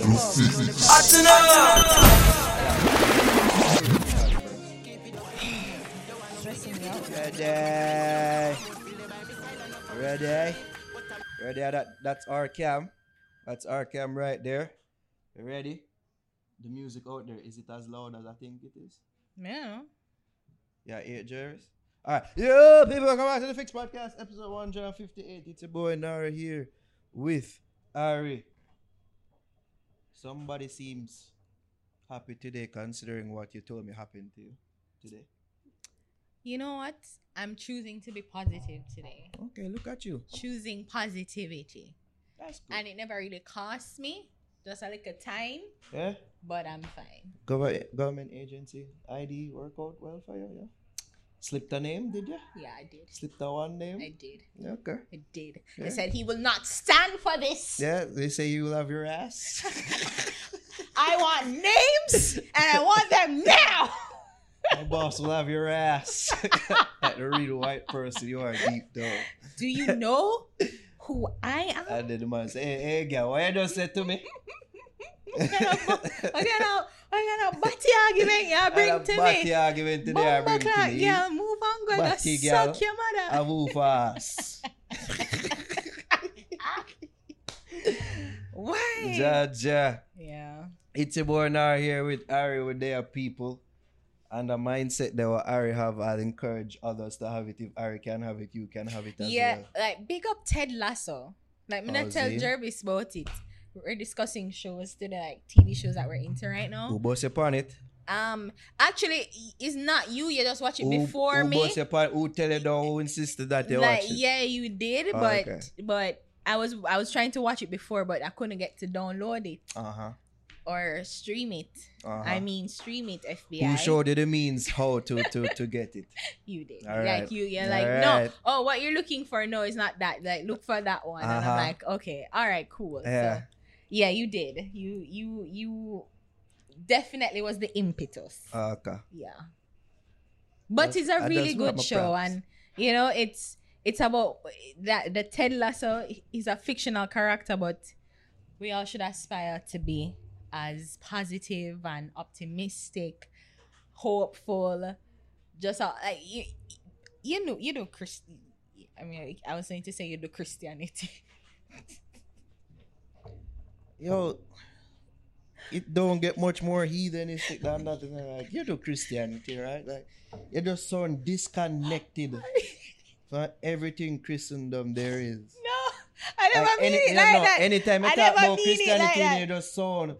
[0.00, 0.16] Ready.
[9.98, 10.56] Ready.
[11.42, 11.60] Ready.
[11.60, 12.90] That, that's our cam.
[13.46, 14.72] That's our cam right there.
[15.36, 15.82] You ready?
[16.62, 19.00] The music out there, is it as loud as I think it is?
[19.36, 19.80] Yeah.
[20.86, 21.68] Yeah, eight Jerry's.
[22.06, 22.24] Alright.
[22.36, 25.44] Yo, people, come back to the Fix Podcast, episode 158.
[25.46, 26.70] It's your boy Naro here
[27.12, 27.60] with
[27.94, 28.44] Ari.
[30.20, 31.30] Somebody seems
[32.06, 34.52] happy today considering what you told me happened to you
[35.00, 35.24] today.
[36.42, 36.96] You know what?
[37.34, 39.30] I'm choosing to be positive today.
[39.46, 40.22] Okay, look at you.
[40.30, 41.94] Choosing positivity.
[42.38, 42.76] That's good.
[42.76, 44.28] And it never really costs me.
[44.62, 45.60] Just a little time,
[45.90, 46.12] yeah?
[46.46, 47.32] but I'm fine.
[47.46, 50.66] Government, government agency ID work out well for you, yeah?
[51.42, 52.36] Slipped a name, did you?
[52.54, 53.08] Yeah, I did.
[53.08, 53.98] Slipped a one name?
[54.00, 54.42] I did.
[54.62, 54.98] Okay.
[55.10, 55.60] I did.
[55.78, 55.86] Yeah.
[55.86, 57.80] I said he will not stand for this.
[57.80, 59.64] Yeah, they say you will have your ass.
[60.96, 63.90] I want names and I want them now.
[64.74, 66.30] My boss will have your ass.
[67.02, 69.18] like the real white person, you are deep down.
[69.56, 70.46] Do you know
[70.98, 72.06] who I am?
[72.06, 74.22] Then the man say, hey, hey, girl, what you just said to me?
[75.36, 79.16] What kind of, what kind of, what kind of batty argument you bring a to
[79.16, 79.54] batty me?
[79.54, 81.00] argument today I bring Bumbo to me.
[81.00, 82.74] girl, move on, go Batty girl.
[82.74, 82.92] suck your
[83.30, 84.66] I move fast.
[88.52, 89.14] Why?
[89.18, 90.00] Jaja.
[90.18, 90.64] Yeah.
[90.94, 93.62] It's boy now here with Ari with their people.
[94.30, 97.56] And the mindset that what Ari have, I'll encourage others to have it.
[97.58, 99.66] If Ari can have it, you can have it as yeah, well.
[99.74, 101.34] Yeah, like big up Ted Lasso.
[101.68, 102.30] Like when I Oh, tell?
[102.30, 103.28] Jervis about it,
[103.74, 106.88] we're discussing shows today, like TV shows that we're into right now.
[106.88, 107.74] Who boss upon it?
[108.08, 110.28] Um, actually, it's not you.
[110.28, 111.56] You just watch it Who, before who me.
[111.58, 112.84] boss upon Who tell you down?
[112.84, 114.14] Who insisted that you like watch it?
[114.16, 115.60] yeah, you did, Oh, but okay.
[115.84, 118.86] but I was I was trying to watch it before, but I couldn't get to
[118.88, 120.10] download it Uh-huh.
[120.66, 121.70] or stream it.
[122.04, 122.22] uh-huh.
[122.26, 123.70] I mean, stream it, FBI.
[123.70, 126.06] Who showed you the means how to to to get it?
[126.46, 126.86] You did.
[126.88, 127.30] All like right.
[127.32, 128.00] you, you're All like, right.
[128.26, 128.28] no.
[128.44, 129.46] Oh, what you're looking for?
[129.46, 130.24] No, it's not that.
[130.24, 131.22] Like, look for that one.
[131.22, 131.50] And Uh-huh.
[131.50, 133.02] I'm like, okay, all right, cool.
[133.04, 133.36] Yeah.
[133.36, 133.42] So,
[133.90, 134.70] yeah, you did.
[134.72, 136.04] You, you, you
[136.86, 138.40] definitely was the impetus.
[138.54, 138.96] Okay.
[139.12, 139.28] yeah.
[140.70, 142.30] But That's- it's a really good show, props.
[142.30, 142.42] and
[142.76, 144.36] you know, it's it's about
[144.82, 147.92] that the Ted Lasso is a fictional character, but
[148.60, 150.14] we all should aspire to be
[150.52, 153.28] as positive and optimistic,
[153.94, 154.96] hopeful.
[155.58, 156.44] Just uh, like you,
[157.22, 158.22] you know, you know, Christ.
[158.98, 161.10] I mean, I was going to say you do Christianity.
[164.00, 164.38] Yo,
[165.70, 168.02] it don't get much more heathenistic than that.
[168.02, 169.86] And like, you do Christianity, right?
[169.86, 170.06] Like,
[170.50, 172.34] you just sound disconnected
[173.30, 175.36] from everything Christendom there is.
[175.62, 175.92] no,
[176.38, 177.56] I never Like, mean any- it like know, that.
[177.60, 179.40] Anytime I, talk about like Christianity, that.
[179.40, 180.16] you just sound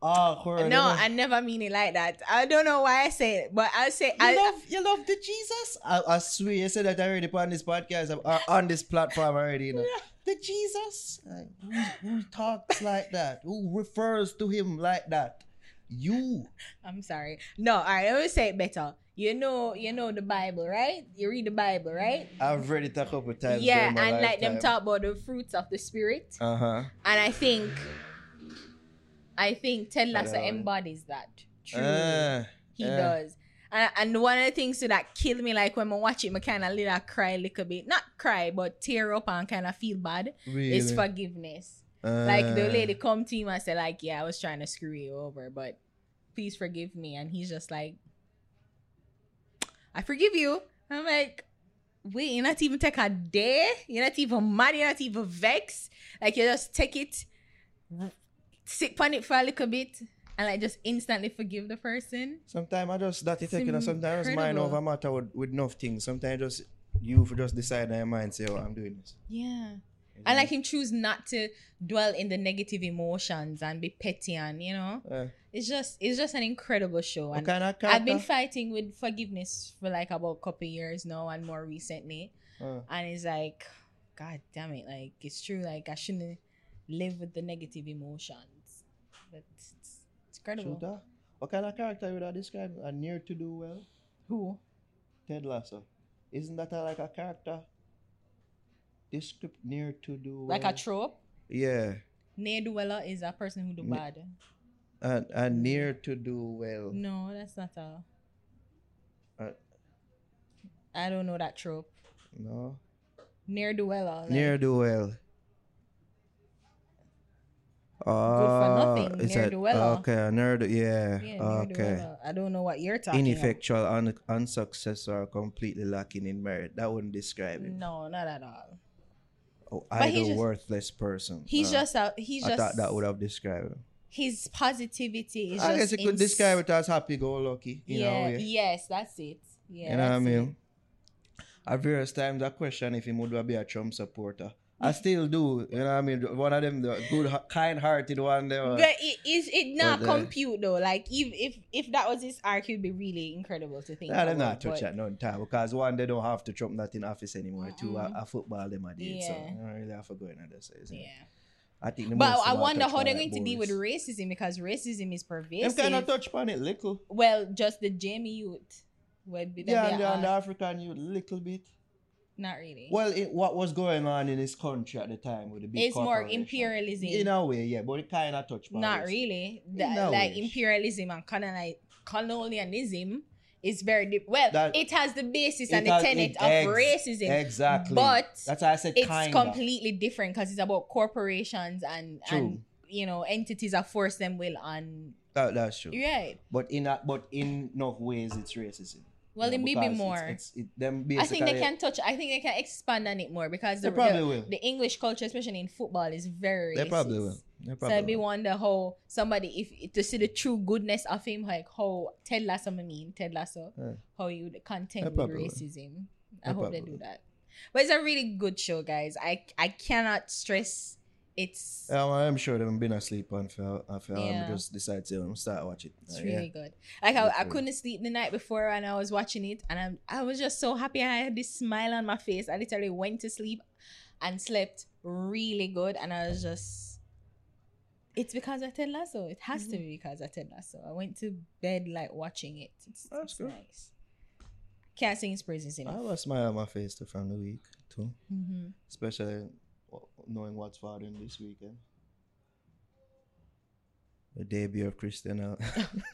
[0.00, 0.68] awkward.
[0.70, 0.82] no?
[0.82, 2.22] I never mean it like that.
[2.28, 4.34] I don't know why I say it, but I say You I.
[4.36, 5.78] love you love the Jesus.
[5.84, 9.66] I, I swear you said that already on this podcast or on this platform already.
[9.66, 9.84] You know.
[10.28, 11.20] The Jesus.
[11.24, 11.72] Like, who,
[12.08, 13.40] who talks like that?
[13.44, 15.40] Who refers to him like that?
[15.88, 16.44] You.
[16.84, 17.38] I'm sorry.
[17.56, 18.12] No, all right.
[18.12, 18.92] Let me say it better.
[19.16, 21.08] You know, you know the Bible, right?
[21.16, 22.28] You read the Bible, right?
[22.38, 23.62] I've read it a couple times.
[23.64, 26.82] yeah, and like them talk about the fruits of the spirit, Uh huh.
[27.06, 27.72] and I think,
[29.36, 30.44] I think Ted Lasso Hello.
[30.48, 31.30] embodies that.
[31.64, 32.44] Truly, Uh,
[32.74, 32.96] he yeah.
[32.96, 33.34] does.
[33.70, 36.38] And, and one of the things that killed me, like when I watch it, I
[36.38, 39.76] kind of little cry a little bit, not cry, but tear up and kind of
[39.76, 40.34] feel bad.
[40.46, 40.76] really.
[40.76, 41.82] Is forgiveness.
[42.02, 44.66] like the Uh, lady come to him and say like yeah i was trying to
[44.68, 45.78] screw you over but
[46.34, 47.16] please forgive me.
[47.16, 47.96] And he's just like
[49.94, 50.62] i forgive you.
[50.90, 51.44] I'm like
[52.04, 54.76] wait you're not even take a day you're not even mad?
[54.76, 55.90] You're not even vexed?
[56.22, 57.24] Like you just take it
[58.64, 59.98] sit on it for a little bit
[60.38, 63.72] and like just instantly forgive the person Sometimes I just that it It's take you
[63.72, 66.04] know, sometimes mind over matter with, with enough things.
[66.04, 66.62] Sometimes just
[67.00, 69.14] you just decide in your mind say, Oh, I'm doing this.
[69.28, 69.72] yeah
[70.26, 71.48] i like him choose not to
[71.86, 76.18] dwell in the negative emotions and be petty and you know Uh, it's just it's
[76.18, 80.38] just an incredible show and kind of I've been fighting with forgiveness for like about
[80.40, 82.32] a couple years now and more recently.
[82.60, 83.64] Uh, And it's like,
[84.16, 84.84] God damn it.
[84.86, 85.62] Like, it's true.
[85.62, 86.38] Like, I shouldn't
[86.88, 88.84] live with the negative emotions.
[89.32, 89.44] But
[90.48, 90.74] incredible.
[90.80, 91.00] shooter.
[91.38, 92.76] What kind of character would I describe?
[92.82, 93.80] A near to do well?
[94.28, 94.58] Who?
[95.26, 95.84] Ted Lasso.
[96.32, 97.60] Isn't that a, like a character?
[99.10, 100.48] Descript near to do well.
[100.48, 101.18] Like a trope?
[101.48, 101.94] Yeah.
[102.36, 104.16] Near do well is a person who do Ne- bad.
[105.00, 106.90] And, and near to do well.
[106.92, 108.02] No, that's not a.
[109.40, 109.50] Uh,
[110.94, 111.90] I don't know that trope.
[112.38, 112.76] no.
[113.50, 114.22] Near Duella.
[114.22, 115.14] Like, Near do well.
[118.08, 119.98] Oh, nothing, is ne'er that- do well.
[119.98, 120.68] Okay, nerd.
[120.70, 121.20] Yeah.
[121.20, 122.06] Yeah, okay.
[122.24, 123.28] I don't know what you're talking about.
[123.30, 126.74] Ineffectual, un- unsuccessful, or completely lacking in merit.
[126.76, 127.68] That wouldn't describe about.
[127.72, 127.78] him.
[127.78, 128.78] No, not at all.
[129.70, 131.44] Oh, idle, just- worthless person.
[131.46, 133.84] He's Uh, just a he's I just thought that would have described him.
[134.08, 137.82] his positivity is I just guess you could ins- describe it as happy-go-lucky.
[137.84, 138.38] You yeah, know, way.
[138.40, 139.38] yes, that's it.
[139.68, 140.56] Yeah, you know what I mean?
[141.38, 141.44] it.
[141.66, 144.52] At various times, I question if he would be a Trump supporter.
[144.80, 145.66] I still do.
[145.72, 146.36] You know what I mean?
[146.36, 148.46] One of them, the good, kind-hearted one.
[148.48, 148.62] There.
[148.76, 150.74] But it is it not compute though.
[150.78, 154.12] Like if if if that was his arc, it'd be really incredible to think.
[154.12, 156.76] Nah, them about, not touch that none time because one, they don't have to Trump
[156.76, 157.70] that in office anymore.
[157.78, 158.22] Two, a, Mm-mm.
[158.22, 160.36] a football them are dead, so I don't really have to go in.
[160.60, 161.06] So, Yeah.
[161.82, 164.58] I think the But I them wonder how they're going to deal with racism because
[164.58, 165.76] racism is Them pervasive.
[165.76, 167.02] kind of touch upon it little.
[167.08, 168.82] well, just the Jamie youth
[169.26, 171.68] would be Yeah, and the, and the African youth little bit.
[172.38, 172.88] Not really.
[172.90, 175.82] Well, it, what was going on in this country at the time with the big
[175.82, 177.08] it's more imperialism.
[177.08, 179.62] In a way, yeah, but it kind of touch upon not really.
[179.78, 180.34] A like way.
[180.42, 183.22] imperialism and coloni- colonialism
[183.62, 184.24] is very deep.
[184.28, 187.40] Well, That- it has the basis and the tenet of ex- racism.
[187.40, 187.94] Exactly.
[187.94, 192.38] But that's why I said it's kind completely different because it's about corporations and True.
[192.38, 195.90] and you know entities that force them will on That, that's true.
[195.92, 196.38] right.
[196.50, 199.00] But in a, but in enough ways, it's racism.
[199.38, 200.18] Well, You it may be because it's- more.
[200.18, 201.98] It's, it, I think they can touch.
[202.04, 205.60] I think they can expand on it more because the, the, the English culture, especially
[205.60, 206.74] in football, is very.
[206.76, 207.38] They probably will.
[207.64, 209.48] They So probably I be wonder how somebody
[209.82, 213.32] if to see the true goodness of him, like how Ted Lasso I mean Ted
[213.32, 213.92] Lasso, Yeah.
[214.18, 215.48] how you would contend with probably will.
[215.50, 216.04] racism.
[216.44, 216.98] I They hope they do will.
[216.98, 217.20] that.
[217.72, 219.16] But it's a really good show, guys.
[219.20, 220.97] I I cannot stress
[221.42, 224.42] it's Um, I'm sure they've been asleep on for, uh, for Yeah.
[224.42, 225.92] um, just decide to um, start watch it.
[226.02, 226.60] it's Uh, really yeah.
[226.62, 226.72] good.
[227.02, 229.98] Like I, I couldn't sleep the night before and I was watching it and I'm,
[230.08, 231.00] I was just so happy.
[231.02, 232.48] I had this smile on my face.
[232.48, 233.60] I literally went to sleep
[234.20, 236.98] and slept really good and I was just
[238.16, 239.28] it's because I Ted Lasso.
[239.28, 239.70] It has Mm-hmm.
[239.72, 240.78] to be because I Ted Lasso.
[240.84, 242.72] I went to bed like watching it.
[242.90, 243.48] It's, That's it's good.
[243.50, 243.90] nice.
[244.98, 245.94] Can't sing his praises I enough.
[245.94, 249.50] have a smile on my face too from the week too, hmm especially w-
[250.26, 251.76] knowing what's following this weekend.
[254.36, 255.40] The debut of Christian.
[255.40, 255.58] Al-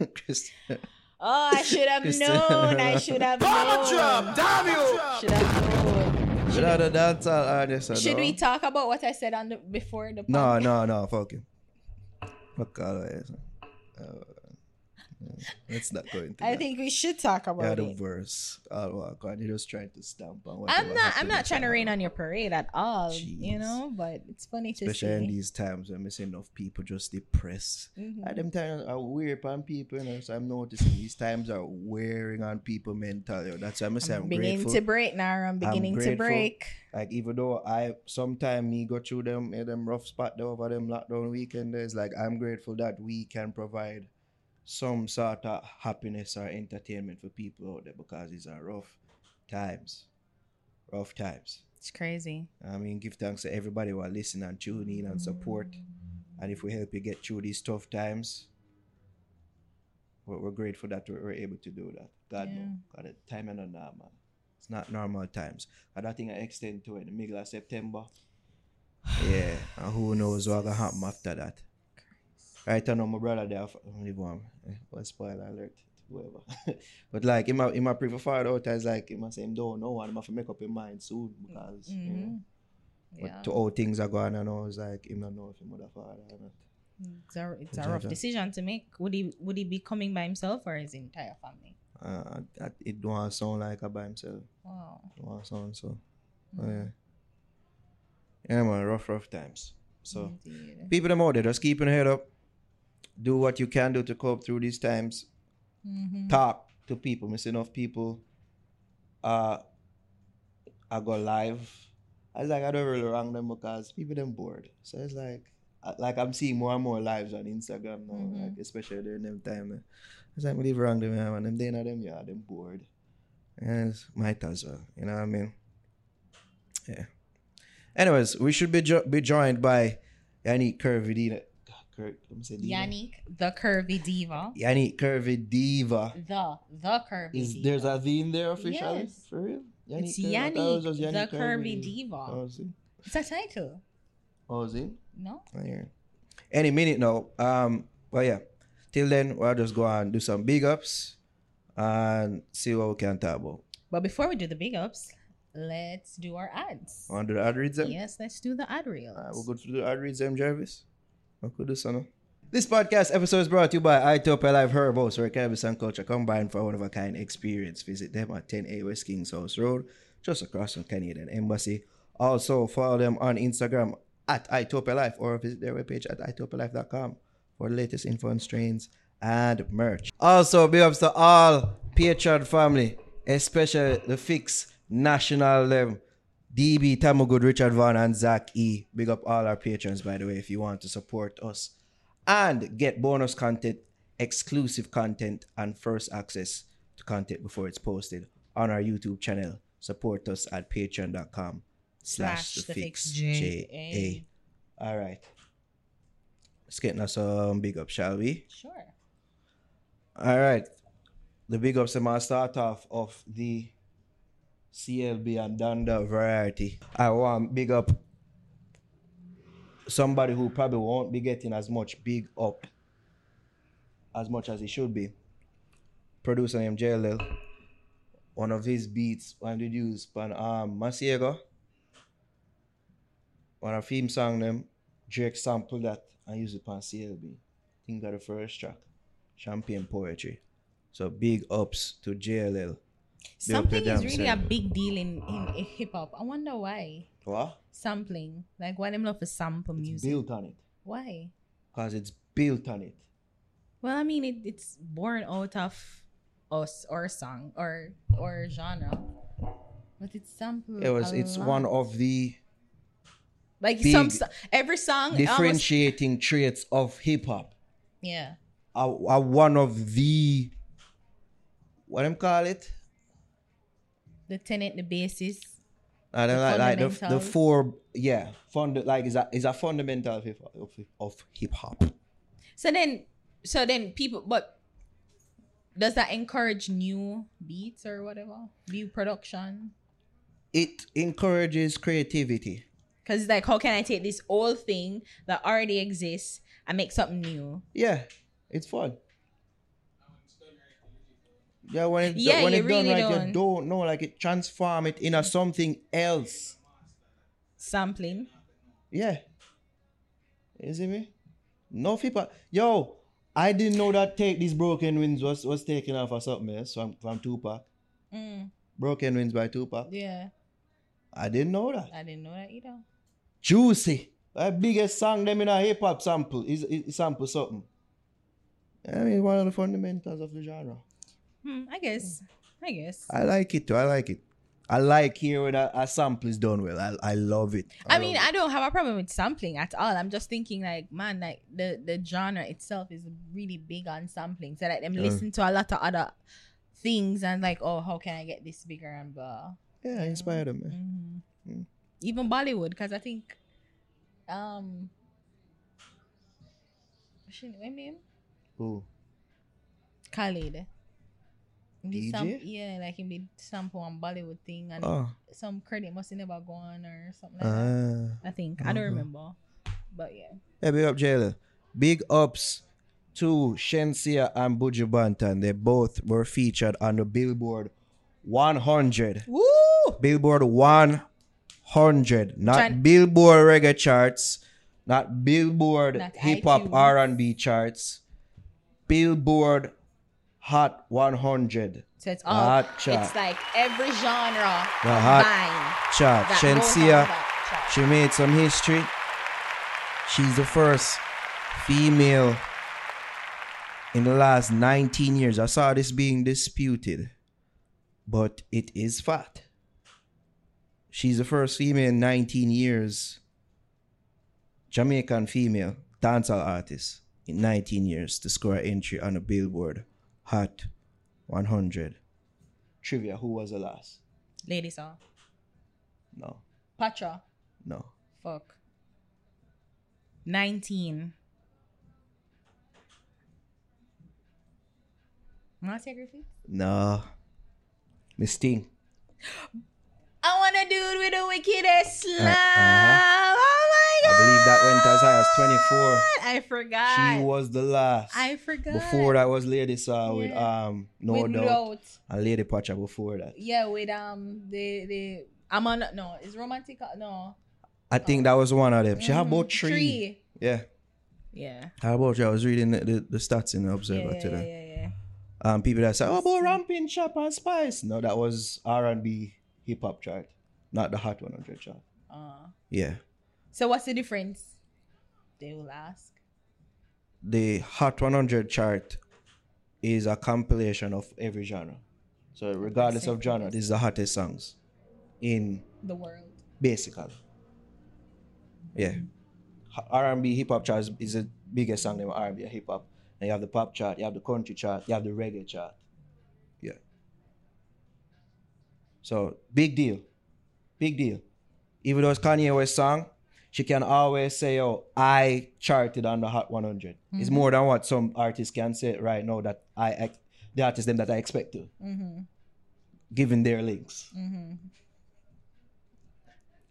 [0.25, 0.79] Christian.
[1.21, 2.81] Oh, I should have known.
[2.81, 4.35] I should have known.
[4.35, 5.01] Damn you!
[5.21, 6.47] Should have known.
[6.47, 7.91] Should, Without a dance artist.
[7.91, 10.63] I should we talk about what I said on the before the No, podcast?
[10.63, 11.07] no, no.
[11.07, 11.47] Fuck him.
[12.57, 13.31] Fuck all of it.
[14.01, 14.05] Uh,
[15.69, 16.59] let's not go into I that.
[16.59, 17.99] think we should talk Yeah, about the it.
[17.99, 18.61] verse.
[18.71, 20.67] Oh, God, you're just trying to stamp on.
[20.69, 21.13] I'm not.
[21.17, 23.11] I'm not trying to rain on your parade at all.
[23.11, 23.41] Jeez.
[23.41, 26.85] You know, but it's funny to Especially in these times when we see enough people
[26.85, 27.89] just depressed.
[27.99, 28.23] Mhm.
[28.27, 30.21] And them times are weird on people, you know.
[30.21, 33.51] So I'm noticing these times are wearing on people mentally.
[33.57, 34.73] That's why I'm saying I'm I'm beginning grateful.
[34.75, 35.35] to break now.
[35.35, 36.65] I'm beginning to break.
[36.93, 40.69] Like even though I sometimes me go through them eh, them rough spot there over
[40.69, 44.07] them lockdown weekend days, like I'm grateful that we can provide
[44.65, 48.99] some sort of happiness or entertainment for people out there because these are rough
[49.51, 50.05] times.
[50.93, 51.61] Rough times.
[51.77, 52.47] It's crazy.
[52.67, 55.69] I mean, give thanks to everybody who are listening and tuning in and support.
[56.41, 58.47] And if we help you get through these tough times,
[60.27, 62.09] we're, we're grateful that we're, able to do that.
[62.31, 62.61] God Yeah.
[62.61, 64.13] no, God, the time not normal.
[64.59, 65.67] It's not normal times.
[65.95, 68.05] And that think I extend to it in the middle of September.
[69.29, 71.61] Yeah, and who knows what gonna happen after that.
[72.67, 74.41] Right I know my brother there, f- leave one.
[74.69, 76.79] Eh, spoiler alert, to whoever.
[77.13, 79.55] but like, in my in my prefer far out, I was like, must say him
[79.55, 82.39] don't know, and he must make up his mind soon because you know,
[83.21, 83.43] but Yeah.
[83.43, 85.93] to how things are going, I know it's like him not know if would have
[85.93, 86.51] father or not.
[87.27, 88.87] It's a, it's a rough decision to make.
[88.99, 91.75] Would he would he be coming by himself or his entire family?
[92.03, 94.43] Uh, that- it don't sound like a by himself.
[94.65, 95.01] Wow.
[95.17, 95.89] It don't sound so.
[96.57, 96.63] Mm.
[96.63, 96.85] Oh, yeah.
[98.49, 99.73] Yeah, man, rough, rough times.
[100.03, 100.91] So Indeed.
[100.91, 102.27] people them out there, just keeping your head up.
[103.21, 105.27] Do what you can do to cope through these times.
[105.87, 106.29] Mhm.
[106.29, 107.29] Talk to people.
[107.29, 108.21] Miss enough people.
[109.23, 109.59] Uh,
[110.91, 111.71] I go live.
[112.35, 114.69] I was like, I don't really wrong them because people them bored.
[114.83, 115.45] So it's like,
[115.99, 118.43] like I'm seeing more and more lives on Instagram now, Mhm.
[118.43, 119.73] like especially during them time.
[119.73, 119.81] I
[120.35, 121.43] was like, leave wrong them, man.
[121.45, 122.85] Them day them, yeah, them bored.
[123.59, 125.53] And it's might as well, you know what I mean?
[126.89, 127.05] Yeah.
[127.95, 129.99] Anyways, we should be jo- be joined by
[130.45, 131.41] Yannick Curvy Dina.
[131.97, 132.77] Cur- let me say Dina.
[132.77, 134.53] Yannick, the curvy diva.
[134.59, 136.13] Yannick Curvy Diva.
[136.27, 137.69] The the curvy Is diva.
[137.69, 139.01] there's a V in there officially?
[139.01, 139.27] Yes.
[139.31, 139.63] For real?
[139.87, 140.37] It's Curvy?
[140.37, 142.17] I thought Yannick, the Yannick curvy diva.
[142.17, 142.67] Oh, it?
[143.05, 143.81] It's a title.
[144.51, 144.91] Oh, is it?
[145.17, 145.43] No.
[145.55, 145.83] Yeah.
[146.51, 147.27] Any minute now.
[147.39, 148.39] Um, well, yeah.
[148.93, 151.17] Till then, we'll just go and do some big ups
[151.77, 153.61] and see what we can talk about.
[153.91, 155.11] But before we do the big ups,
[155.55, 157.07] let's do our ads.
[157.11, 157.91] Want to do the ad reads them?
[157.91, 159.17] Yes, let's do the ad reels.
[159.17, 160.85] Alright, we'll go through the ad reads them, Jarvis.
[162.51, 166.05] This podcast episode is brought to you by Itopia Life Herbos, where cannabis and culture
[166.05, 167.83] combine for a one of a kind experience.
[167.83, 169.87] Visit them at 10A West Kings House Road,
[170.23, 171.83] just across from Canadian Embassy.
[172.21, 173.95] Also, follow them on Instagram
[174.29, 177.17] at Itopia Life or visit their webpage at itopialife.com
[177.59, 178.89] for the latest info on strains
[179.21, 180.13] and merch.
[180.21, 182.97] Also, big ups to all Patreon family,
[183.27, 185.99] especially the Fix National Level.
[186.55, 188.87] DB, Tamagood, Richard Vaughn, and Zach E.
[188.95, 191.71] Big up all our patrons, by the way, if you want to support us
[192.27, 193.79] and get bonus content,
[194.19, 196.65] exclusive content, and first access
[196.97, 199.59] to content before it's posted on our YouTube channel.
[199.81, 201.63] Support us at patreon.com
[202.03, 204.25] slash the fix J A.
[204.85, 205.21] All right.
[206.67, 208.47] Let's get now some um, big up, shall we?
[208.49, 208.87] Sure.
[210.17, 210.67] All right.
[211.49, 213.69] The big ups I'm gonna start off of the
[214.75, 216.81] CLB and Donda variety.
[216.97, 217.93] I want big up
[219.87, 222.67] somebody who probably won't be getting as much big up
[224.17, 225.13] as much as he should be.
[226.25, 227.25] Producer named JLL.
[228.35, 231.39] One of his beats when did use pan um Masego.
[233.61, 234.65] One of him song them,
[235.09, 237.37] Drake sampled that and used it on CLB.
[237.87, 238.77] Think of the first track.
[239.37, 240.41] Champagne Poetry.
[240.93, 242.77] So big ups to JLL.
[243.39, 246.13] Sampling damn is really a big deal in, in, hip hop.
[246.19, 247.07] I wonder why.
[247.25, 247.59] What?
[247.71, 248.45] Sampling.
[248.59, 250.11] Like why them love to sample It's music.
[250.11, 250.57] built on it.
[250.83, 251.31] Why?
[251.75, 252.95] Because it's built on it.
[253.83, 256.03] Well, I mean it, it's born out of
[256.51, 258.99] us or song or or genre.
[260.01, 260.83] But it's sampled.
[260.83, 261.49] It was a it's lot.
[261.49, 262.35] one of the
[263.61, 267.55] like big some every song almost, differentiating traits of hip hop.
[268.01, 268.35] yeah.
[268.77, 270.51] Are, are one of the
[271.87, 272.73] what them call it?
[274.29, 275.41] The tenant, the basis.
[276.13, 280.17] I don't like, like the, the four yeah fund like is a is a fundamental
[280.17, 281.83] of of, of hip hop.
[282.57, 283.05] So then,
[283.45, 284.61] so then people, but
[285.77, 288.37] does that encourage new beats or whatever,
[288.71, 289.73] new production?
[290.53, 292.65] It encourages creativity.
[293.03, 296.93] Because it's like, how can I take this old thing that already exists and make
[296.93, 297.61] something new?
[297.75, 298.05] Yeah,
[298.51, 298.97] it's fun.
[301.71, 303.27] Yeah, when it Yeah, when done really right, don't.
[303.29, 306.57] you don't know like it transform it into something else.
[307.57, 308.27] Sampling.
[308.91, 309.19] Yeah.
[310.61, 311.11] You see me?
[311.71, 312.29] No people.
[312.51, 312.97] Yo,
[313.35, 316.75] I didn't know that take these broken wings was was taken off or something else
[316.75, 317.63] from from Tupac.
[318.15, 319.89] Mm, Broken wings by Tupac.
[319.91, 320.29] yeah,
[321.13, 321.91] I didn't know that.
[321.93, 322.79] I didn't know that either.
[323.41, 324.11] Juicy.
[324.35, 327.63] The biggest song them in a hip hop sample is, is sample something.
[328.93, 330.77] I mean, one of the fundamentals of the genre.
[331.45, 332.23] Hmm, I guess.
[332.63, 333.07] I guess.
[333.11, 333.77] I like it too.
[333.77, 334.21] I like it.
[334.69, 336.79] I like hearing a, a sample is done well.
[336.81, 337.67] I, I love it.
[337.87, 338.23] I love mean, it.
[338.23, 339.95] I don't have a problem with sampling at all.
[339.95, 343.03] I'm just thinking, like, man, like the the genre itself is
[343.35, 344.57] really big on sampling.
[344.57, 345.03] So like them Yeah.
[345.03, 346.11] listen to a lot of other
[346.83, 349.53] things and like, oh, how can I get this bigger and blah.
[349.83, 350.61] yeah, I inspired them.
[350.65, 350.71] Man.
[350.73, 351.67] hmm Mm.
[352.01, 353.37] Even Bollywood, because I think,
[354.31, 354.89] um,
[357.27, 357.97] what's his name?
[358.57, 358.83] Who?
[360.11, 360.67] Khalid.
[361.91, 362.11] DJ?
[362.11, 365.09] Sam- yeah, like he did sample on Bollywood thing and Oh.
[365.33, 368.11] some credit must have never gone or something like that.
[368.25, 369.33] Uh, I think I don't remember,
[369.97, 370.33] but yeah.
[370.63, 371.35] yeah, big up Jayla.
[371.77, 372.63] Big ups
[373.15, 375.41] to Shenseea and Buju Banton.
[375.41, 377.71] They both were featured on the Billboard
[378.25, 379.25] 100.
[379.27, 379.43] Woo!
[380.01, 384.39] Billboard 100, not Billboard reggae charts,
[384.87, 386.73] not Billboard hip hop.
[386.73, 388.01] R&B charts.
[388.89, 389.73] Billboard
[390.49, 393.03] Hot 100 So it's all Hot chart.
[393.03, 395.25] it's like every genre The hot
[395.97, 396.27] chart.
[396.27, 397.09] Shenseea,
[397.73, 398.85] she made some history.
[400.15, 400.99] She's the first
[401.65, 402.37] female
[403.95, 405.39] in the last 19 years.
[405.39, 407.09] I saw this being disputed,
[408.07, 409.45] but it is fact.
[410.91, 413.21] She's the first female in 19 years,
[414.69, 419.87] Jamaican female dancehall artist in 19 years to score an entry on a Billboard
[420.25, 420.65] Hot
[421.27, 421.97] 100.
[422.83, 424.01] Trivia: Who was the last?
[424.47, 424.97] Lady song.
[426.17, 426.39] No,
[426.79, 427.23] Patra.
[427.65, 427.85] no.
[428.23, 428.55] Fuck.
[430.27, 431.13] 19.
[435.61, 436.25] Marcia Griffith?
[436.49, 437.03] No.
[438.17, 438.67] Miss Ting.
[440.27, 442.27] I want to do it with the wickedest slam.
[442.27, 443.35] uh-huh.
[443.37, 444.15] Oh my god!
[444.15, 446.03] I believe that went as high as 24.
[446.27, 446.97] I forgot.
[447.19, 448.17] She was the last.
[448.17, 448.73] I forgot.
[448.73, 451.99] Before that was Lady Saw with um No With Doubt Doubt.
[452.11, 453.35] and Lady Pacha before that.
[453.39, 457.37] Yeah, with um the the I'm on no, it's romantic no.
[457.91, 459.01] I think that was one of them.
[459.01, 459.29] She had Mhm.
[459.29, 460.19] about three.
[460.41, 460.63] Yeah.
[461.33, 461.69] Yeah.
[461.83, 462.25] How about you?
[462.25, 464.75] I was reading the, the, the stats in the Observer yeah, yeah, today.
[464.77, 464.91] yeah,
[465.45, 465.53] yeah.
[465.53, 469.03] Um, people that say, "Oh, about Romping Shop and Spice." No, that was R and
[469.03, 470.29] B hip hop chart,
[470.73, 471.79] not the Hot 100 chart.
[472.11, 472.95] Uh, Yeah,
[473.51, 474.57] so what's the difference?
[475.41, 476.13] They will ask.
[477.23, 478.97] the Hot 100 chart
[479.83, 481.77] is a compilation of every genre.
[482.35, 484.57] So regardless of genre, this is the hottest songs
[485.21, 486.33] in The world.
[486.61, 487.13] basically.
[488.77, 488.95] Yeah,
[489.91, 492.45] R and B hip hop chart is, is the biggest song in R and B
[492.45, 492.87] hip hop.
[493.21, 495.47] And you have the pop chart, you have the country chart, you have the reggae
[495.47, 495.75] chart.
[496.61, 496.73] Yeah.
[499.05, 500.01] So big deal,
[500.79, 501.21] big deal.
[501.85, 503.05] Even though it's Kanye West song,
[503.51, 507.35] she can always say, "Oh, I charted on the Hot 100." It's mm-hmm.
[507.35, 510.19] more than what some artists can say right now that I ex-
[510.55, 512.21] the artists them that I expect to, mm-hmm.
[513.13, 514.09] given their links.
[514.17, 514.55] Mm-hmm.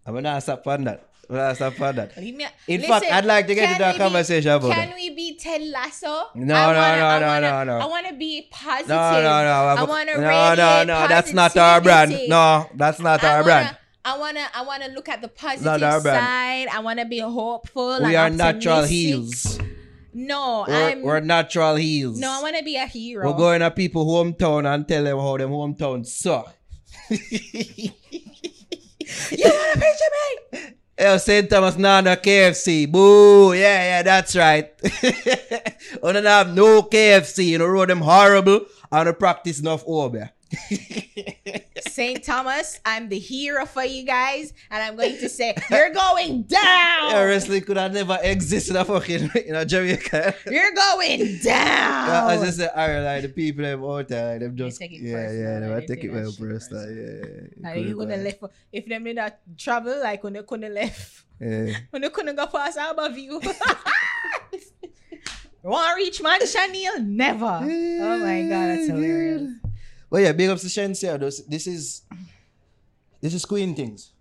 [0.08, 1.13] I'm gonna stop on that.
[1.30, 2.18] I'm gonna that.
[2.18, 4.90] Leave me- In fact, I'd like to get into a we be- conversation about Can
[4.90, 4.96] that.
[4.96, 6.08] we be Ted Lasso?
[6.36, 7.86] No, I no, wanna- no, I no, wanna- no, no.
[7.86, 8.90] I want to be positive.
[8.90, 9.82] No, no, no.
[9.82, 11.08] I want to no, no, no.
[11.08, 12.12] That's not our brand.
[12.28, 13.78] No, that's not I our wanna, brand.
[14.06, 16.68] I wanna, I wanna look at the positive Not side.
[16.68, 18.04] I wanna be hopeful.
[18.04, 19.58] We are natural heels.
[20.16, 21.02] No, We're, I'm.
[21.02, 22.20] we're natural heels.
[22.20, 23.32] no, I wanna be a hero.
[23.32, 26.54] We're going to people hometown and tell them how them hometown suck.
[27.10, 27.20] you
[29.44, 30.12] wanna picture
[30.54, 30.60] me?
[31.00, 31.50] Yo, St.
[31.50, 32.92] Thomas Nana KFC.
[32.92, 33.54] Boo.
[33.54, 34.72] Yeah, yeah, that's right.
[36.04, 37.46] We don't have no KFC.
[37.48, 40.30] You know, road them horrible I the practice enough over.
[41.88, 42.24] St.
[42.24, 46.62] Thomas, I'm the hero for you guys, and I'm going to say you're going down.
[47.12, 50.36] Yeah, wrestling could have never existed in a fucking in a Jamaica.
[50.50, 52.08] You're going down.
[52.08, 55.02] Yeah, I said, Ireland, like, the people them out there, like, them just take it
[55.02, 56.92] yeah, personal, yeah, they like, take they it well personal.
[56.92, 57.26] Yeah,
[57.58, 57.70] yeah.
[57.70, 61.74] like, you gonna left if them did not travel like when they couldn't left Yeah.
[61.92, 63.42] when they couldn't go past above you.
[65.64, 67.00] Want reach man Chanel?
[67.02, 67.46] Never.
[67.46, 69.54] Oh my god, that's hilarious.
[70.14, 71.20] Well, yeah, big ups to Shenseea.
[71.20, 72.04] This, is
[73.20, 74.12] this is Queen things.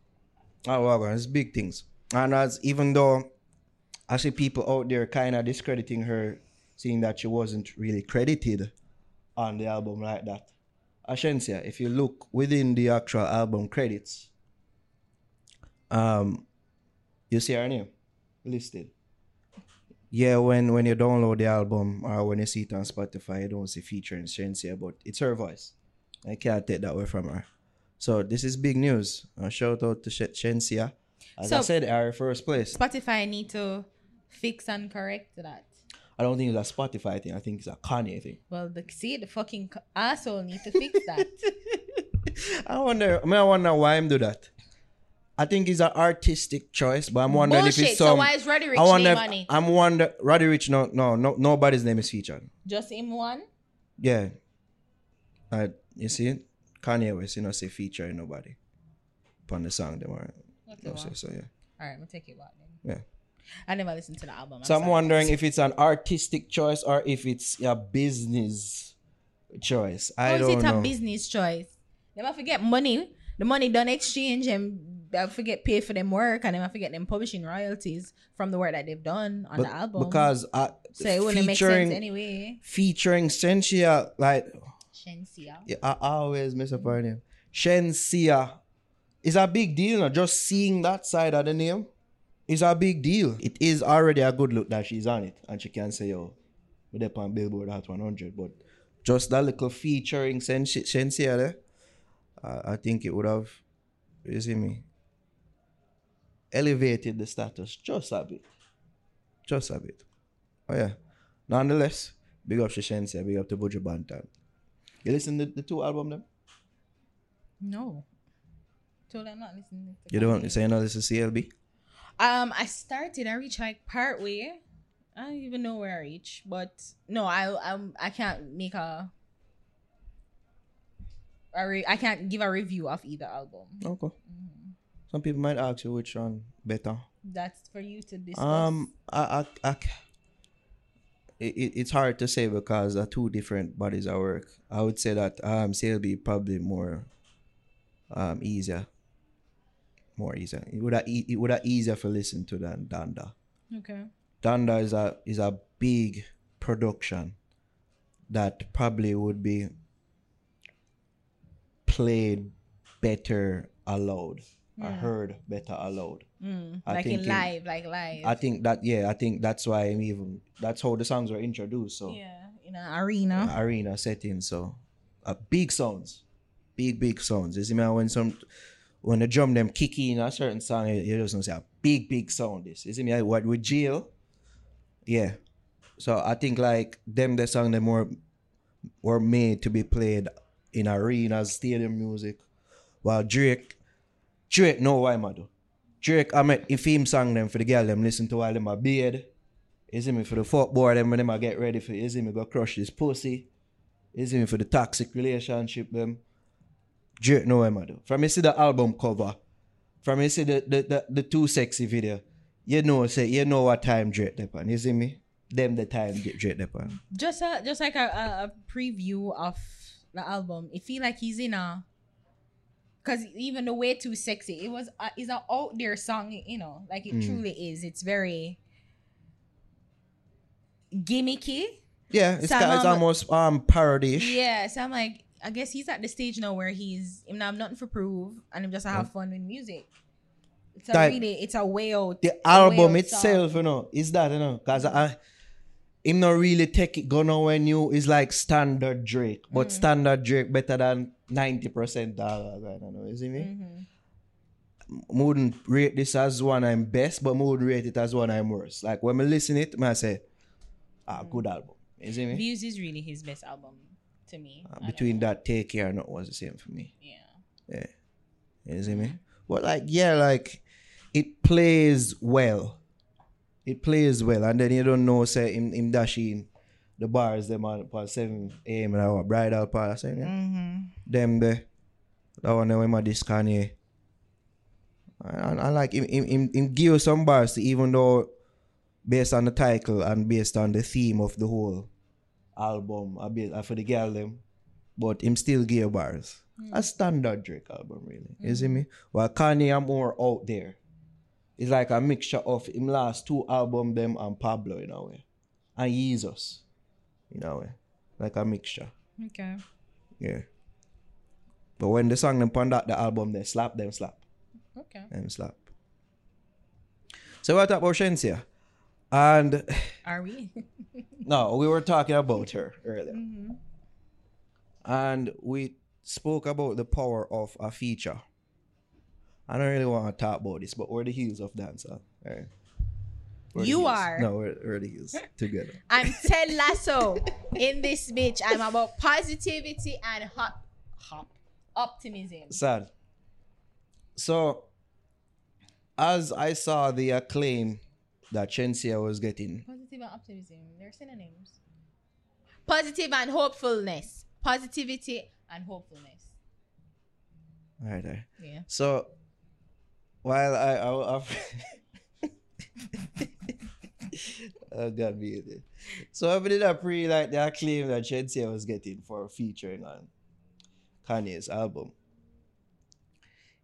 [0.66, 1.85] Oh, wow, it's big things.
[2.14, 3.31] And as even though
[4.09, 6.40] I see people out there kind of discrediting her,
[6.76, 8.72] seeing that she wasn't really credited
[9.37, 10.48] on the album like that.
[11.07, 14.31] Ashensia, if you look within the actual album credits,
[15.90, 16.46] um,
[17.28, 17.88] you see her name
[18.46, 18.88] listed.
[20.09, 23.48] Yeah, when when you download the album or when you see it on Spotify, you
[23.48, 25.74] don't see featuring Shenseea, but it's her voice.
[26.28, 27.44] I can't take that away from her.
[27.98, 29.26] So this is big news.
[29.37, 30.92] A shout out to Sh- Shenseea.
[31.38, 32.76] As I said, our first place.
[32.76, 33.85] Spotify need to
[34.28, 35.64] fix and correct that.
[36.18, 37.35] I don't think it's a Spotify thing.
[37.35, 38.38] I think it's a Kanye thing.
[38.50, 41.26] Well, the see the fucking asshole need to fix that.
[42.66, 43.20] I wonder.
[43.22, 44.50] I mean, I wonder why him do that.
[45.38, 47.90] I think it's an artistic choice, but I'm wondering if Bullshit.
[47.92, 48.06] it's some.
[48.08, 49.14] so why is Roddy Ricch I wonder.
[49.14, 49.46] name if- on it?
[49.48, 50.14] I'm wonder.
[50.20, 50.68] Roddy Ricch.
[50.68, 51.35] No, no, no.
[51.38, 52.48] Nobody's name is featured.
[52.66, 53.42] Just him one.
[53.98, 54.28] Yeah.
[55.50, 56.38] Uh, you see,
[56.81, 58.55] Kanye West, you know, say featuring nobody
[59.46, 59.98] upon the song.
[59.98, 60.33] Them are.
[60.72, 60.96] Okay, No, well.
[60.96, 61.42] so, so yeah.
[61.81, 62.96] All right, we'll take it back then.
[62.96, 63.02] Yeah.
[63.68, 64.59] I never listened to the album.
[64.59, 64.90] I'm So I'm sorry.
[64.90, 68.94] wondering if it's an artistic choice or if it's a business
[69.61, 70.11] choice.
[70.16, 70.78] I How is don't it know.
[70.78, 71.66] a business choice?
[72.16, 73.11] They might forget money.
[73.38, 76.92] The money done exchange and they forget pay for them work and they might forget
[76.92, 80.05] them publishing royalties from the work that they've done on But- the album.
[80.05, 82.59] because uh, so it wouldn't make sense anyway.
[82.62, 84.46] featuring Sensia like
[84.92, 85.57] Shenseea.
[85.66, 87.22] yeah, I, always mess up her name.
[87.52, 88.52] Shenseea
[89.22, 90.00] It's a big deal.
[90.00, 90.09] No?
[90.09, 91.87] Just seeing that side of the name
[92.46, 93.37] is a big deal.
[93.40, 96.35] It is already a good look that she's on it, and she can say, "Yo,
[96.92, 98.50] we're up on Billboard Hot 100." But
[99.05, 101.57] just that little featuring Shenseea there,
[102.42, 103.48] I think it would have,
[104.24, 104.83] you see me,
[106.52, 108.42] elevated the status just a bit,
[109.46, 110.02] just a bit.
[110.68, 110.94] Oh yeah.
[111.48, 112.12] Nonetheless,
[112.46, 114.26] big up to Shenseea, big up to Buju Banton.
[115.05, 116.25] You listen to the two album them?
[117.61, 118.05] No.
[119.11, 119.97] Told I'm not listening.
[120.09, 121.51] To You don't say no, this is CLB?
[122.19, 123.27] Um, I started.
[123.27, 124.53] I reached like part way.
[125.17, 126.73] I don't even know where I reached, but
[127.09, 129.11] no, I I'm, I can't make a.
[131.55, 133.67] re- I can't give a review of either album.
[133.85, 134.09] Okay.
[135.11, 136.97] Some people might ask you which one better.
[137.23, 138.43] That's for you to discuss.
[138.43, 139.77] Um, I, I, I,
[141.38, 144.49] it, it- it's hard to say because they're two different bodies of work.
[144.71, 147.05] I would say that um CLB probably more
[148.11, 148.87] um easier,
[150.16, 150.64] more easier.
[150.73, 153.33] It would have it would have easier for listen to than Donda.
[153.79, 154.05] okay.
[154.42, 156.25] Donda is a is a big
[156.61, 157.35] production
[158.31, 159.68] that probably would be
[161.87, 162.51] played
[163.01, 164.40] better aloud.
[164.80, 166.24] I heard better aloud.
[166.42, 168.24] Mm, I like in think in- live, like live.
[168.24, 171.38] I think that yeah, I think that's why I'm even that's how the songs were
[171.38, 171.98] introduced.
[171.98, 173.54] So yeah, in an arena.
[173.56, 174.40] arena setting.
[174.40, 174.74] So
[175.26, 176.24] uh, big sounds,
[176.74, 177.56] big big sounds.
[177.56, 178.38] You see me when some
[179.02, 182.08] when the drum them kick in a certain song, you, you just say a big
[182.08, 182.64] big sound.
[182.64, 184.08] This you see me what with Jill,
[185.04, 185.35] yeah.
[185.98, 188.08] So I think like them the song them were
[189.02, 190.28] were made to be played
[190.72, 192.38] in arenas, stadium music.
[193.02, 193.76] While Drake,
[194.53, 195.49] Drake know why man do.
[196.03, 198.69] Drake I met if him song them for the girl them listen to while them
[198.69, 199.25] a beard.
[199.99, 202.33] See me for the fuck boy them when them a get ready for see me
[202.33, 203.49] go crush this pussy.
[204.15, 206.19] See me for the toxic relationship them.
[207.19, 208.01] Drake know what I do.
[208.05, 209.35] From you see the album cover,
[210.03, 212.21] from you see the the, the, the too sexy video,
[212.67, 214.71] you know say you know what time Drake depend.
[214.71, 215.19] You see me?
[215.51, 216.99] Them the time Drake depend.
[217.17, 219.57] just a just like a, a, a preview of
[220.12, 220.69] the album.
[220.75, 221.85] It feel like he's in a
[223.05, 226.31] because even the way too sexy, it was a, is an out there song.
[226.47, 227.27] You know, like it Mm.
[227.27, 227.83] truly is.
[227.85, 228.59] It's very
[230.95, 231.65] gimmicky.
[232.11, 234.31] Yeah, it's, Some ca- it's almost um parody-ish.
[234.31, 237.57] Yeah, so I'm like, I guess he's at the stage now where he's him not
[237.57, 239.87] nothing for prove, and him just have fun with music.
[240.75, 242.21] It's a Like, really, it's a way out.
[242.23, 243.57] the album out itself, song.
[243.59, 245.17] you know, is that, you know, because I,
[246.05, 247.91] him not really take it go nowhere new.
[247.91, 249.71] Is like standard Drake, but Mm.
[249.73, 252.64] standard Drake better than 90% dollars.
[252.64, 253.40] I don't know, you see me?
[253.40, 253.87] Mhm.
[254.90, 258.31] I wouldn't rate this as one I'm best, but I would rate it as one
[258.31, 258.85] I'm worst.
[258.85, 260.21] Like when I listen it, I say,
[261.09, 261.77] ah, good album.
[261.99, 262.35] You see me?
[262.37, 263.75] Views is really his best album
[264.31, 264.64] to me.
[264.71, 266.95] Uh, between that, Take Care, and not was the same for me.
[267.01, 267.14] Yeah.
[267.68, 267.87] Yeah.
[268.66, 269.12] You see me?
[269.49, 270.62] But like, yeah, like
[271.14, 272.79] it plays well.
[273.64, 276.49] It plays well, and then you don't know, say him, him dashing
[277.03, 278.95] the bars them on for seven a.m.
[278.95, 280.27] and our bridal party, saying yeah.
[280.27, 280.79] Mm-hmm.
[281.05, 281.61] them the
[282.43, 283.73] that one when my this Kanye.
[285.25, 288.31] And I like him, him, him, him give you some bars, even though
[289.07, 291.88] based on the title and based on the theme of the whole
[292.57, 294.38] album, a bit uh, for the girl them,
[294.97, 296.41] but him still give bars.
[296.73, 298.37] A standard Drake album, really.
[298.38, 298.87] You see me?
[299.11, 300.77] While Kanye I'm more out there.
[301.59, 305.25] It's like a mixture of him last two album them and Pablo in a way.
[305.77, 306.62] And Jesus.
[307.35, 307.71] In a way.
[308.18, 308.88] Like a mixture.
[309.27, 309.57] Okay.
[310.18, 310.40] Yeah.
[311.79, 314.16] But when the song them pon that the album they slap them slap.
[314.79, 315.03] Okay.
[315.11, 315.57] Them slap.
[317.42, 318.42] So what about Shenseea?
[319.11, 319.62] And
[320.07, 320.51] Are we?
[321.21, 323.12] no, we were talking about her earlier.
[323.12, 323.53] Mm-hmm.
[324.85, 328.21] And we spoke about the power of a feature.
[329.49, 331.99] I don't really want to talk about this, but we're the heels of dancer.
[332.25, 332.47] Right?
[333.55, 334.19] We're You are.
[334.19, 334.81] No, we're, we're
[335.37, 335.73] together.
[335.91, 337.17] I'm Ted Lasso
[337.57, 338.41] in this bitch.
[338.45, 340.65] I'm about positivity and hop,
[340.99, 341.33] hop,
[341.77, 342.51] optimism.
[342.51, 342.88] Sad.
[344.17, 344.65] So,
[345.99, 347.81] as I saw the acclaim
[348.33, 350.57] that Shenseea was getting, Positive and optimism.
[350.79, 351.61] They're synonyms.
[352.67, 354.25] Positive and hopefulness.
[354.43, 356.31] Positivity and hopefulness.
[357.83, 358.27] right there.
[358.43, 358.61] Yeah.
[358.67, 359.09] So,
[360.23, 361.23] while I, I, I
[364.72, 365.62] oh God, it.
[366.12, 370.09] So I did a pre like the acclaim that Shenseea was getting for featuring on
[371.09, 371.92] Kanye's album.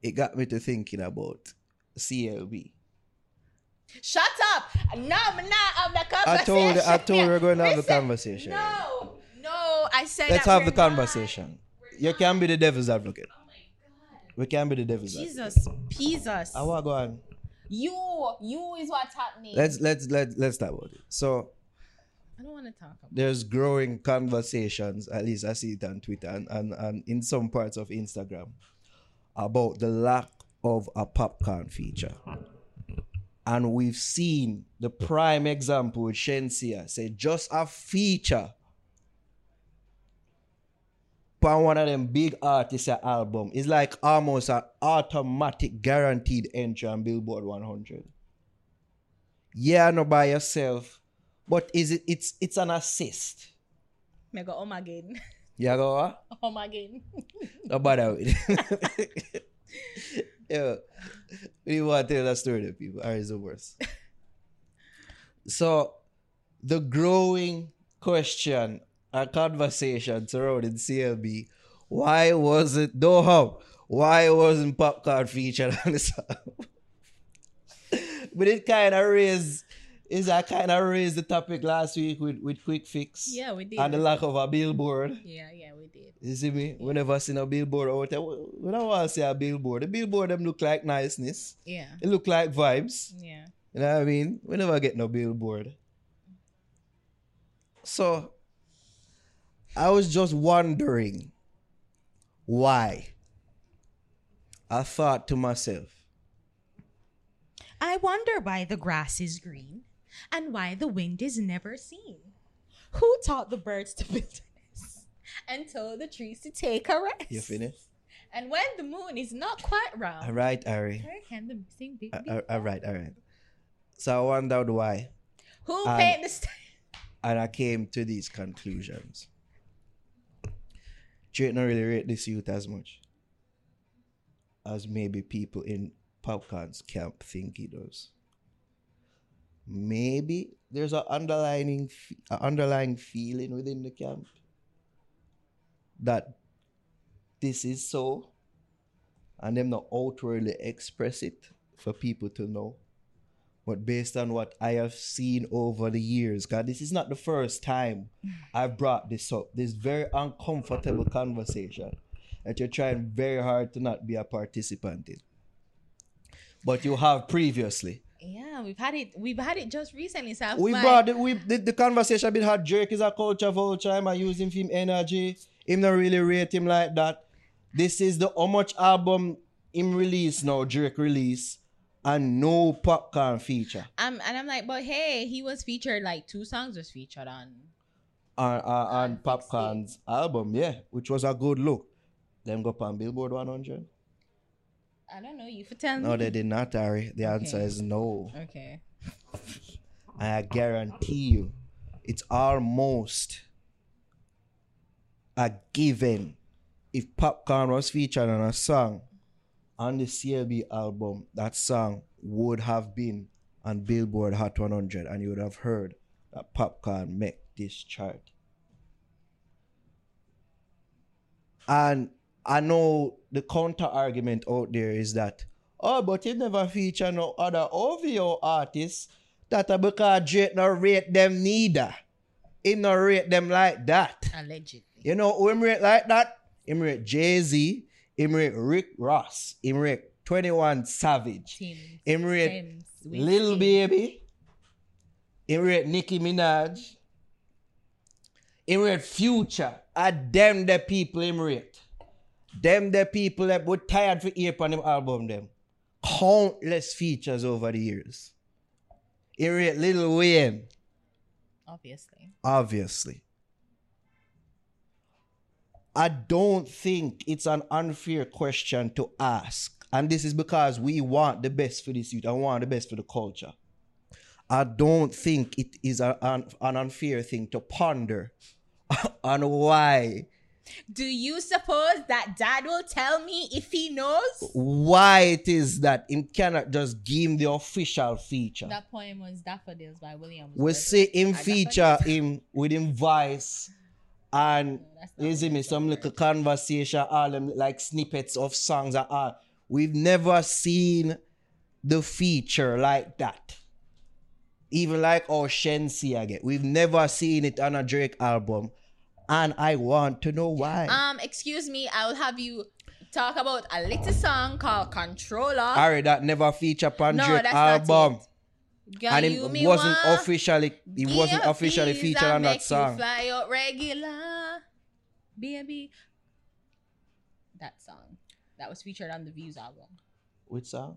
[0.03, 1.53] It got me to thinking about
[1.99, 2.73] CLB.
[4.03, 4.23] Shut
[4.55, 4.69] up!
[4.97, 6.29] No, I'm not of the conversation.
[6.29, 8.51] I told I told you we're going to have the conversation.
[8.51, 10.31] No, no, I said.
[10.31, 11.59] Let's have the conversation.
[11.99, 13.29] You can be the devil's advocate.
[13.33, 13.39] Oh
[14.37, 15.37] we can be the devil's advocate.
[15.37, 16.55] Jesus, Jesus.
[16.55, 17.19] I want to go on.
[17.69, 19.55] You, you is what's happening.
[19.57, 21.01] Let's let's let's let's talk about it.
[21.09, 21.51] So
[22.39, 23.15] I don't want to talk about.
[23.15, 27.49] there's growing conversations, at least I see it on Twitter and, and, and in some
[27.49, 28.51] parts of Instagram,
[29.35, 30.31] about the lack
[30.63, 32.13] of a Popcaan feature.
[33.47, 38.53] And we've seen the prime example with Shenseea say just a feature
[41.45, 47.03] on one of them big artists album is like almost an automatic guaranteed entry on
[47.03, 48.03] Billboard 100.
[49.55, 51.01] Yeah, no by yourself,
[51.47, 52.03] but is it?
[52.07, 53.49] It's it's an assist.
[54.33, 55.21] Me go home again.
[55.61, 56.23] Yeah, go what?
[56.41, 57.03] home again.
[57.65, 59.51] No bother with it.
[60.49, 60.77] yeah,
[61.65, 63.01] we want to tell that story to people.
[63.03, 63.83] Or is the worst?
[65.49, 65.95] so,
[66.63, 71.47] the growing question and conversation surrounding CLB,
[71.89, 73.61] why was it no how?
[73.87, 76.25] Why wasn't Popcaan featured on the song?
[78.35, 79.65] but it kind of raised
[80.11, 83.65] is I kind of raised the topic last week with, with Quick Fix Yeah, we
[83.67, 83.79] did.
[83.79, 85.19] and the lack of a billboard.
[85.23, 86.15] yeah, yeah, we did.
[86.21, 86.77] You see me?
[86.81, 88.21] We never seen a billboard out there.
[88.21, 89.83] We don't want to see a billboard.
[89.83, 91.57] The billboard them look like niceness.
[91.65, 93.13] Yeah, It look like vibes.
[93.19, 93.45] yeah.
[93.75, 94.41] You know what I mean?
[94.45, 95.75] We never get no billboard.
[97.85, 98.33] So
[99.77, 101.33] I was just wondering
[102.47, 103.09] why.
[104.71, 105.89] I thought to myself,
[107.81, 109.83] I wonder why the grass is green
[110.33, 112.17] and why the wind is never seen.
[112.93, 115.07] Who taught the birds to build a nest
[115.47, 117.31] and told the trees to take a rest?
[117.31, 117.85] you finished?
[118.33, 120.99] And when the moon is not quite round, All right, Ari.
[121.03, 122.13] where can the missing baby?
[122.13, 123.15] Uh, uh, all right, all right.
[123.97, 125.11] So I wondered why,
[125.65, 126.51] Who um, paid the st-
[127.25, 129.29] and I came to these conclusions.
[131.33, 133.01] Drake not really rate this youth as much
[134.67, 135.93] as maybe people in
[136.25, 138.11] Popcaan's camp think he does.
[139.67, 141.91] Maybe there's an underlying,
[142.31, 144.27] a underlying feeling within the camp
[146.01, 146.39] that
[147.41, 148.31] this is so,
[149.41, 152.77] and them not outwardly express it for people to know.
[153.69, 157.15] But based on what I have seen over the years, God, this is not the
[157.15, 158.09] first time
[158.55, 159.51] I've brought this up.
[159.55, 161.91] This very uncomfortable conversation
[162.47, 165.19] that you're trying very hard to not be a participant in.
[166.65, 168.03] But you have previously.
[168.23, 169.13] Yeah, we've had it.
[169.15, 170.33] We've had it just recently.
[170.33, 172.65] So We my- brought it, we the, the conversation been had.
[172.65, 173.91] Drake is a culture vulture.
[173.91, 175.37] I'm using him energy.
[175.67, 177.27] Him not really rate him like that.
[177.75, 179.37] This is the how much album
[179.75, 181.59] him release now, Drake release,
[182.09, 183.85] and no Popcaan feature.
[183.99, 187.49] Um, and I'm like, but hey, he was featured like two songs was featured on.
[188.39, 189.23] on, on, on It.
[189.23, 191.87] Popcaan's album, yeah, which was a good look.
[192.45, 193.85] Them go on Billboard 100?
[195.15, 195.47] I don't know.
[195.47, 196.17] You for tell No, me.
[196.17, 197.13] they did not, Harry.
[197.15, 197.67] The answer Okay.
[197.67, 198.31] is no.
[198.45, 198.81] Okay.
[200.19, 201.53] And I guarantee you,
[202.05, 203.41] it's almost
[205.37, 206.37] a given.
[206.93, 209.03] If Popcaan was featured on a song
[209.79, 213.29] on the CLB album, that song would have been
[213.65, 215.95] on Billboard Hot 100, and you would have heard
[216.33, 218.21] that Popcaan make this chart.
[221.69, 222.11] And
[222.45, 225.45] I know the counter argument out there is that,
[225.81, 229.09] oh, but he never feature no other OVO artists.
[229.51, 231.95] That are because Drake not rate them neither.
[232.63, 234.31] He not rate them like that.
[234.37, 234.83] Allegedly.
[235.01, 236.37] You know who him rate like that?
[236.67, 237.88] Him rate Jay-Z,
[238.35, 241.77] rate Rick Ross, rate 21 Savage, Tim.
[242.05, 243.59] him rate Thames, Lil.
[243.59, 244.23] Baby,
[245.49, 246.79] rate Nicki Minaj,
[248.69, 249.75] rate Future.
[249.97, 251.81] Are them the people rate.
[252.61, 255.49] Them the people that were tired for hear on him album them.
[256.05, 258.33] Countless features over the years.
[259.39, 260.65] Rate Lil Wayne,
[261.67, 262.33] Obviously.
[262.43, 263.23] obviously.
[265.99, 269.75] I don't think it's an unfair question to ask.
[269.93, 272.25] And this is because we want the best for this youth.
[272.27, 273.53] I want the best for the culture.
[274.49, 278.33] I don't think it is a- an, an unfair thing to ponder
[279.25, 280.27] on why
[280.93, 284.51] Do you suppose that dad will tell me if he knows?
[284.53, 288.69] why it is that him cannot just give him the official feature.
[288.69, 290.53] That poem was Daffodils by Williams.
[290.57, 293.71] we see him feature him with him voice
[294.33, 294.81] and
[295.19, 299.37] you see me some little conversation all them like snippets of songs and all.
[299.69, 301.17] We've never seen
[301.85, 303.57] the feature like that.
[304.71, 308.71] Even like our Shensi again we've never seen it on a Drake album.
[309.31, 310.87] And I want to know why.
[310.87, 312.65] Um, excuse me, I will have you
[313.13, 315.75] talk about a little song called Controlla.
[315.77, 318.21] Ari that never feature on no, Drake album.
[319.01, 324.63] Girl, and it wasn't officially it wasn't officially featured on that song Fly out regular,
[325.39, 325.91] baby.
[327.61, 328.17] That song
[328.59, 329.87] that was featured on the Views album,
[330.47, 330.97] which song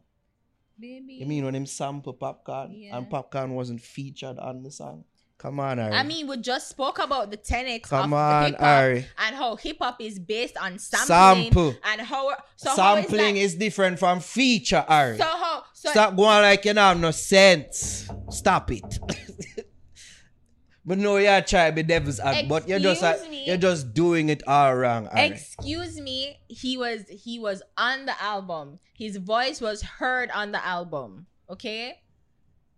[0.79, 1.15] baby.
[1.15, 2.97] You mean when him sample Popcaan Yeah.
[2.97, 5.03] and Popcaan wasn't featured on the song?
[5.41, 5.91] Come on, Ari.
[5.91, 9.05] I mean, we just spoke about the tenets Come of on, hip hop Ari.
[9.25, 11.75] and how hip hop is based on sampling Sample.
[11.83, 15.17] and how so how is sampling is different from feature, Ari.
[15.17, 18.07] so how so Stop going like you don't have no sense.
[18.29, 18.99] Stop it.
[20.85, 24.43] but no, you're trying to be devil's advocate, but you're just you're just doing it
[24.45, 25.29] all wrong, Ari.
[25.29, 28.77] Excuse me, he was he was on the album.
[28.93, 31.25] His voice was heard on the album.
[31.49, 31.95] Okay?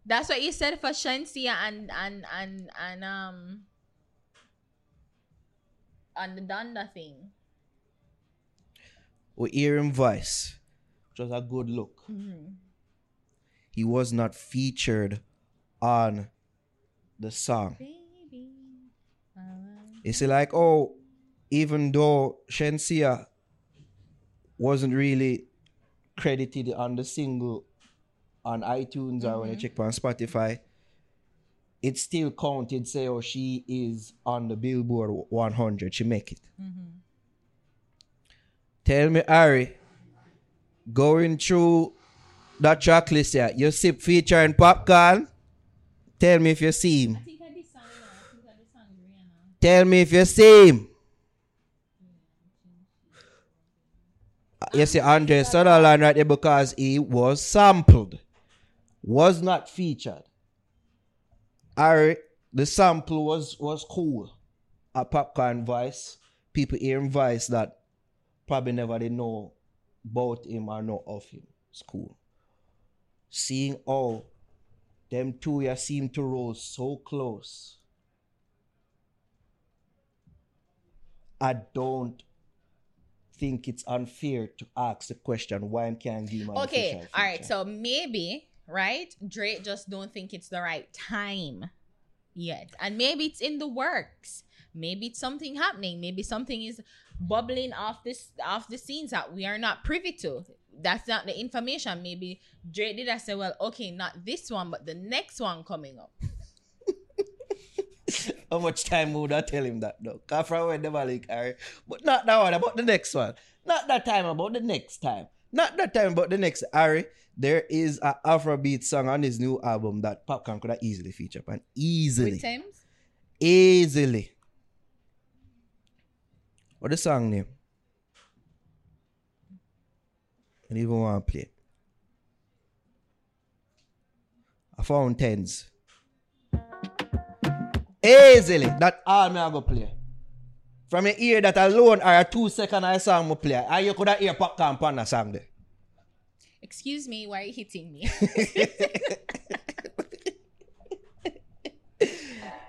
[0.05, 3.61] That's what you said for Shenseea and and and and um
[6.15, 7.31] on the Donda thing.
[9.35, 10.55] we hear him voice,
[11.09, 12.03] which was a good look.
[13.71, 15.21] He was not featured
[15.81, 16.27] on
[17.19, 17.75] the song.
[17.79, 18.49] Baby,
[19.35, 19.41] I
[20.03, 20.95] You see, like, oh,
[21.49, 23.25] even though Shenseea
[24.57, 25.47] wasn't really
[26.17, 27.65] credited on the single
[28.45, 29.61] on iTunes or when you mm-hmm.
[29.61, 30.59] check on Spotify,
[31.81, 35.93] it still counted, say, oh, she is on the Billboard 100.
[35.93, 36.39] She make it.
[36.61, 36.89] Mm-hmm.
[38.85, 39.77] Tell me, Ari,
[40.91, 41.93] going through
[42.59, 45.27] that track list here, you sip featuring Popcaan.
[46.19, 47.17] Tell me if you see him.
[47.17, 48.07] I think I did song, you know.
[48.07, 49.59] I think I did song Rihanna.
[49.61, 50.87] Tell me if you see him.
[54.73, 58.19] You see Andrae Sutherland right there because he was sampled,
[59.03, 60.23] was not featured.
[61.77, 62.17] Ari,
[62.53, 64.33] the sample was was cool.
[64.95, 66.17] A Popcaan voice.
[66.53, 67.79] People hearing voice that
[68.47, 69.53] probably never they know
[70.05, 71.43] about him or know of him.
[71.71, 72.15] It's cool.
[73.29, 74.27] Seeing all
[75.09, 77.77] them two ya seem to roll so close.
[81.41, 82.23] I don't
[83.35, 87.43] think it's unfair to ask the question why I can't give an Okay, all right.
[87.43, 89.15] So maybe, right?
[89.27, 91.69] Drake just don't think it's the right time
[92.33, 94.43] yet, and maybe it's in the works.
[94.75, 96.01] Maybe it's something happening.
[96.01, 96.81] Maybe something is
[97.19, 100.43] bubbling off this off the scenes that we are not privy to.
[100.81, 102.01] That's not the information.
[102.01, 105.99] Maybe Drake did I say, well, okay, not this one, but the next one coming
[105.99, 106.11] up.
[108.51, 110.21] How much time would I tell him that though?
[110.27, 111.55] Cause from when like Harry.
[111.87, 113.35] But not that one, about the next one.
[113.65, 115.27] Not that time, about the next time.
[115.51, 117.05] Not that time, about the next Harry.
[117.35, 121.43] There is a Afrobeat song on his new album that Popcaan could have easily featured
[121.47, 122.41] and easily.
[123.39, 124.31] Easily.
[126.79, 127.47] What the song name?
[130.63, 131.49] I don't even want to play.
[134.77, 135.69] I found tens.
[138.03, 138.65] Easily.
[138.79, 139.91] That all me I go play.
[140.89, 143.55] From your ear that alone are a two second I song me play.
[143.55, 145.47] And you could have hear Popcaan on the song there.
[146.63, 148.09] Excuse me, why are you hitting me?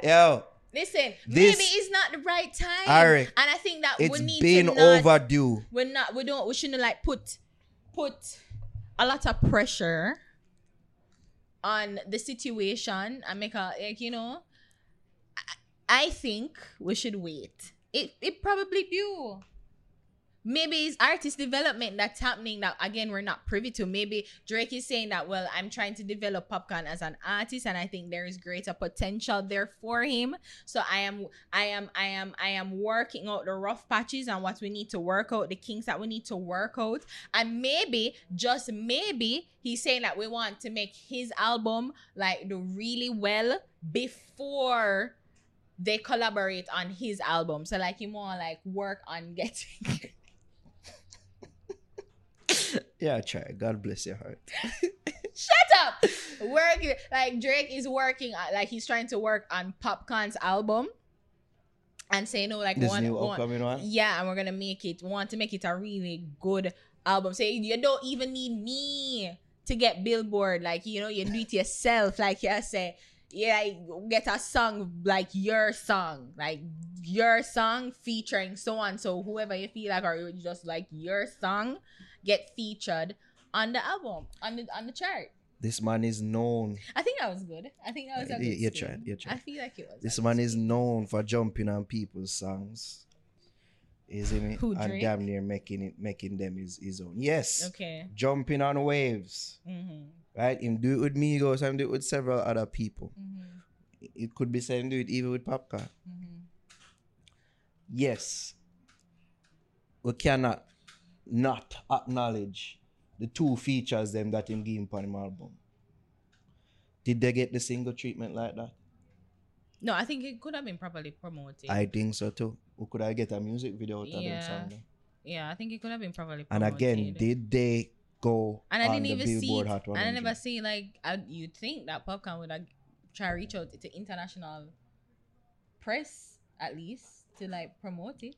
[0.03, 2.89] Yo, Listen, This- maybe it's not the right time.
[2.89, 5.65] Ari, and I think that we need been to not, overdue.
[5.71, 7.39] we're not we don't we shouldn't like put
[7.93, 8.39] put
[8.99, 10.19] a lot of pressure
[11.63, 14.43] on the situation and make a like you know
[15.39, 15.43] I,
[15.89, 19.39] I think we should wait it it probably do
[20.45, 23.87] maybe it's artist development that's happening that again we're not privy to.
[23.87, 27.77] Maybe drake is saying that well i'm trying to develop Popcaan as an artist and
[27.79, 30.37] i think there is greater potential there for him.
[30.65, 34.43] So i am i am i am i am working out the rough patches and
[34.43, 37.05] what we need to work out the kinks that we need to work out.
[37.33, 42.59] And maybe just maybe he's saying that we want to make his album like do
[42.59, 43.59] really well
[43.93, 45.15] before
[45.79, 47.65] they collaborate on his album.
[47.67, 50.13] So like you more like work on getting
[53.01, 53.53] Yeah, try.
[53.57, 54.41] God bless your heart.
[55.35, 56.05] Shut up.
[56.49, 60.89] Work like Drake is working uh, like he's trying to work on Popcaan's album
[62.11, 63.81] and say no like This one, new upcoming one.
[63.83, 66.73] yeah, and we're gonna make it want to make it a really good
[67.05, 67.35] album.
[67.35, 70.63] Say you don't even need me to get Billboard.
[70.63, 72.19] Like you know, you do it yourself.
[72.21, 72.97] Like you say,
[73.31, 73.69] yeah,
[74.09, 76.61] get a song like your song, like
[77.03, 78.99] your song featuring so on.
[78.99, 81.79] So whoever you feel like, or you just like your song,
[82.25, 83.15] get featured
[83.53, 85.31] on the album on the on the chart.
[85.61, 86.79] This man is known.
[86.95, 87.71] I think that was good.
[87.87, 88.89] I think that was a good you- you spin.
[88.89, 89.33] tried, you tried.
[89.35, 90.03] I feel like it was.
[90.03, 93.07] This man is known for jumping on people's songs.
[94.07, 94.43] Is it?
[94.61, 95.01] Who, and Drake?
[95.01, 97.15] damn near making it making them his, his own.
[97.17, 97.65] Yes.
[97.69, 98.11] Okay.
[98.15, 99.59] Jumping on waves.
[99.67, 100.03] Mm-hmm.
[100.37, 100.61] Right?
[100.61, 103.13] Him do it with Migos and do it with several other people.
[103.19, 104.07] Mm-hmm.
[104.15, 105.89] It could be same do it even with Popcaan.
[106.07, 106.41] Mm-hmm.
[107.95, 108.55] Yes.
[110.03, 110.67] We cannot
[111.27, 112.79] not acknowledge
[113.19, 115.51] the two features them that him give on him album.
[117.05, 118.73] Did they get the single treatment like that?
[119.81, 121.69] No, I think it could have been properly promoted.
[121.69, 122.57] I think so too.
[122.77, 124.69] Or could I get a music video out of them Yeah.
[125.25, 128.87] yeah, I think it could have been properly And again, did they go and I
[128.87, 129.71] on didn't the even see Billboard it.
[129.71, 132.63] Hot And I never see like I, you'd think that Popcaan would have
[133.15, 134.69] try to reach out to international
[135.81, 138.37] press at least to like promote it.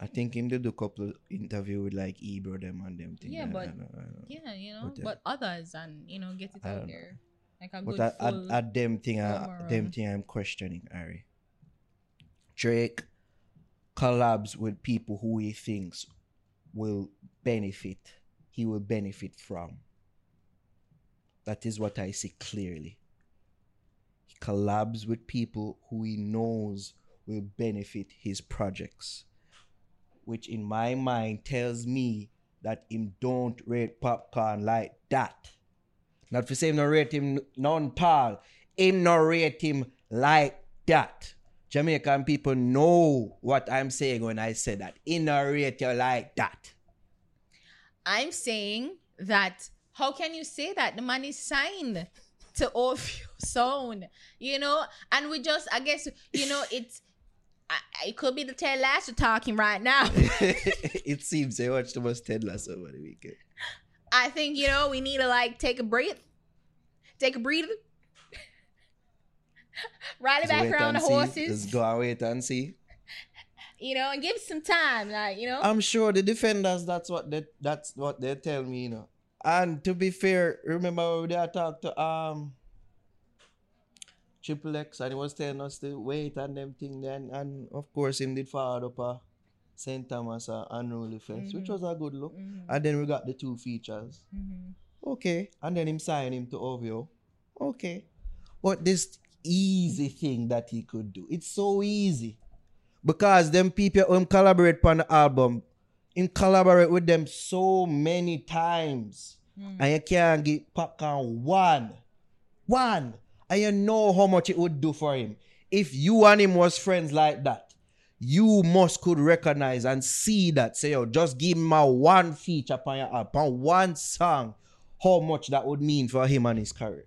[0.00, 3.32] I think him did a couple of interview with like Ebro them and them thing.
[3.32, 4.24] Yeah, I but- know, I know.
[4.26, 7.18] Yeah, you know, But, uh, but others and you know get it out there
[7.60, 11.24] like a But good at, at, at them thing, I, them thing I'm questioning, Ari.
[12.56, 13.02] Drake
[13.94, 16.06] collabs with people who he thinks
[16.74, 17.10] will
[17.44, 18.14] benefit.
[18.50, 19.78] He will benefit from.
[21.44, 22.98] That is what I see clearly.
[24.26, 26.94] He collabs with people who he knows
[27.26, 29.24] will benefit his projects.
[30.24, 32.30] Which in my mind tells me
[32.62, 35.50] that him don't rate Popcaan like that.
[36.30, 38.40] Not for saying no rate him non Paul.
[38.76, 41.34] Him no rate him like that.
[41.68, 44.96] Jamaican people know what I'm saying when I say that.
[45.04, 46.72] He no rate you like that.
[48.04, 52.06] I'm saying that how can you say that the man is signed
[52.56, 52.98] to OVO
[53.38, 54.08] Sound,
[54.38, 54.84] you know?
[55.10, 57.02] And we just, I guess, you know, it's.
[57.72, 60.08] I- It could be the Ted Lasso talking right now.
[60.14, 63.34] it seems they watched too much Ted Lasso over the weekend.
[64.12, 66.18] I think you know we need to like take a breath,
[67.18, 67.68] take a breather,
[70.20, 71.12] ride it back around the see.
[71.12, 72.74] horses, Let's go and wait and see.
[73.78, 75.60] you know, and give it some time, like you know.
[75.62, 76.84] I'm sure the defenders.
[76.84, 77.44] That's what they.
[77.60, 78.84] That's what they tell me.
[78.84, 79.08] You know.
[79.44, 82.52] And to be fair, remember when they talked to um
[84.42, 87.92] Triple X and he was telling us to wait and them thing then and of
[87.92, 89.20] course him did forward up a
[89.74, 90.08] St.
[90.08, 91.72] Thomas uh, unruly fest, which Mhm.
[91.72, 92.36] was a good look.
[92.36, 94.20] Mhm, And then we got the two features.
[94.34, 94.74] mhm.
[95.04, 95.50] Okay.
[95.62, 97.08] And then him sign him to OVO.
[97.60, 98.04] Okay.
[98.62, 101.26] But this easy thing that he could do.
[101.30, 102.36] It's so easy.
[103.04, 105.62] Because them people who him collaborate on the album,
[106.14, 109.38] him collaborate with them so many times.
[109.58, 109.76] Mm.
[109.80, 111.94] And you can't get Popcaan one.
[112.66, 113.14] One.
[113.52, 115.36] And you know how much it would do for him.
[115.70, 117.74] If you and him was friends like that,
[118.18, 120.74] you must could recognize and see that.
[120.74, 124.54] Say, yo, just give him a one feature upon your upon one song,
[125.02, 127.04] how much that would mean for him and his career.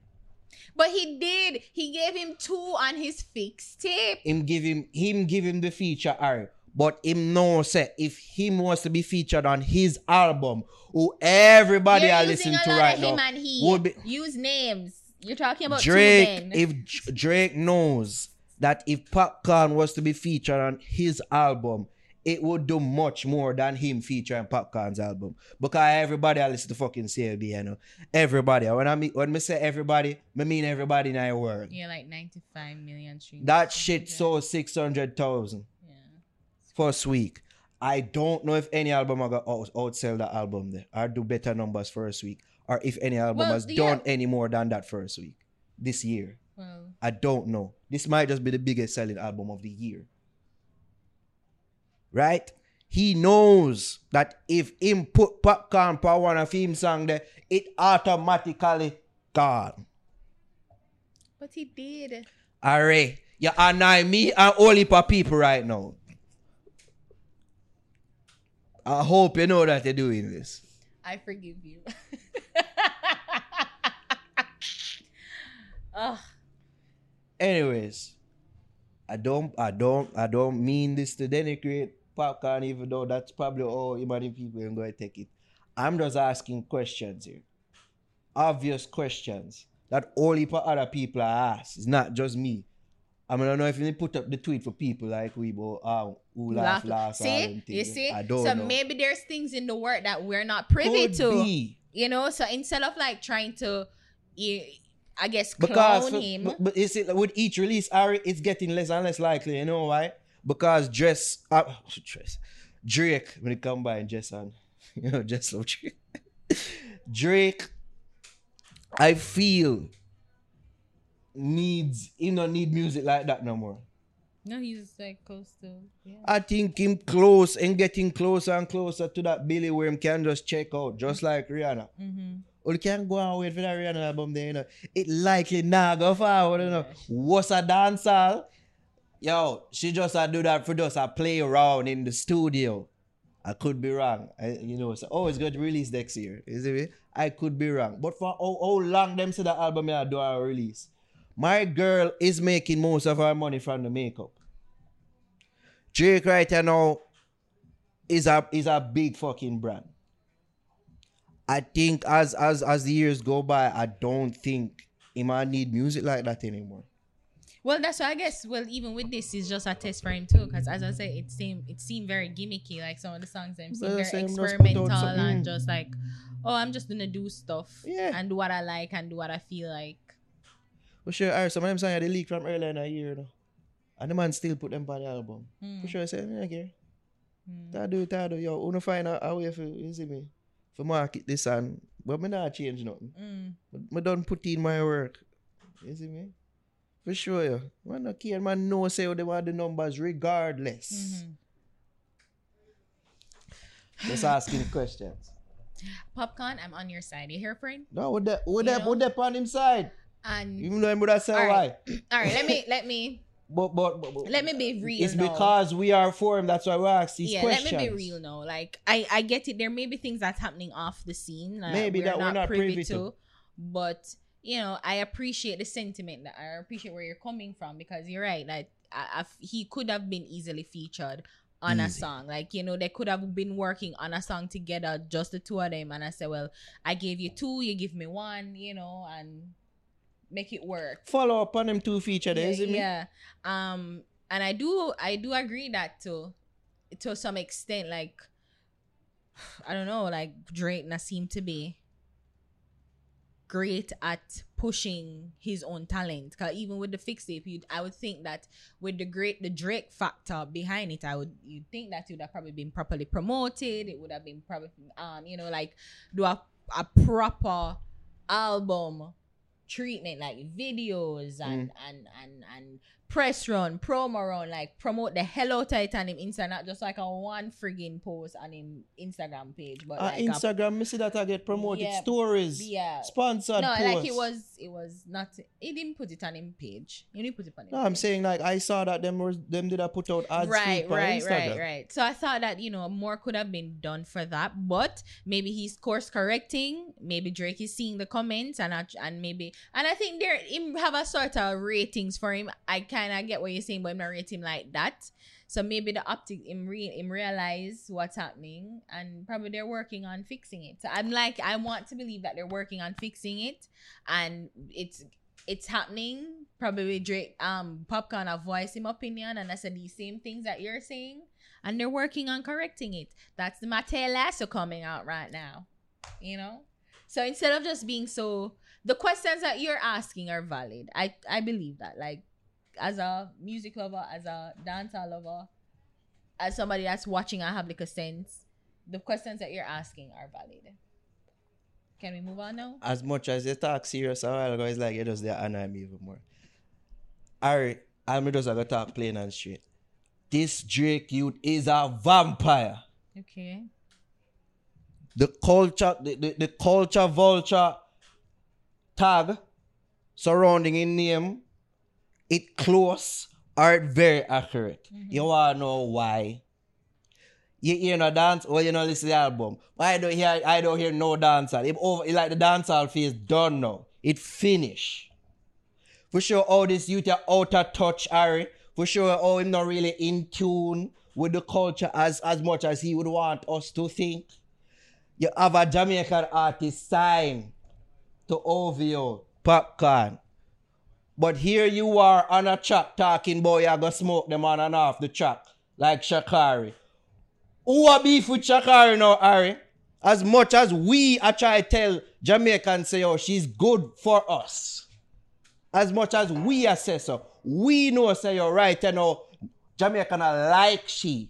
[0.75, 1.63] But he did.
[1.73, 4.19] He gave him two on his FixTape.
[4.23, 6.49] Him give him him give him the feature Harry.
[6.75, 12.05] But him know say if him wants to be featured on his album, who everybody
[12.05, 13.61] You're are listening to right now, and he.
[13.63, 15.01] would be Use names.
[15.25, 20.13] You're talking about Drake, two if J- Drake knows that if Popcaan was to be
[20.13, 21.87] featured on his album,
[22.23, 25.35] it would do much more than him featuring Popcaan's album.
[25.61, 27.77] Because everybody I listen to fucking CLB, you know.
[28.13, 28.67] Everybody.
[28.67, 31.71] When I mean when me say everybody, I mean everybody in our world.
[31.71, 33.45] yeah, like 95 million streams.
[33.45, 34.15] That shit Yeah.
[34.15, 35.93] sold six hundred thousand Yeah.
[36.75, 37.41] first week.
[37.81, 41.23] I don't know if any album I gonna out- outsell that album there or do
[41.23, 42.39] better numbers first week.
[42.67, 43.75] Or if any album Well, has yeah.
[43.75, 45.35] done any more than that first week
[45.77, 46.37] this year.
[46.55, 47.73] Well, I don't know.
[47.89, 50.05] This might just be the biggest selling album of the year.
[52.11, 52.49] Right?
[52.87, 58.97] He knows that if him put Popcaan for one of him song there, it automatically
[59.33, 59.85] gone.
[61.39, 62.25] but he did.
[62.65, 63.19] Alright.
[63.37, 65.93] You annoy me and all heap of people right now.
[68.85, 70.61] I hope you know that you're doing this.
[71.05, 71.81] I forgive you.
[75.95, 76.17] Ugh.
[77.39, 78.13] Anyways,
[79.07, 83.63] I don't, I don't, I don't mean this to denigrate Popcaan, even though that's probably
[83.63, 85.27] all many people are going to take it.
[85.77, 87.41] I'm just asking questions here,
[88.35, 91.77] obvious questions that only of other people are asked.
[91.77, 92.63] It's not just me.
[93.27, 95.51] I mean, I don't know if you put up the tweet for people like we,
[95.51, 97.91] but uh, who laugh, all See, you things.
[97.93, 98.11] see.
[98.11, 98.65] I don't so know.
[98.65, 101.31] maybe there's things in the work that we're not privy Could to.
[101.43, 101.77] be.
[101.91, 103.87] You know, so instead of like trying to,
[105.17, 106.43] I guess, Because for- him.
[106.43, 109.57] but, but you see, with each release, Ari, it's getting less and less likely.
[109.57, 110.11] You know why?
[110.45, 111.63] Because dress, uh,
[112.03, 112.37] dress,
[112.85, 114.51] Drake when it come by and just on,
[114.93, 115.95] you know, just love Drake.
[117.11, 117.67] Drake,
[118.99, 119.87] I feel
[121.35, 123.79] needs he don't need music like that no more.
[124.45, 125.71] no, he's like close to.
[126.03, 126.17] Yeah.
[126.25, 130.23] I think him close and getting closer and closer to that Billy where him can
[130.23, 131.87] just check out, just like Rihanna.
[131.99, 132.35] Mm-hmm.
[132.63, 134.65] Or you can go and wait for that Rihanna album there, you know.
[134.93, 136.85] It likely not go forward, you know.
[137.07, 138.45] What's a dancehall?
[139.19, 142.87] Yo, she just a do that for just a play around in the studio.
[143.43, 144.29] I could be wrong.
[144.39, 146.43] I, you know, so, oh, it's going to release next year.
[146.47, 146.91] Is it?
[147.15, 147.97] I could be wrong.
[147.99, 150.89] But for how, how long them say the album I do I release?
[151.35, 154.31] My girl is making most of her money from the makeup.
[155.93, 156.99] Drake right now
[158.07, 159.85] is a is a big fucking brand.
[161.47, 165.73] I think as as as the years go by, I don't think he might need
[165.73, 166.83] music like that anymore.
[167.63, 168.45] Well, that's why I guess.
[168.45, 171.17] Well, even with this, it's just a test for him too, because as I say,
[171.17, 172.79] it seemed it seemed very gimmicky.
[172.81, 175.43] Like some of the songs, them seem Well, very same, just put out experimental and
[175.43, 175.87] just like,
[176.43, 178.11] oh, I'm just gonna do stuff Yeah.
[178.13, 179.97] and do what I like and do what I feel like.
[181.05, 183.27] For sure, alright, some of them songs they leaked from earlier in the year, though.
[183.99, 185.45] And the man still put them on the album.
[185.63, 186.71] Mm, For sure, I said, yeah, care.
[187.49, 187.71] mm.
[187.71, 188.35] That do it, that do.
[188.37, 190.25] Yo, wanna find a, a way for, you see me,
[190.75, 193.13] for market this and, but me not change nothing.
[193.17, 193.53] Mm.
[193.91, 195.19] Me done put in my work.
[195.85, 196.29] You see me?
[197.05, 197.59] For sure, yeah.
[197.85, 200.91] Man, no care, man know say they want the numbers regardless.
[200.91, 201.29] Mm-hmm.
[204.09, 205.31] Just asking questions.
[206.17, 207.31] Popcaan, I'm on your side.
[207.31, 207.85] You hear, friend?
[207.91, 209.91] No, what that what that what that on him side?
[210.27, 211.75] And Even though have said All right.
[211.87, 211.93] why.
[212.11, 215.03] all right, let me let me But, but, but, but let me be real.
[215.03, 215.27] it's now.
[215.31, 217.71] because we are for him, that's why we ask these yeah, questions.
[217.71, 218.43] let me be real now.
[218.43, 219.59] Like I, I get it.
[219.59, 221.61] There may be things that's happening off the scene.
[221.61, 223.13] Like, Maybe we're that we're not, not privy, privy to, to.
[223.55, 226.23] But you know, I appreciate the sentiment.
[226.23, 228.47] That I appreciate where you're coming from because you're right.
[228.47, 231.21] Like I, I, he could have been easily featured
[231.61, 232.25] on a song.
[232.25, 235.61] Like you know, they could have been working on a song together, just the two
[235.61, 235.91] of them.
[235.91, 236.49] And I said, well,
[236.83, 238.55] I gave you two, you give me one.
[238.55, 239.53] You know, and
[240.35, 243.05] make it work Follow up on them two feature there, yeah, yeah.
[243.43, 246.33] Um, and I do, I do agree that to,
[246.99, 248.21] to some extent, like,
[249.67, 251.77] I don't know, like Drake seem to be
[253.47, 256.37] great at pushing his own talent.
[256.37, 258.47] Cause even with the FixTape, you I would think that
[258.81, 262.21] with the great the Drake factor behind it, I would you think that it would
[262.21, 263.87] have probably been properly promoted.
[263.87, 265.75] It would have been probably um, you know, like
[266.13, 266.41] do a
[266.75, 267.77] a proper
[268.27, 269.13] album
[269.67, 275.53] treatment like videos and and and and press run promo run like promote the hell
[275.53, 278.83] out of it on him Insta not just like a one friggin post on him
[278.99, 281.83] Instagram page but Uh, like a- Instagram, me see that I get promoted.
[281.85, 283.01] Yeah, stories, yeah.
[283.03, 283.83] Sponsored no posts.
[283.95, 285.27] like it was it was not
[285.59, 287.05] he didn't put it on him page.
[287.13, 289.37] He didn't put it on him No, I'm saying like I saw that them was
[289.49, 291.29] them did I put out ads right right Instagram.
[291.29, 291.91] right right.
[291.93, 295.51] So i thought that you know more could have been done for that but maybe
[295.51, 296.91] he's course correcting.
[296.99, 300.75] Maybe drake is seeing the comments and I- and maybe and i think there him
[300.75, 303.89] have a sort of ratings for him i kind of get what you're saying but
[303.89, 305.09] i'm not him like that
[305.47, 310.23] so maybe the optic him, re- him realize what's happening and probably they're working on
[310.23, 313.67] fixing it so i'm like i want to believe that they're working on fixing it
[314.07, 315.05] and it's
[315.47, 316.45] it's happening.
[316.59, 320.61] Probably Drake, um, Popcaan have voiced him opinion, and I said these same things that
[320.61, 321.21] you're saying,
[321.63, 323.09] and they're working on correcting it.
[323.37, 325.67] That's the Mateo Lasso coming out right now,
[326.19, 326.61] you know.
[327.07, 328.53] So instead of just being so,
[328.85, 330.89] the questions that you're asking are valid.
[330.95, 331.97] I I believe that.
[331.97, 332.21] Like,
[332.79, 335.47] as a music lover, as a dancer lover,
[336.39, 338.39] as somebody that's watching, I have like a sense.
[338.87, 340.73] The questions that you're asking are valid.
[341.99, 342.75] Can we move on now?
[342.81, 345.67] As much as you talk serious a while ago, it's like it just they annoy
[345.67, 346.19] me even more.
[347.43, 349.61] Alright, I'm just gonna talk plain and straight.
[350.29, 352.79] This Drake youth is a vampire.
[353.17, 353.63] Okay.
[355.15, 357.75] the culture, the, the, the culture vulture
[358.95, 359.37] tag
[360.15, 361.41] surrounding in name,
[362.29, 363.27] it close
[363.57, 364.87] or it very accurate.
[364.93, 365.11] Mm-hmm.
[365.11, 366.41] You wanna know why?
[367.61, 369.57] You hear no dance or you know listen to the album.
[369.79, 371.61] I don't hear I don't hear no dancer.
[371.63, 373.87] It over it like the dancehall phase done now.
[374.03, 375.09] It finish.
[376.11, 378.47] For sure all this youth are out of touch, Harry.
[378.75, 382.81] For sure all him not really in tune with the culture as as much as
[382.81, 384.25] he would want us to think
[385.17, 387.51] you have a Jamaican artist sign
[388.27, 390.19] to OVO, Popcaan.
[391.17, 394.75] But here you are on a track talking boy, I go smoke them on and
[394.75, 395.45] off the track
[395.77, 396.73] like Sha'Carri.
[397.65, 399.57] Who a beef with Sha'Carri now, Harry?
[400.03, 404.87] As much as we are try tell Jamaicans say, oh, she's good for us.
[405.73, 409.23] As much as we assess her, we know say you're right, you know,
[409.77, 411.29] Jamaican like she.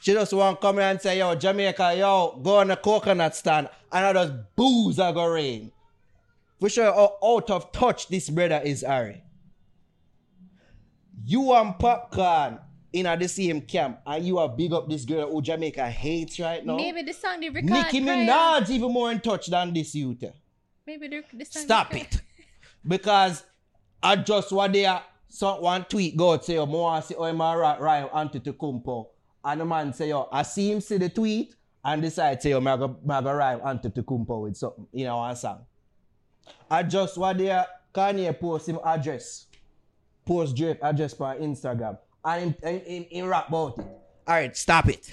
[0.00, 3.68] She just want come here and say, yo, Jamaica, yo, go on a coconut stand
[3.92, 5.72] and I just booze are go rain.
[6.58, 9.22] For sure, how out of touch this brother is, Harry.
[11.24, 12.60] You and Popcaan
[12.92, 16.38] in at the same camp and you are big up this girl who Jamaica hates
[16.38, 16.76] right now.
[16.76, 17.70] Maybe the song they record.
[17.70, 20.24] Nicki Minaj even more in touch than this youth.
[20.86, 22.20] Maybe the, the song Stop it.
[22.86, 23.42] Because
[24.00, 27.32] I just what they are so one tweet go out say, oh, more see oh,
[27.32, 29.08] my rhyme Antetokounmpo.
[29.44, 31.54] And the man say, yo, I see him see the tweet
[31.84, 35.66] and decide say, yo, I'm going to rhyme Antetokounmpo with something, you know, one song.
[36.70, 39.46] I just what they are, Kanye post him address.
[40.24, 41.98] Post Drake address on Instagram.
[42.24, 43.84] And him, him, him, him rap about it.
[44.26, 45.08] All right, stop it.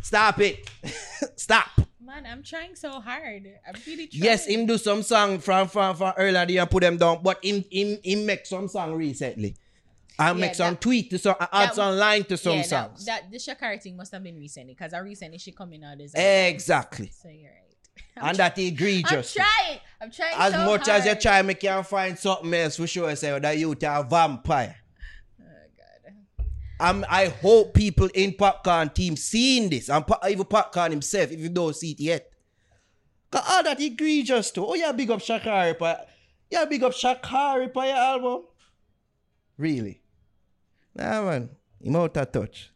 [0.00, 0.70] Stop it.
[1.36, 1.68] stop.
[2.00, 3.50] Man, I'm trying so hard.
[3.66, 4.22] I'm really trying.
[4.22, 7.64] Yes, him do some song from from, from earlier and put them down, but him
[7.70, 9.56] him him make some song recently.
[10.18, 12.62] I make some that- tweet to some I add that- some line to some yeah,
[12.62, 13.04] songs.
[13.04, 16.00] That, that the Sha'Carri thing must have been recently because I recently she coming out
[16.00, 17.12] as exactly.
[17.22, 17.67] So you're right.
[18.16, 19.36] And that egregious.
[19.38, 19.80] I'm trying.
[20.00, 20.34] I'm trying.
[20.36, 21.20] As so much as you hard.
[21.20, 23.14] try, me can't find something else for sure.
[23.16, 24.76] Say that you are a vampire.
[25.40, 25.44] Oh
[26.80, 26.90] God.
[26.90, 31.38] Um, I hope people in Popcaan team seeing this, and po- even Popcaan himself, if
[31.38, 32.30] you don't see it yet.
[33.30, 34.66] Cause all that egregious too.
[34.66, 36.08] Oh yeah, big up Sha'Carri, but
[36.50, 38.42] Yeah, big up Sha'Carri for your album.
[39.58, 40.00] Really?
[40.94, 41.50] Nah, man.
[41.80, 42.70] Him out of touch.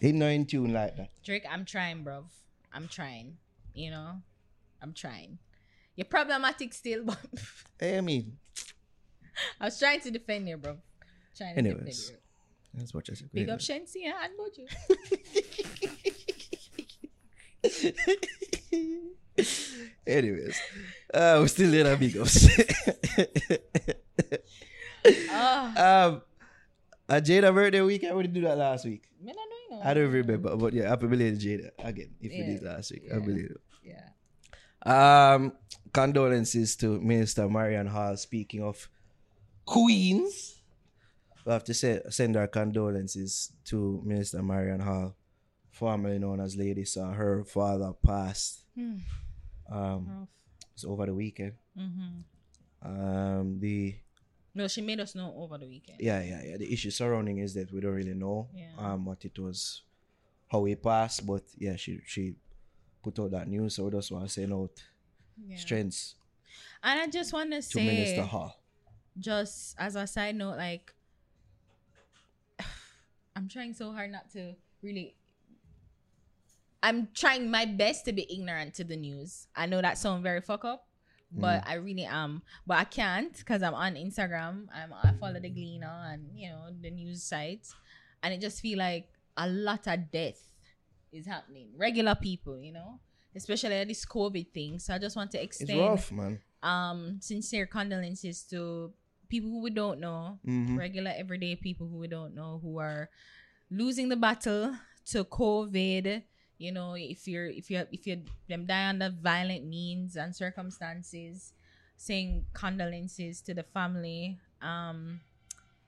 [0.00, 1.10] He not in tune like that.
[1.24, 2.24] Drake, I'm trying, bro.
[2.72, 3.36] I'm trying.
[3.74, 4.22] You know,
[4.82, 5.38] I'm trying.
[5.96, 7.18] You're problematic still, but
[7.82, 8.38] I mean,
[9.60, 10.78] I was trying to defend you, bro.
[11.36, 12.78] Trying to Anyways, defend you.
[12.80, 13.30] that's what I said.
[13.32, 14.64] Big up Shenseea and Bojo.
[20.06, 20.58] Anyways,
[21.14, 22.48] uh, we still in a big ups.
[25.30, 26.22] Ah, um,
[27.08, 29.04] a Jada birthday week, I already do that last week.
[29.22, 29.80] I know you know.
[29.84, 32.10] I don't remember, but yeah, happy belated Jada again.
[32.20, 33.60] If we Yeah, did last week, I believe it.
[33.84, 34.08] Yeah.
[34.84, 35.52] Um,
[35.92, 38.16] condolences to Minister Marion Hall.
[38.16, 38.88] Speaking of
[39.64, 40.56] queens,
[41.44, 45.14] we have to say, send our condolences to Minister Marion Hall,
[45.70, 47.12] formerly known as Lady Saw.
[47.12, 48.64] Her father passed.
[48.74, 48.96] Hmm.
[49.70, 50.28] Um,
[50.74, 51.52] it's over the weekend.
[51.78, 52.88] Mm-hmm.
[52.88, 53.96] Um, the
[54.54, 55.98] No, she made us know over the weekend.
[56.00, 56.56] yeah, yeah, yeah.
[56.56, 58.70] The issue surrounding is that we don't really know Yeah.
[58.78, 59.82] um what it was,
[60.48, 62.34] how he passed, but yeah, she she
[63.02, 64.82] put out that news, so just want to send out
[65.36, 65.56] Yeah.
[65.56, 66.14] strengths
[66.82, 68.54] And I just want to to Minister say,
[69.18, 70.94] just as a side note, like,
[73.36, 75.14] I'm trying so hard not to really.
[76.80, 79.48] I'm trying my best to be ignorant to the news.
[79.56, 80.86] I know that sounds very fuck up,
[81.36, 81.40] mm.
[81.40, 82.42] but I really am.
[82.64, 84.68] But I can't because I'm on Instagram.
[84.72, 87.74] I'm I follow the Gleaner and you know the news sites,
[88.22, 90.47] and it just feel like a lot of death
[91.12, 91.68] is happening.
[91.76, 93.00] Regular people, you know,
[93.34, 94.78] especially this COVID thing.
[94.78, 96.40] So I just want to extend It's rough, man.
[96.62, 98.92] um sincere condolences to
[99.28, 100.76] people who we don't know Mhm.
[100.76, 103.10] regular everyday people who we don't know who are
[103.70, 106.24] losing the battle to covid
[106.56, 111.52] you know if you're if you're if you're them die under violent means and circumstances
[111.96, 115.20] saying condolences to the family um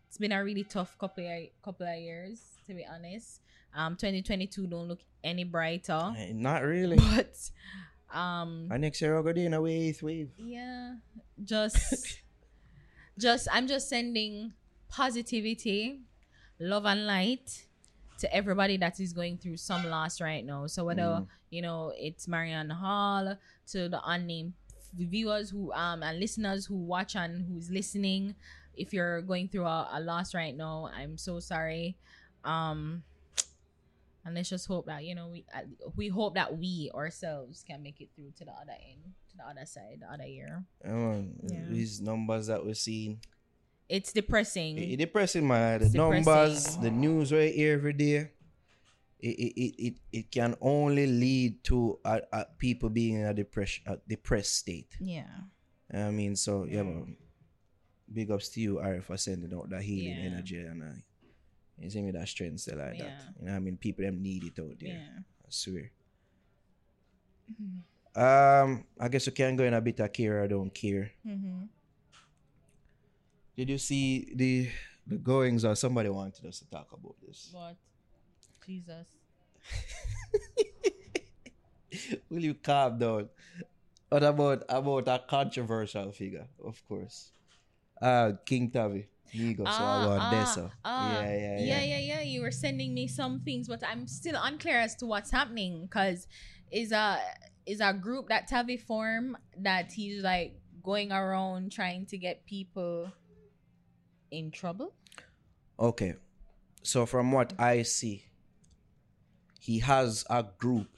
[0.07, 3.41] it's been a really tough couple of, couple of years to be honest
[3.75, 6.97] um 2022 don't look any brighter Not really.
[7.15, 7.37] but
[8.13, 10.31] um And next year, I'll go in a eighth wave.
[10.39, 10.95] yeah
[11.45, 12.19] just
[13.19, 14.53] just i'm just sending
[14.89, 16.01] positivity
[16.59, 17.65] love and light
[18.19, 21.27] to everybody that is going through some loss right now so whether Mm.
[21.51, 23.37] you know it's Marion Hall
[23.73, 24.53] to the unnamed
[24.97, 28.35] viewers who um and listeners who watch and who's listening
[28.77, 31.97] if you're going through a, a loss right now i'm so sorry
[32.45, 33.03] um
[34.25, 35.61] and let's just hope that you know we uh,
[35.97, 39.45] we hope that we ourselves can make it through to the other end to the
[39.47, 41.67] other side the other year Um, Yeah.
[41.69, 43.21] These numbers that we're seeing,
[43.89, 45.81] it's depressing it, it depressing, man.
[45.81, 48.31] The It's numbers, the news right here every day.
[49.23, 53.35] It, it, it, it, it can only lead to uh, uh, people being in a
[53.35, 54.97] depression, a depressed state.
[54.99, 55.29] yeah
[55.93, 57.17] I mean, so yeah, man.
[58.13, 60.31] Big ups to you, Ari, for sending out that healing Yeah.
[60.31, 60.87] energy and uh,
[61.81, 63.23] you see me that strength still like that.
[63.39, 64.89] You know, what I mean, people them need it out there.
[64.89, 65.91] yeah I swear.
[68.15, 71.13] Um, I guess we can go in a bit of care or don't care.
[71.27, 71.65] mm-hmm.
[73.57, 74.69] Did you see the
[75.07, 77.49] the goings or somebody wanted us to talk about this?
[77.53, 77.77] what
[78.65, 79.09] jesus
[82.31, 83.29] Will you calm down?
[84.09, 87.33] What about about a controversial figure, of course.
[88.01, 89.07] Uh Kyng Tavii.
[89.33, 89.41] So
[90.33, 90.71] Dessa.
[90.85, 91.83] ah, yeah, yeah, yeah, yeah.
[91.83, 92.21] yeah, yeah.
[92.23, 95.89] You were sending me some things, but I'm still unclear as to what's happening.
[95.89, 96.27] Cause
[96.71, 97.19] is a
[97.67, 103.13] is a group that Tavii form that he's like going around trying to get people
[104.31, 104.95] in trouble.
[105.79, 106.15] Okay.
[106.83, 108.25] So from what I see,
[109.61, 110.89] he has a group.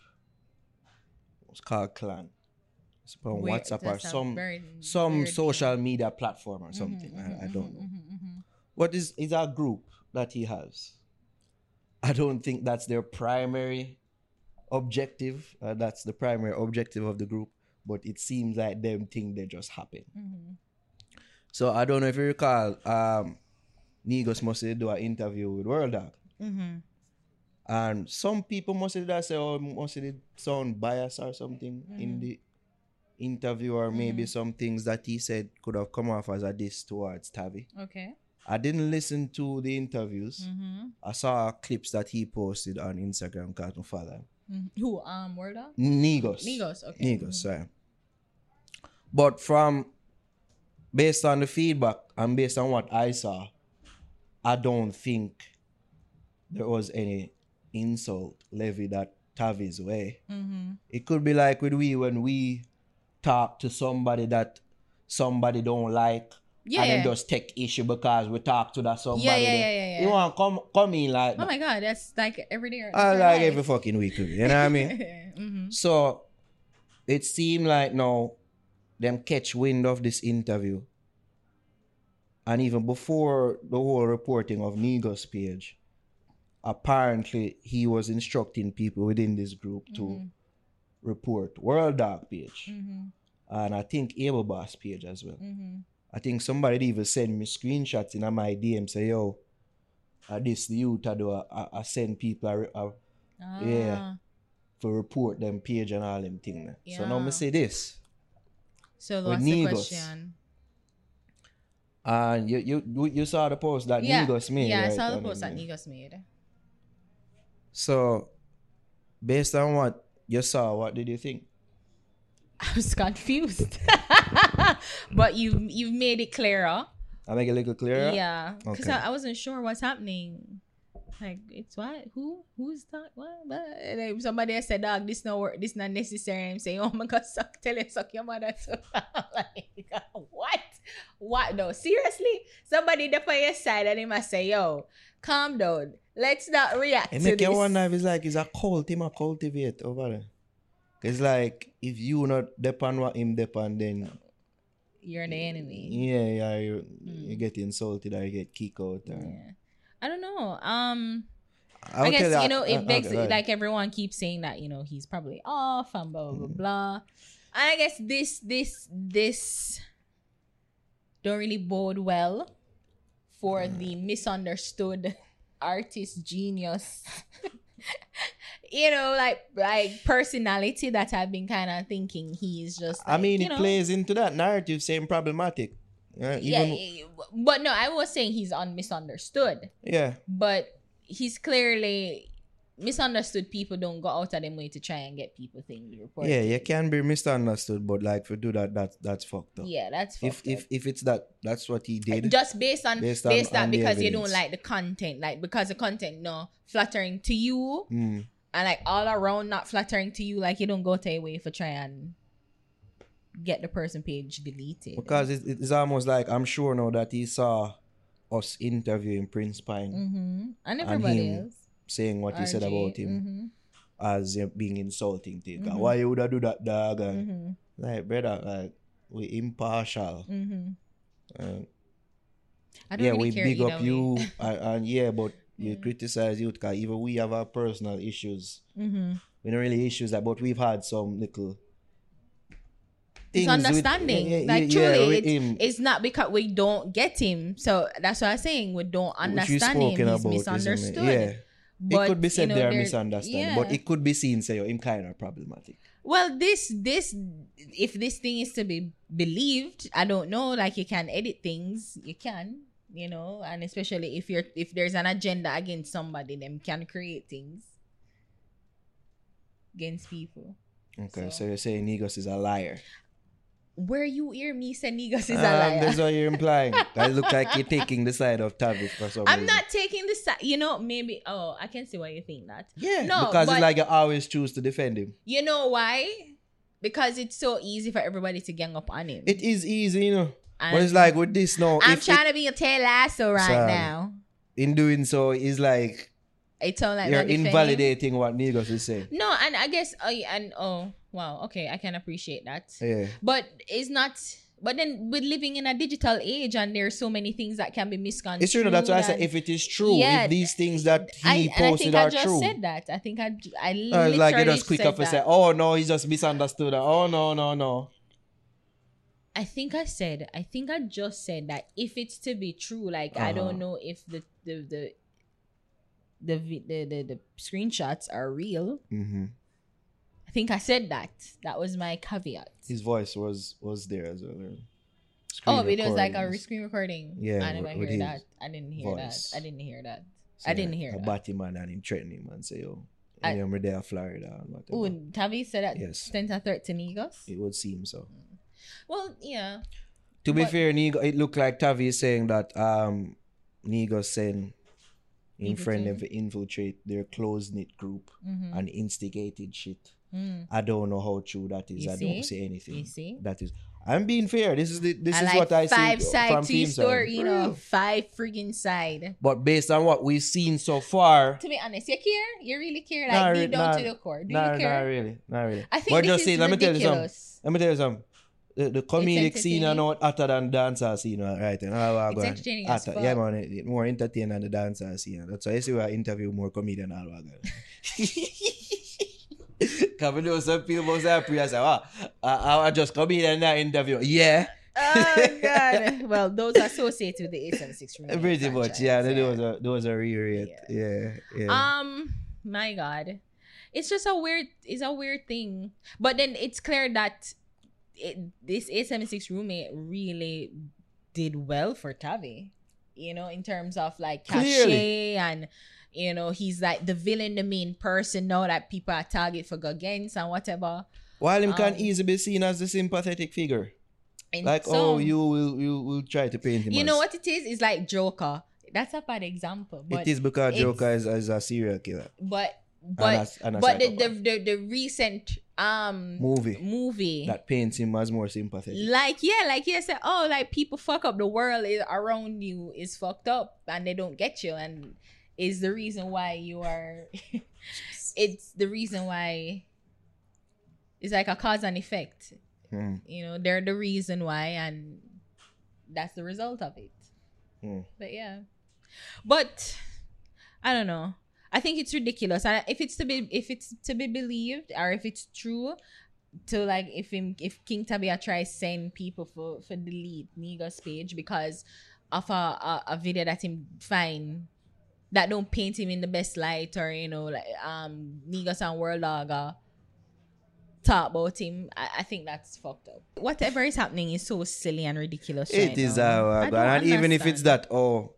[1.51, 2.31] It's called Clan.
[3.05, 6.79] It's on Where- WhatsApp or some very some social media platform or thing.
[6.79, 7.11] something.
[7.11, 7.81] Mhm, I, I mhm, don't know.
[7.81, 8.12] mhm, mhm.
[8.75, 10.93] What is is a group that he has?
[12.03, 13.99] I don't think that's their primary
[14.71, 15.55] objective.
[15.63, 17.49] Uh, that's the primary objective of the group.
[17.87, 20.05] But it seems like them think they just happen.
[20.17, 20.57] Mhm.
[21.53, 22.77] So I don't know if you recall.
[22.87, 23.39] Um,
[24.05, 26.13] Negus must do an interview with World Dog.
[26.41, 26.83] Mhm.
[27.67, 32.19] And some people must have that say, oh, must have sound bias or something in
[32.19, 32.21] Mhm.
[32.21, 32.41] the
[33.19, 34.29] interview, or maybe Mhm.
[34.29, 37.67] some things that he said could have come off as a diss towards Tavii.
[37.79, 38.17] Okay.
[38.47, 40.49] I didn't listen to the interviews.
[40.49, 40.89] Mm-hmm.
[41.03, 44.21] I saw clips that he posted on Instagram my father.
[44.79, 45.01] Who?
[45.03, 45.67] Um, Worda?
[45.77, 46.45] Negus.
[46.45, 46.85] Negus.
[46.85, 47.05] Okay.
[47.05, 47.67] Negus, sorry.
[49.13, 49.87] But from
[50.95, 53.49] based on the feedback and based on what I saw,
[54.45, 55.45] I don't think
[56.51, 57.33] there was any
[57.73, 60.21] insult levied at Tavii's way.
[60.31, 60.73] Mm-hmm.
[60.91, 62.65] It could be like with we when we
[63.23, 64.61] talk to somebody that
[65.07, 66.33] somebody don't like
[66.65, 66.83] Yeah.
[66.83, 67.05] and then yeah.
[67.05, 69.25] just take issue because we talk to that somebody.
[69.25, 70.03] yeah, yeah, yeah, yeah, yeah.
[70.03, 72.89] You want come come in like Oh my god, that's like every day.
[72.95, 75.33] I like every fucking week, you know what I mean?
[75.37, 76.23] hmm So
[77.07, 78.33] it seemed like now
[79.01, 80.83] them catch wind of this interview.
[82.47, 85.79] And even before the whole reporting of Negus' page,
[86.65, 90.31] apparently he was instructing people within this group to Mhm.
[91.03, 92.67] report World Dog page.
[92.71, 93.11] hmm
[93.51, 95.37] And I think Able Boss page as well.
[96.13, 99.39] I think somebody even sent me screenshots in my DM say, yo,
[100.29, 102.93] uh, this the youth I do, I, I send people a,
[103.65, 103.99] Yeah.
[104.01, 104.17] Ah.
[104.81, 106.75] for report them page and all them thing.
[106.87, 107.31] So now me Yeah.
[107.31, 107.97] say this.
[108.99, 110.35] So what's the question?
[112.05, 114.71] And you you you, saw the post that yeah, Negus made.
[114.71, 116.19] yeah, I saw the post that Negus made.
[117.73, 118.29] So
[119.25, 121.47] based on what you saw, what did you think?
[122.71, 123.79] I was confused,
[125.13, 126.87] but you you've made it clearer.
[127.29, 128.11] I make it a little clearer.
[128.13, 128.93] Yeah, because Okay.
[128.93, 130.61] I, I wasn't sure what's happening.
[131.21, 132.07] Like it's what?
[132.15, 132.45] Who?
[132.57, 133.11] Who's that?
[133.15, 133.31] What?
[133.47, 135.61] But And then somebody else said, "Dog, this no work.
[135.61, 137.61] This not necessary." I'm saying, "Oh my God, suck!
[137.63, 138.75] Tell him suck your mother." So
[139.35, 139.87] like,
[140.31, 140.61] what?
[141.19, 141.55] What?
[141.55, 142.43] No, seriously.
[142.69, 144.87] Somebody there for your side, and they must say, "Yo,
[145.21, 145.95] calm down.
[146.17, 148.91] Let's not react It to make this." you wonder if it's like it's a cult
[148.91, 150.23] him a cultivate over there.
[151.03, 154.11] It's like if you not depend what him depend then
[155.03, 155.89] You're the enemy.
[155.91, 157.29] yeah, yeah you, Mm.
[157.31, 159.03] you get insulted or you get kicked out.
[159.11, 159.51] Or, Yeah.
[160.01, 160.59] I don't know.
[160.63, 161.25] Um.
[161.91, 164.69] I'll I guess you know uh, it begs okay, like everyone keeps saying that you
[164.71, 166.57] know he's probably off and blah blah blah Mhm.
[166.57, 166.95] blah.
[167.59, 169.81] And I guess this this this
[171.27, 172.55] don't really bode well
[173.43, 173.79] for Mm.
[173.83, 175.17] the misunderstood
[175.61, 177.03] artist genius.
[178.73, 183.03] you know, like like personality that I've been kind of thinking he's just.
[183.07, 185.75] I mean, it know, plays into that narrative, same problematic.
[186.17, 187.09] Yeah, Yeah, even,
[187.45, 189.71] but no, I was saying he's un misunderstood.
[189.83, 190.15] yeah.
[190.29, 190.69] but
[191.03, 192.29] he's clearly
[192.79, 196.31] misunderstood people don't go out of their way to try and get people things reported.
[196.31, 199.67] Yeah, you can be misunderstood, but like for do that, that's that's fucked up.
[199.69, 200.67] Yeah, that's if fucked if up.
[200.71, 202.31] if it's that, that's what he did.
[202.31, 205.41] just based on based based, on- on, on because you don't like the content, like
[205.41, 208.27] because the content no flattering to you Mm.
[208.55, 211.39] And like all around not flattering to you, like you don't go to your way
[211.39, 212.15] for try and
[213.43, 214.97] get the person page deleted.
[214.97, 217.75] Because it, it's almost like I'm sure now that he saw
[218.31, 220.51] us interviewing Prince Pine, mm-hmm.
[220.65, 221.55] and everybody him else
[221.87, 223.51] saying what he said about him mhm,
[224.01, 225.65] as uh, being insulting to him.
[225.65, 225.77] Mhm.
[225.77, 227.01] Why you would do that, dog?
[227.01, 228.73] And mhm, like, brother, like
[229.11, 230.25] we impartial.
[230.29, 230.75] mhm.
[231.39, 231.65] Uh,
[232.91, 235.33] I don't yeah, really we big up you, and, and yeah, but
[235.63, 235.75] we Yeah.
[235.77, 238.61] criticize you because even we have our personal issues.
[238.79, 239.21] Mhm.
[239.43, 241.59] We don't really issues that, but we've had some little
[243.35, 244.31] It's things with- understanding.
[244.31, 247.57] yeah, yeah, like yeah, truly, with it's, it's not because we don't get him.
[247.57, 248.75] So that's what I'm saying.
[248.75, 249.91] We don't understand him.
[249.91, 250.35] He's about, isn't it?
[250.37, 251.05] misunderstood.
[251.05, 251.33] Yeah,
[251.81, 254.43] But, it could be you said know, they are misunderstanding, but it could be seen
[254.43, 255.77] say, yo, him kind of problematic.
[256.05, 257.15] Well, this this
[257.57, 260.51] if this thing is to be believed, I don't know.
[260.51, 264.95] Like you can edit things, you can, you know, and especially if you're if there's
[264.95, 267.65] an agenda against somebody, them can create things
[269.75, 270.55] against people.
[270.99, 272.81] Okay, so, So- you're saying Negus is a liar.
[273.75, 275.81] Where you hear me say niggas is a Um, liar.
[275.81, 276.75] That's what you're implying.
[276.95, 279.47] I look like you're taking the side of Tavii's for some I'm reason.
[279.57, 280.43] not taking the side.
[280.43, 281.23] You know, maybe.
[281.25, 282.69] Oh, I can see why you think that.
[282.77, 285.15] Yeah, No, because but- it's like you always choose to defend him.
[285.25, 286.07] You know why?
[286.83, 289.25] Because it's so easy for everybody to gang up on him.
[289.27, 290.33] It is easy, you know.
[290.71, 293.33] But it's like with this now, I'm if it- trying to be a Ted Lasso
[293.33, 294.13] right now.
[294.57, 296.11] in doing so, it's like
[296.61, 299.09] It sounds like you're invalidating what Negus is saying.
[299.11, 302.71] No, and I guess uh, and oh wow, okay, I can appreciate that.
[302.81, 303.07] Yeah.
[303.23, 304.13] But it's not.
[304.65, 307.91] But then we're living in a digital age, and there's so many things that can
[307.91, 308.45] be misconstrued.
[308.45, 308.71] It's true.
[308.71, 311.51] That's why I said if it is true, Yeah, if these things that I, he
[311.51, 312.39] I posted think I just true.
[312.41, 312.85] said that.
[312.89, 315.75] I think I I Uh, literally like just quick said up and say, "Oh no,
[315.75, 316.79] he just misunderstood." That.
[316.81, 317.91] Oh no, no, no.
[319.35, 322.91] I think I said, I think I just said that if it's to be true,
[322.91, 323.59] like I don't Uh-huh.
[323.59, 324.95] know if the the the
[326.21, 328.79] the the, the, the screenshots are real.
[328.91, 329.27] hmm
[330.29, 331.11] I think I said that.
[331.45, 332.49] That was my caveat.
[332.67, 334.33] His voice was was there as well.
[334.33, 334.57] uh,
[335.47, 337.17] oh, screen it was like a screen recording.
[337.21, 338.21] Yeah, I didn't with hear that.
[338.41, 339.31] I didn't hear voice.
[339.31, 339.37] that.
[339.37, 340.05] I didn't hear that.
[340.39, 341.05] So, I didn't hear a that.
[341.27, 342.83] Batman and him threatening him and say, "Yo,
[343.23, 344.73] I- I'm there, Florida." And whatever.
[344.73, 345.99] Oh, Tavii said that Yes.
[345.99, 347.29] sent a threat to Negus.
[347.29, 348.09] It would seem so.
[348.89, 349.63] Well, yeah.
[350.25, 353.17] To be But- fair, Nigo, it looked like Tavii is saying that um
[353.65, 354.53] Nego saying
[355.39, 358.57] in friend to- infiltrate their close knit group Mm-hmm.
[358.57, 359.93] and instigated shit.
[360.15, 360.47] Mm.
[360.51, 361.87] I don't know how true that is.
[361.87, 362.13] You I see?
[362.13, 362.75] don't say anything.
[362.75, 363.19] You see?
[363.23, 363.53] That is
[363.85, 364.55] I'm being fair.
[364.55, 366.67] This is the, this I is like what I five see side from to team
[366.69, 367.17] story, side.
[367.19, 369.17] you know, five friggin' side.
[369.21, 372.31] But based on what we've seen so far, To be honest, you care?
[372.43, 373.09] You really care?
[373.09, 374.23] Like Nah, deep re- down nah, to the core.
[374.23, 375.67] Do nah, you not really, not really.
[375.73, 377.11] I think But this just is see, let me tell you something.
[377.43, 378.05] Let me tell you something.
[378.57, 382.27] The, the comedic scene are not hotter than dancehall scene right and all It's going.
[382.29, 383.01] entertaining as Hotter.
[383.01, 385.27] Yeah man, it, more entertaining than the dancehall scene.
[385.29, 387.33] That's why you see we interview more comedian all going.
[389.99, 391.83] Cause we know some people must have pre say, wow,
[392.23, 394.01] I, I just comedian in that interview.
[394.03, 394.47] Yeah.
[394.77, 396.03] oh god.
[396.09, 399.03] Well, those are associated with the 876 remake Pretty much, franchise, yeah.
[399.03, 400.57] Those are those are re Yeah.
[400.69, 401.79] Yeah, yeah.
[401.79, 403.21] Um, my God,
[403.73, 404.47] it's just a weird.
[404.65, 405.73] It's a weird thing.
[406.01, 407.35] But then it's clear that
[407.97, 410.53] it, this A seven six roommate really
[411.15, 412.51] did well for Tavii.
[412.95, 415.17] You know, in terms of like cachet Clearly.
[415.17, 415.49] and.
[415.95, 419.59] You know, he's like the villain, the main person now that people are target for
[419.59, 420.87] go against and whatever.
[421.19, 423.75] While him can um, easily be seen as the sympathetic figure.
[424.43, 426.87] Like, some- oh, you will you will try to paint him you as.
[426.87, 427.45] know what it is?
[427.45, 428.43] It's like Joker.
[428.73, 432.09] That's a bad example, but it is because Joker is, is a serial killer.
[432.19, 437.27] but and but a, and a but the, the the the recent um movie movie
[437.27, 438.79] that paints him as more sympathetic.
[438.89, 442.73] like yeah like yeah said oh like people fuck up the world is around you
[442.75, 444.95] is fucked up and they don't get you and
[445.39, 447.05] is the reason why you are
[448.17, 449.63] it's the reason why
[451.01, 452.33] it's like a cause and effect
[452.71, 452.97] Hmm.
[453.07, 454.99] you know they're the reason why and
[455.93, 456.91] that's the result of it
[457.61, 457.81] Hmm.
[457.99, 458.39] but yeah
[459.25, 459.77] but
[460.65, 461.13] i don't know
[461.53, 462.45] i think it's ridiculous.
[462.45, 465.75] And if it's to be if it's to be believed or if it's true
[466.47, 471.15] to like if him if king tabia tries send people for for delete niga's page
[471.15, 471.65] because
[472.11, 474.47] of a, a a video that him find
[475.13, 478.79] that don't paint him in the best light or you know like um Negus and
[478.81, 479.55] World Dogger
[480.83, 483.03] talk about him I, I think that's fucked up.
[483.21, 486.03] Whatever is happening is so silly and ridiculous It right is now.
[486.03, 488.15] how I I don't and even if it's that, oh,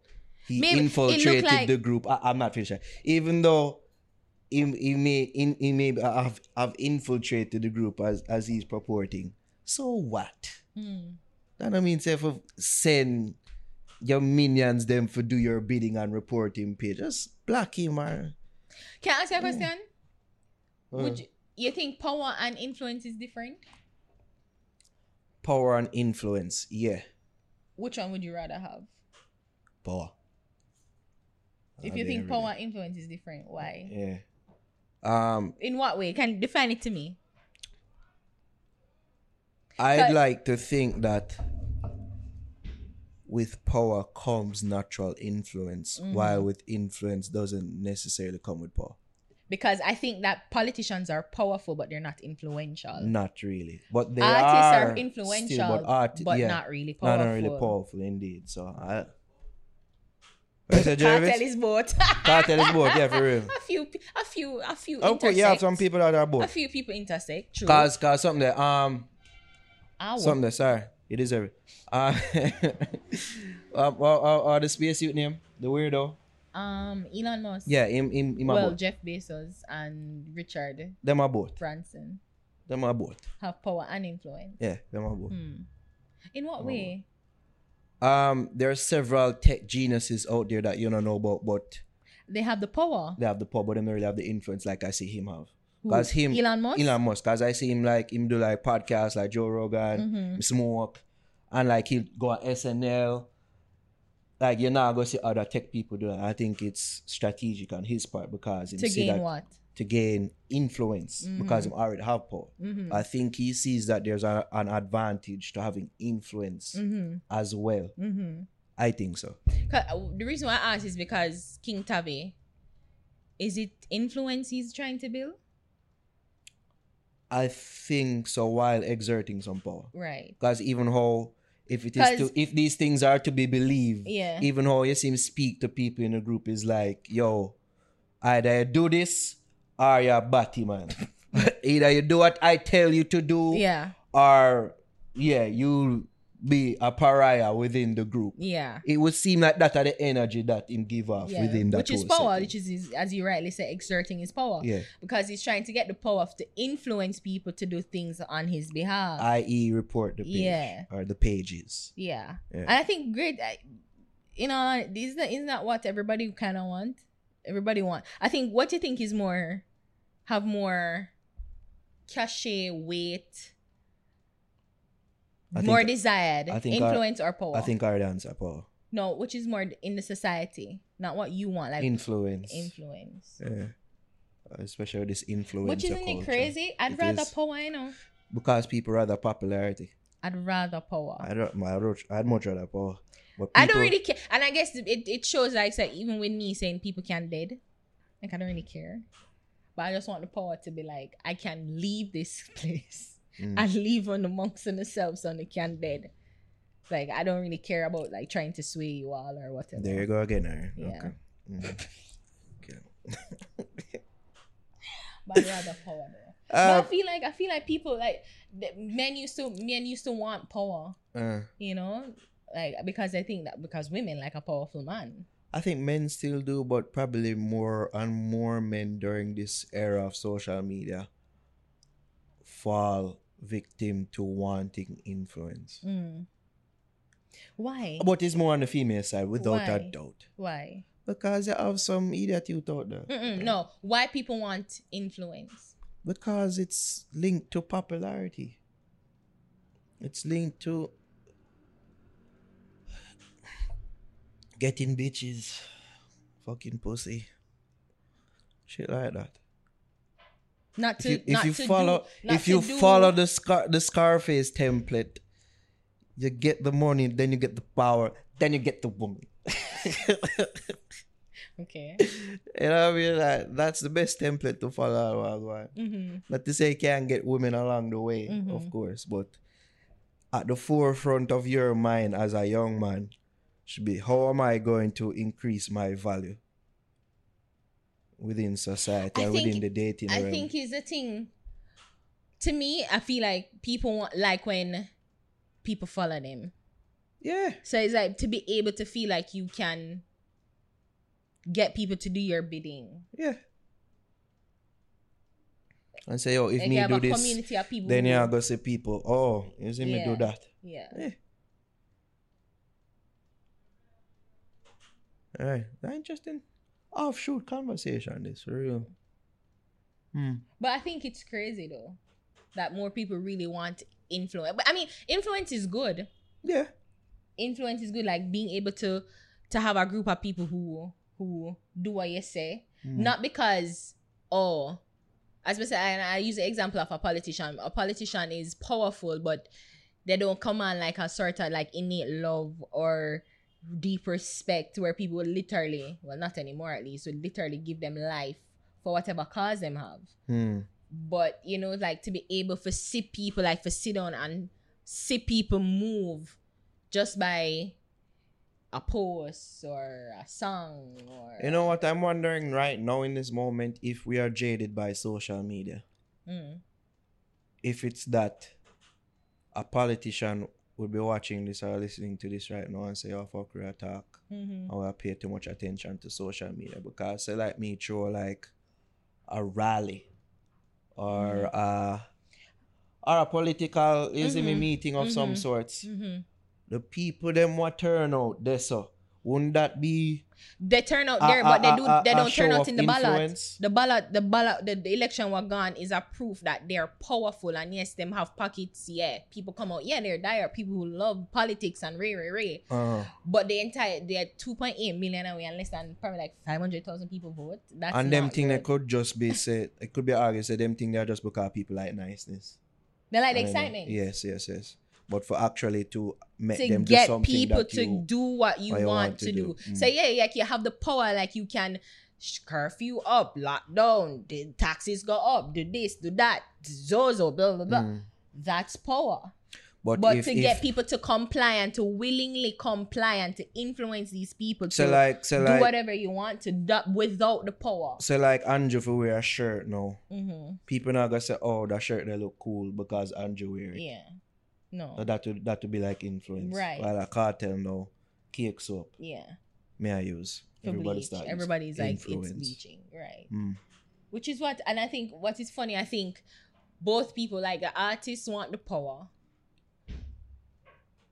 [0.46, 2.06] he Maybe infiltrated like- the group.
[2.08, 2.72] I, I'm not finished.
[3.04, 3.80] Even though
[4.50, 9.32] he, he may in, he may have, have infiltrated the group as as he's purporting.
[9.64, 10.50] So what?
[10.76, 11.12] Hmm.
[11.58, 13.34] That don't mean say for send
[14.00, 16.98] your minions them for do your bidding and reporting page.
[16.98, 18.34] Just block him man.
[19.00, 19.78] can I ask you a question
[20.92, 21.26] Uh, would you,
[21.56, 23.56] you think power and influence is different
[25.42, 26.66] power and influence.
[26.70, 27.02] Yeah.
[27.76, 28.82] which one would you rather have
[29.84, 30.12] Power.
[31.82, 34.16] If you think power and influence is different why Yeah.
[35.02, 37.16] Um in what way can you define it to me
[39.78, 41.36] I'd like to think that
[43.26, 46.14] with power comes natural influence, Mm-hmm.
[46.14, 48.94] while with influence doesn't necessarily come with power.
[49.50, 54.22] because I think that politicians are powerful but they're not influential Not really, but they
[54.22, 57.26] artists are, are, influential still, but, art, but yeah, not really powerful.
[57.26, 58.48] not really powerful indeed.
[58.48, 59.06] So I.
[60.70, 61.40] So Cartel Jervis?
[61.40, 61.98] is both.
[62.24, 63.42] Cartel is both, yeah, for real.
[63.56, 63.86] a few,
[64.16, 65.00] a few, a few.
[65.00, 67.54] Of course, you have some people that are A few people intersect.
[67.54, 67.68] True.
[67.68, 69.06] Cause, cause something that um,
[70.00, 71.60] Our- something that sorry, you deserve it.
[71.92, 72.14] Uh,
[73.74, 76.16] um, or, or, or the spacesuit name, the weirdo.
[76.54, 77.66] um, Elon Musk.
[77.68, 78.78] Yeah, him, him, him Well, both.
[78.78, 81.58] Jeff Bezos and Richard Them are both.
[81.58, 82.20] Branson
[82.68, 83.18] Them are both.
[83.42, 84.56] have power and influence.
[84.58, 85.30] Yeah, them are both.
[85.30, 85.56] Hmm.
[86.34, 87.04] In what way?
[88.04, 91.80] Um, there are several tech geniuses out there that you don't know about, but
[92.28, 93.14] They have the power.
[93.18, 95.26] they have the power, but they don't really have the influence like I see him
[95.28, 95.46] have.
[95.82, 95.90] Who?
[95.90, 96.80] Cause him, Elon Musk.
[96.80, 100.40] Elon Musk, cause I see him like him do like podcasts like Joe Rogan, Mm-hmm.
[100.40, 101.02] smoke,
[101.52, 103.26] and like he'll go on SNL.
[104.40, 106.20] Like you're not gonna see other tech people do that.
[106.20, 109.44] I think it's strategic on his part because he to see gain that what?
[109.76, 112.46] To gain influence because he already have power.
[112.62, 112.92] Mm-hmm.
[112.92, 117.16] I think he sees that there's a, an advantage to having influence Mm-hmm.
[117.28, 117.88] as well.
[117.98, 118.42] Mm-hmm.
[118.78, 119.34] I think so.
[119.72, 119.82] uh,
[120.16, 122.34] The reason why I ask is because Kyng Tavii,
[123.38, 125.34] is it influence he's trying to build?
[127.30, 129.86] I think so while exerting some power.
[129.92, 130.36] Right.
[130.38, 131.30] Because even how
[131.66, 134.38] if it is to if these things are to be believed, Yeah.
[134.42, 137.54] even how you see him speak to people in a group is like, yo,
[138.22, 139.36] either you do this
[139.78, 140.88] or you're batty man.
[141.62, 143.90] either you do what I tell you to do Yeah.
[144.12, 144.74] or
[145.14, 146.06] yeah, you
[146.46, 148.34] be a pariah within the group.
[148.36, 148.80] Yeah.
[148.84, 151.40] It would seem like that are the energy that him give off Yeah.
[151.40, 152.42] within that which is power, setting.
[152.42, 154.60] which is, his, as you rightly say, exerting his power.
[154.62, 154.80] Yeah.
[155.00, 158.70] Because he's trying to get the power to influence people to do things on his
[158.72, 159.20] behalf.
[159.22, 159.70] i.e.
[159.72, 160.84] report the page Yeah.
[160.92, 161.92] or the pages.
[161.96, 162.34] yeah.
[162.52, 162.60] Yeah.
[162.60, 163.40] And I think great.
[163.40, 163.58] I-
[164.36, 166.98] You know, isn't that, isn't that what everybody kind of want?
[167.46, 168.04] Everybody want.
[168.20, 169.64] I think what you think is more,
[170.24, 171.10] have more
[172.12, 173.52] cachet weight
[175.54, 177.56] I more think, desired, I our- influence or power?
[177.56, 178.64] I think our answer power.
[178.90, 182.52] no, which is more in the society, not what you want, like Influence.
[182.52, 183.40] influence.
[183.44, 183.66] yeah.
[184.58, 185.68] Especially with this influence.
[185.68, 186.20] Which isn't culture.
[186.20, 186.74] it crazy?
[186.78, 187.30] I'd It rather is.
[187.30, 187.92] power, you know.
[188.32, 189.90] Because people rather popularity.
[190.22, 191.16] I'd rather power.
[191.20, 191.56] I don't.
[191.58, 192.04] I.
[192.10, 192.98] I'd much rather power.
[193.38, 196.32] But I don't really care, and I guess it, it shows like say, even with
[196.32, 197.58] me saying people can dead,
[198.22, 199.00] like I don't really care,
[199.74, 203.10] but I just want the power to be like I can leave this place
[203.40, 203.54] Mm.
[203.58, 206.10] and leave on the monks and themselves on the can dead.
[206.88, 209.82] Like I don't really care about like trying to sway you all or whatever.
[209.82, 210.72] There you go again.
[210.76, 210.86] Yeah.
[210.86, 211.14] Okay.
[211.50, 211.86] Mm.
[212.62, 212.78] okay.
[215.26, 216.34] But I'd rather power though.
[216.50, 218.22] but I Uh, feel like I feel like people like
[218.76, 222.04] men used to men used to want power, uh, you know,
[222.54, 225.26] like because I think that because women like a powerful man.
[225.52, 230.16] I think men still do, but probably more and more men during this era of
[230.16, 231.08] social media
[232.42, 235.80] fall victim to wanting influence.
[235.86, 236.26] Mm.
[237.56, 238.00] Why?
[238.04, 240.26] But it's more on the female side, without a doubt.
[240.36, 240.84] Why?
[241.06, 243.04] Because you have some idiot you thought there.
[243.08, 245.76] Mm-mm, no, why people want influence?
[246.04, 248.58] Because it's linked to popularity.
[250.00, 250.90] It's linked to
[254.64, 255.60] getting bitches,
[256.46, 257.26] fucking pussy,
[258.64, 259.30] shit like that.
[260.76, 263.80] Not If to you, if you follow do, if you do- follow the scar the
[263.80, 265.18] Scarface template,
[266.16, 269.20] you get the money, then you get the power, then you get the woman.
[271.60, 271.96] okay.
[272.00, 273.18] You know what I mean?
[273.18, 275.22] Like, that's the best template to follow.
[275.22, 275.68] Wagwan.
[275.76, 278.50] hmm Not to say you can't get women along the way, Mhm.
[278.50, 279.28] of course, but
[280.32, 283.10] at the forefront of your mind as a young man
[283.64, 286.36] should be how am I going to increase my value
[288.18, 290.30] within society I think- within the dating I realm?
[290.30, 291.28] think is the thing.
[292.40, 294.88] To me, I feel like people want like when
[295.62, 296.52] people follow them.
[297.22, 297.54] yeah.
[297.62, 300.02] So it's like to be able to feel like you can
[301.50, 303.04] get people to do your bidding.
[303.16, 303.34] Yeah.
[306.06, 307.88] And say, oh, if Like me you have do a this, community of people.
[307.88, 310.38] then who- you go see people, oh, you see me do that.
[310.62, 310.86] Yeah.
[310.98, 311.10] Yeah.
[315.40, 315.64] Right.
[315.82, 316.40] That interesting
[316.92, 318.86] offshoot conversation, this, for real.
[320.12, 320.32] Hmm.
[320.60, 321.94] But I think it's crazy though
[322.54, 324.54] that more people really want influence.
[324.56, 326.06] But I mean, influence is good.
[326.42, 326.66] Yeah.
[327.36, 328.04] Influence is good.
[328.04, 329.02] Like being able to
[329.50, 333.02] to have a group of people who who do what you say, Hmm.
[333.02, 333.94] not because
[334.30, 334.78] oh,
[335.44, 337.58] as I said, and I use the example of a politician.
[337.60, 339.48] A politician is powerful, but
[340.06, 343.22] they don't come on like a sort of like innate love or
[343.80, 347.96] deep respect where people will literally, well, not anymore at least, would literally give them
[347.96, 348.36] life
[348.82, 350.60] for whatever cause them have Hmm.
[350.90, 354.50] but you know like to be able to see people like to sit down and
[354.84, 356.36] see people move
[356.90, 357.72] just by
[358.74, 363.32] a post or a song or You know what I'm wondering right now in this
[363.32, 365.84] moment if we are jaded by social media.
[366.28, 366.58] Mm.
[367.62, 368.48] If it's that
[369.54, 373.26] a politician would be watching this or listening to this right now and say, Oh
[373.30, 374.20] fuck we talk.
[374.30, 374.66] Mhm.
[374.70, 378.48] I will pay too much attention to social media because say like me throw like
[379.28, 380.06] a rally
[380.96, 382.06] or a
[383.06, 384.10] or a political
[384.56, 384.58] Mhm.
[384.58, 385.38] meeting of some Mhm.
[385.38, 385.84] sorts.
[385.84, 386.24] Mhm.
[386.68, 388.90] The people them what turn out there so
[389.24, 390.24] wouldn't that be
[390.60, 392.84] they turn out a- there but they do a- they don't turn out in the
[392.86, 396.92] ballot the ballot the ballot the, the election was gone is a proof that they're
[397.02, 400.84] powerful and yes them have pockets yeah people come out yeah they're dire people who
[400.84, 405.56] love politics and ray ray ray Uh, But the entire they're 2.8 million away and
[405.56, 407.60] less than probably like 500,000 people vote.
[407.72, 408.58] That's and them thing good.
[408.58, 411.50] that could just be said it could be argued say them thing they're just because
[411.54, 412.58] people like niceness.
[413.10, 413.88] They like the excitement.
[413.88, 414.76] Yes, yes, yes.
[415.08, 418.18] But for actually to make To them do get something people that to you, do
[418.18, 419.54] what you you want, to do.
[419.68, 419.76] Mm.
[419.76, 421.78] So yeah, like you have the power, like you can
[422.46, 427.80] curfew up, lockdown, the taxes go up, do this, do that, zozo, blah blah blah.
[427.82, 428.00] Mm.
[428.34, 429.32] That's power.
[429.84, 433.44] But, But if, to if get people to comply and to willingly comply and to
[433.54, 437.44] influence these people so to like so do like whatever you want to do, without
[437.44, 437.96] the power.
[438.00, 439.98] so like Andrew for wear a shirt now.
[440.10, 443.80] hmm People not gonna say, Oh, that shirt they look cool because Andrew wear it.
[443.82, 444.00] Yeah.
[444.74, 444.94] No.
[444.98, 446.56] So that would that would be like influence.
[446.56, 446.80] Right.
[446.82, 447.88] While a Kartel now,
[448.32, 449.26] cake soap, yeah.
[449.78, 450.42] may I use.
[450.62, 451.06] for Everybody bleach.
[451.06, 452.30] start Everybody's like influence.
[452.30, 453.26] it's bleaching, right?
[453.32, 453.54] Mm.
[454.10, 455.76] Which is what, and I think what is funny.
[455.76, 456.22] I think
[456.80, 459.06] both people, like the artists, want the power,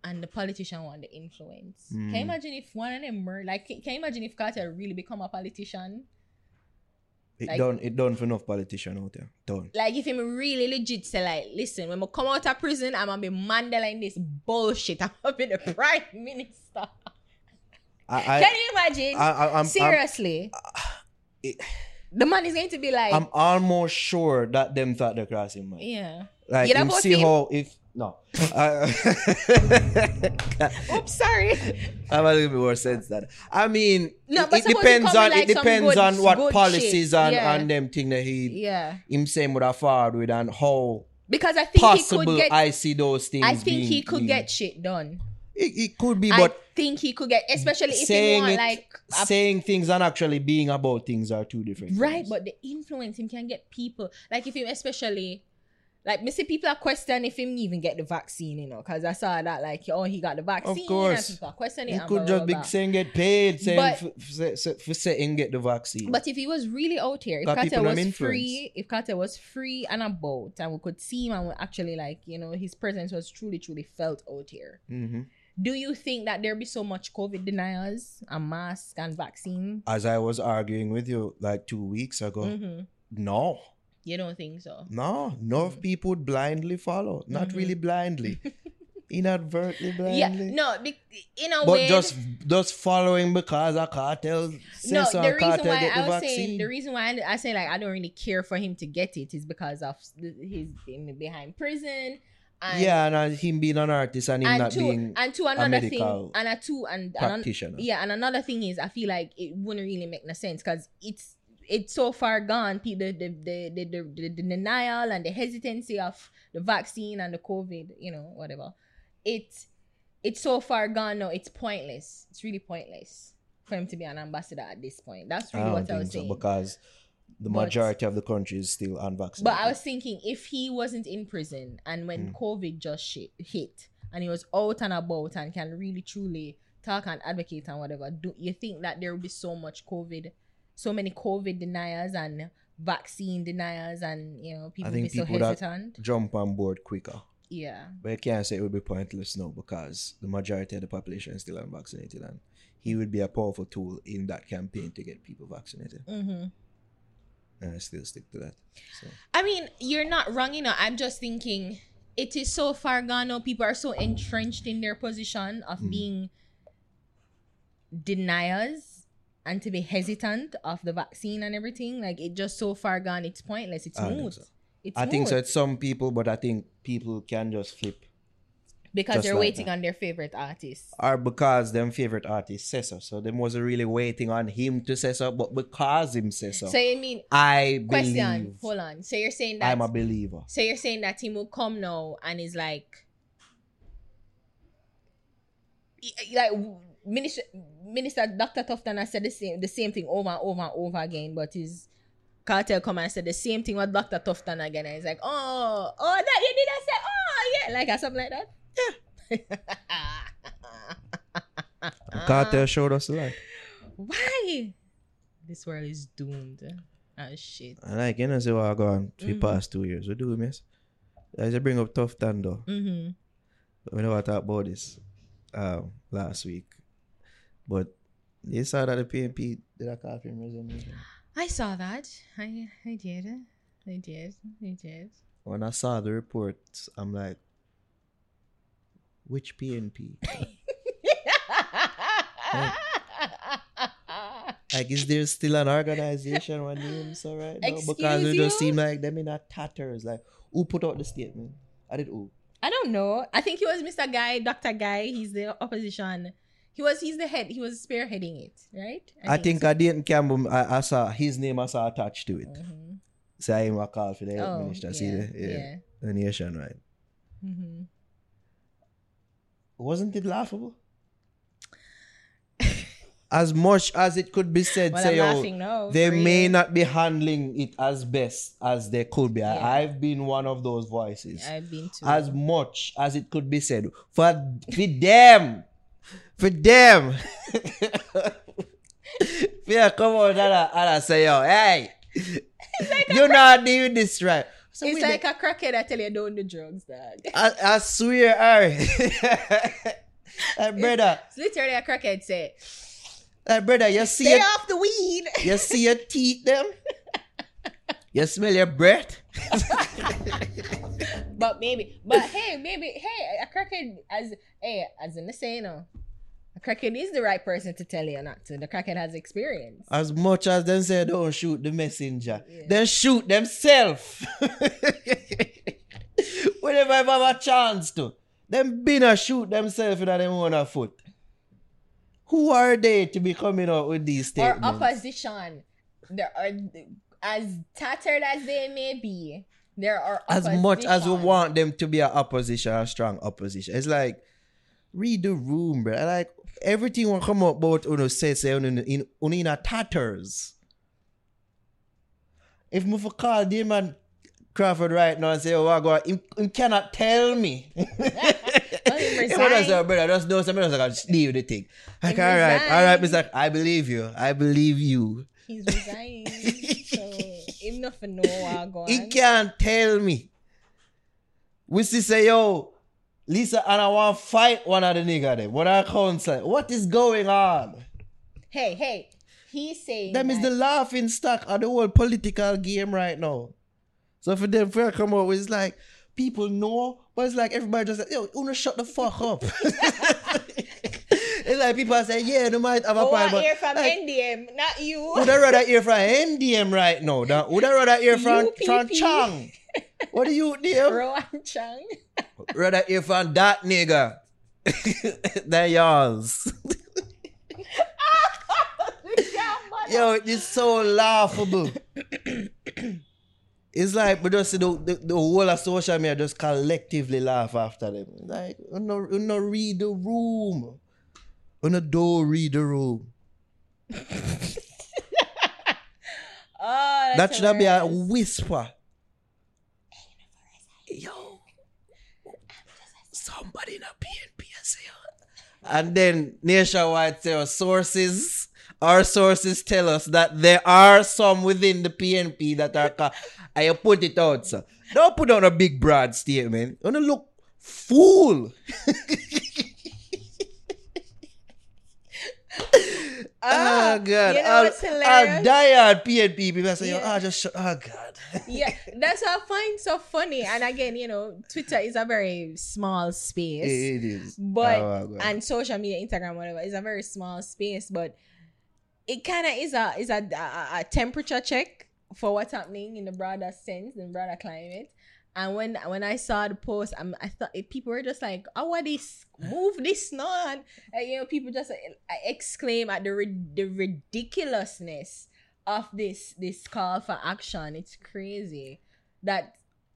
[0.05, 1.87] and the politician want the influence.
[1.91, 2.23] Can you Mm.
[2.23, 3.67] imagine if one of them were like?
[3.67, 6.05] Can can you imagine if Kartel really become a politician?
[7.39, 9.31] It Like- done it done for enough politician out there.
[9.47, 9.71] Done.
[9.75, 13.07] Like if him really legit say like, listen, when I come out of prison, I'm
[13.09, 15.03] gonna be Mandela in this bullshit.
[15.03, 16.87] I'm gonna be the prime minister.
[18.09, 19.21] I, I, Can you imagine?
[19.21, 20.51] I, I'm, I'm, Seriously.
[21.43, 21.61] it-
[22.15, 25.71] the man is going to be like, I'm almost sure that them thought they're crossing
[25.71, 25.79] man.
[25.81, 26.23] yeah.
[26.47, 27.21] Like You him about see him?
[27.21, 28.17] how if no.
[28.55, 28.87] Uh,
[30.95, 31.53] Oops, sorry.
[32.11, 33.31] I'm a little bit more sense that.
[33.51, 37.11] I mean, No, it, but it depends on like, it depends good- on what policies
[37.11, 37.15] shit.
[37.15, 37.55] and, Yeah.
[37.55, 38.97] and them thing that he Yeah.
[39.09, 42.53] him same would have forward with and how Because I think he possible could get
[42.53, 43.45] I see those things.
[43.47, 45.21] I think he could being- get shit done.
[45.55, 48.55] It, it could be, but I think he could get, especially if he saying want
[48.55, 51.99] it, like a saying things and actually being about things are two different.
[51.99, 52.29] Right, things.
[52.31, 55.43] but the influence him can get people like if you especially
[56.05, 59.05] like me see people are questioning if him even get the vaccine, you know, because
[59.05, 61.29] I saw that like oh he got the vaccine, Of course.
[61.29, 64.13] and people are questioning he could just be saying get paid, saying
[64.79, 66.11] for, saying get the vaccine.
[66.11, 69.87] But if he was really out here, if Kartel was free, if Kartel was free
[69.89, 73.13] and about, and we could see him and we actually like, you know, his presence
[73.13, 74.81] was truly, truly felt out here.
[74.91, 75.27] Mhm.
[75.61, 79.83] Do you think that there be so much COVID deniers and mask and vaccine?
[79.87, 82.81] As I was arguing with you like two weeks ago, hmm
[83.15, 83.61] no,
[84.05, 84.87] You don't think so?
[84.91, 85.83] no, enough Mm.
[85.83, 87.25] people would blindly follow.
[87.29, 87.57] Not Mhm.
[87.57, 88.39] really blindly,
[89.11, 90.19] inadvertently blindly.
[90.19, 90.75] Yeah, no,
[91.37, 91.89] in a But way.
[91.89, 96.37] just just following because a Kartel says no, the reason why I was vaccine.
[96.37, 98.87] saying the reason why I, I say like I don't really care for him to
[98.87, 99.97] get it is because of
[100.41, 102.19] his being behind prison.
[102.65, 105.35] And, yeah, and uh, him being an artist and him and not to being and
[105.35, 107.77] to another thing, and a two and, and an- practitioner.
[107.81, 110.89] yeah, and another thing is I feel like it wouldn't really make no sense because
[111.03, 111.35] it's
[111.77, 112.81] it's so far gone.
[112.85, 116.17] The the, the the the the denial and the hesitancy of
[116.55, 118.69] the vaccine and the COVID, you know, whatever.
[119.25, 119.67] It's
[120.23, 121.29] it's so far gone now.
[121.39, 122.27] It's pointless.
[122.31, 125.29] It's really pointless for him to be an ambassador at this point.
[125.29, 126.29] That's really don't what I was so saying.
[126.29, 126.79] because
[127.41, 129.45] the But- majority of the country is still unvaccinated.
[129.45, 132.39] But I was thinking if he wasn't in prison and when Mm.
[132.39, 137.07] COVID just shit, hit and he was out and about and can really truly talk
[137.07, 140.31] and advocate and whatever, do you think that there will be so much COVID,
[140.75, 145.39] so many COVID deniers and vaccine deniers and you know people think be so people
[145.39, 146.01] that- hesitant?
[146.01, 147.21] jump on board quicker.
[147.49, 147.85] Yeah.
[148.03, 151.35] But I can't say it would be pointless now because the majority of the population
[151.35, 152.41] is still unvaccinated and
[152.81, 156.03] he would be a powerful tool in that campaign to get people vaccinated.
[156.09, 156.45] hmm
[157.61, 158.55] And I still stick to that.
[159.01, 160.73] So I mean, you're not wrong, you know.
[160.79, 161.79] I'm just thinking
[162.17, 163.39] it is so far gone now.
[163.41, 165.91] People are so entrenched in their position of Mhm.
[165.91, 166.31] being
[168.05, 168.92] deniers
[169.45, 172.01] and to be hesitant of the vaccine and everything.
[172.01, 173.87] Like it just so far gone, it's pointless.
[173.87, 174.35] It's I think moot.
[174.35, 174.43] so.
[174.85, 175.37] It's I think so.
[175.37, 178.05] It's some people, but I think people can just flip.
[178.95, 179.73] because just they're like waiting that.
[179.73, 180.95] on their favorite artist.
[180.99, 182.99] Or because them favorite artist says so.
[182.99, 186.67] So them wasn't really waiting on him to say so, but because him says so.
[186.67, 188.15] So I mean, I question.
[188.15, 189.03] believe Hold on.
[189.03, 190.43] So you're saying that I'm a believer.
[190.47, 193.07] So you're saying that he will come now and is like,
[196.35, 196.51] like
[197.05, 197.43] Minister
[197.85, 200.99] Minister Doctor Tufton has said the same the same thing over and over and over
[200.99, 201.89] again, but his
[202.45, 205.91] Kartel come and said the same thing with Doctor Tufton again, and he's like, oh,
[205.99, 208.51] oh, that you did I say, oh yeah, like or something like that.
[209.33, 209.57] Yeah.
[212.27, 213.35] Kartel showed us light.
[213.97, 214.73] Why?
[215.49, 216.63] This world is doomed.
[217.19, 217.79] Oh shit.
[217.83, 219.41] And like, you know, so I go on for the Mhm.
[219.41, 220.09] past two years.
[220.09, 220.63] We do, miss.
[221.39, 222.63] I just bring up time though.
[222.67, 223.97] Mm-hmm.
[223.97, 224.99] We know I talked about this
[225.55, 226.67] um, last week.
[227.69, 227.95] But
[228.47, 230.95] you saw that the PNP did a him resignation.
[231.37, 232.09] I saw that.
[232.37, 233.27] I I did.
[233.87, 234.35] I did.
[234.63, 235.11] I did.
[235.45, 237.39] When I saw the reports, I'm like,
[239.27, 240.17] which PNP?
[244.73, 247.77] Like, is there still an organization with names so right now?
[247.87, 250.05] because it just seem like them in a tatters.
[250.05, 250.21] Like,
[250.51, 251.53] who put out the statement?
[251.91, 252.31] I did who?
[252.63, 253.27] I don't know.
[253.35, 254.11] I think he was Mr.
[254.11, 254.73] Guy, Dr.
[254.73, 255.05] Guy.
[255.05, 256.33] He's the opposition.
[256.75, 257.49] He was he's the head.
[257.49, 259.11] He was spearheading it, right?
[259.29, 259.69] I, think so.
[259.71, 260.49] I didn't Campbell.
[260.49, 261.59] I, I saw his name.
[261.59, 262.49] I saw attached to it.
[262.49, 262.97] Mhm.
[263.39, 264.87] So I a call for the health Oh, minister.
[264.89, 265.77] yeah, See the yeah, yeah.
[266.01, 266.77] the nation right.
[267.45, 267.87] Mhm.
[269.79, 270.75] Wasn't it laughable?
[273.31, 275.91] as much as it could be said, Well, say, oh, laughing now.
[275.91, 276.53] they may real.
[276.53, 279.43] not be handling it as best as they could be.
[279.43, 279.67] I- Yeah.
[279.69, 281.45] I've been one of those voices.
[281.47, 282.07] I've been to.
[282.07, 284.29] As much as it could be said, for
[284.73, 285.65] for them,
[286.39, 287.15] for them.
[289.67, 291.93] yeah, come on, and I, and I say, yo, hey,
[293.09, 294.47] you're not doing this right.
[294.73, 296.99] So it's we like a crackhead that tell you don't do drugs, dog.
[297.35, 298.79] I, I swear, Ari.
[300.59, 302.55] like, brother, It's literally a crackhead say,
[303.47, 306.65] like, brother, you see "Stay your, off the weed." you see your teeth them?
[308.13, 309.21] You smell your breath?
[311.43, 314.33] But maybe, but hey, maybe, hey, a crackhead, as
[314.63, 315.65] hey, as in the say, you oh.
[315.65, 315.99] know, a
[316.65, 318.59] crackhead is the right person to tell you not to.
[318.59, 319.87] The crackhead has experience.
[319.91, 322.63] As much as them say don't shoot the messenger, Yeah.
[322.69, 324.25] then shoot themselves.
[326.61, 328.15] Whenever I have a chance to.
[328.49, 330.93] Them been shoot themselves in them own foot.
[332.27, 334.67] Who are they to be coming out with these statements?
[334.67, 335.63] Or opposition.
[336.11, 336.51] There are,
[337.23, 341.87] as tattered as they may be, there are as much as we want them to
[341.87, 344.23] be an opposition, a strong opposition, it's like
[344.93, 345.95] read the room, bro.
[346.05, 346.31] Like
[346.65, 350.55] everything will come up about uno say say uno in uno in a tatters.
[352.71, 353.95] If me for call Damion
[354.55, 357.73] Crawford right now and say, "Oh, I go," him, him cannot tell me.
[357.75, 359.65] him oh, He would just resign.
[359.65, 360.75] say, brother, just know something else.
[360.75, 361.67] I just leave the thing.
[362.03, 363.01] Like, all right, all right.
[363.01, 363.29] Mr.
[363.33, 364.11] I believe you.
[364.17, 365.27] I believe you.
[365.47, 366.29] He's resigned.
[366.87, 367.11] so
[367.61, 370.31] him nothing know what going He can't tell me.
[371.67, 372.72] We see say, yo,
[373.27, 375.53] Lisa and I want to fight one of the nigga them.
[375.53, 376.49] What I counsel.
[376.49, 377.77] What is going on?
[378.51, 379.09] Hey, hey.
[379.51, 383.51] He's saying Them is that- the laughing stock of the whole political game right now.
[384.21, 385.77] So for them to come out, it's like
[386.17, 389.45] people know, but it's like everybody just like, yo, Uno shut the fuck up.
[391.47, 393.93] it's like people say, yeah, they might have a Oh, point, I hear from like,
[393.93, 395.13] NDM, not you.
[395.17, 398.89] would I rather hear from NDM right now than would I rather hear from, from.
[398.89, 399.53] Chang?
[400.11, 400.91] What do you do?
[400.91, 401.87] Rowan Chang.
[402.55, 404.19] Rather hear from that nigga
[405.47, 406.53] than yours.
[409.91, 411.71] Yo, it's so laughable.
[413.73, 417.91] it's like, but just the, the, the whole of social media just collectively laugh after
[417.91, 418.07] them.
[418.23, 420.79] Like, you know, you know read the room.
[421.63, 423.13] You a door reader room.
[426.65, 428.71] Oh, That should be a whisper.
[430.89, 431.41] Yo,
[433.11, 434.81] somebody in a PNP say,
[435.65, 438.47] and then nationwide our sources,
[438.81, 442.91] our sources tell us that there are some within the PNP that are.
[442.91, 443.11] Ca-
[443.61, 444.65] you put it out, sir.
[444.95, 446.79] Don't put on a big broad statement.
[446.83, 447.27] Wanna look
[447.59, 448.53] fool.
[453.45, 455.45] Ah, oh god, you know I'll, what's I'll hilarious?
[455.45, 456.37] die at PNP.
[456.55, 457.15] People say, Yeah.
[457.15, 457.47] oh, just.
[457.47, 458.13] Oh god.
[458.49, 460.43] yeah, that's what I find so funny.
[460.43, 463.65] And again, you know, Twitter is a very small space.
[463.65, 464.37] It is.
[464.39, 467.91] but Oh, and social media, Instagram, whatever, is a very small space.
[467.91, 468.17] But
[469.09, 473.05] it kind of is a is a, a, a temperature check for what's happening in
[473.05, 474.91] the broader sense, in broader climate.
[475.35, 478.47] And when when I saw the post, I'm, I thought eh, people were just like,
[478.55, 479.25] "Oh, what this?
[479.39, 480.59] Move this not?"
[480.93, 483.11] Like, you know, people just uh, exclaim at the
[483.55, 485.29] the ridiculousness
[485.67, 487.77] of this this call for action.
[487.77, 488.81] It's crazy
[489.23, 489.55] that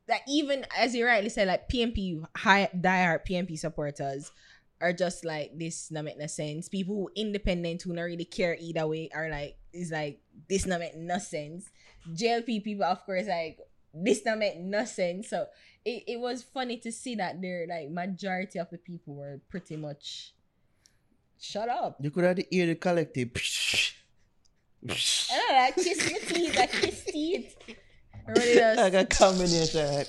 [0.08, 4.32] that even as you rightly said, like PNP high diehard PNP supporters
[4.80, 6.68] are just like this not make no sense.
[6.68, 10.80] People who independent who not really care either way are like is like this not
[10.80, 11.70] make no sense.
[12.12, 13.58] JLP people of course like
[14.04, 15.30] this not make no sense.
[15.30, 15.46] So
[15.84, 19.76] it, it was funny to see that there like majority of the people were pretty
[19.76, 20.32] much
[21.40, 21.98] shut up.
[22.00, 23.30] You could have hear the collective.
[24.88, 27.56] I like kiss my teeth, like kiss teeth.
[28.28, 28.76] Really does.
[28.78, 30.04] like a combination.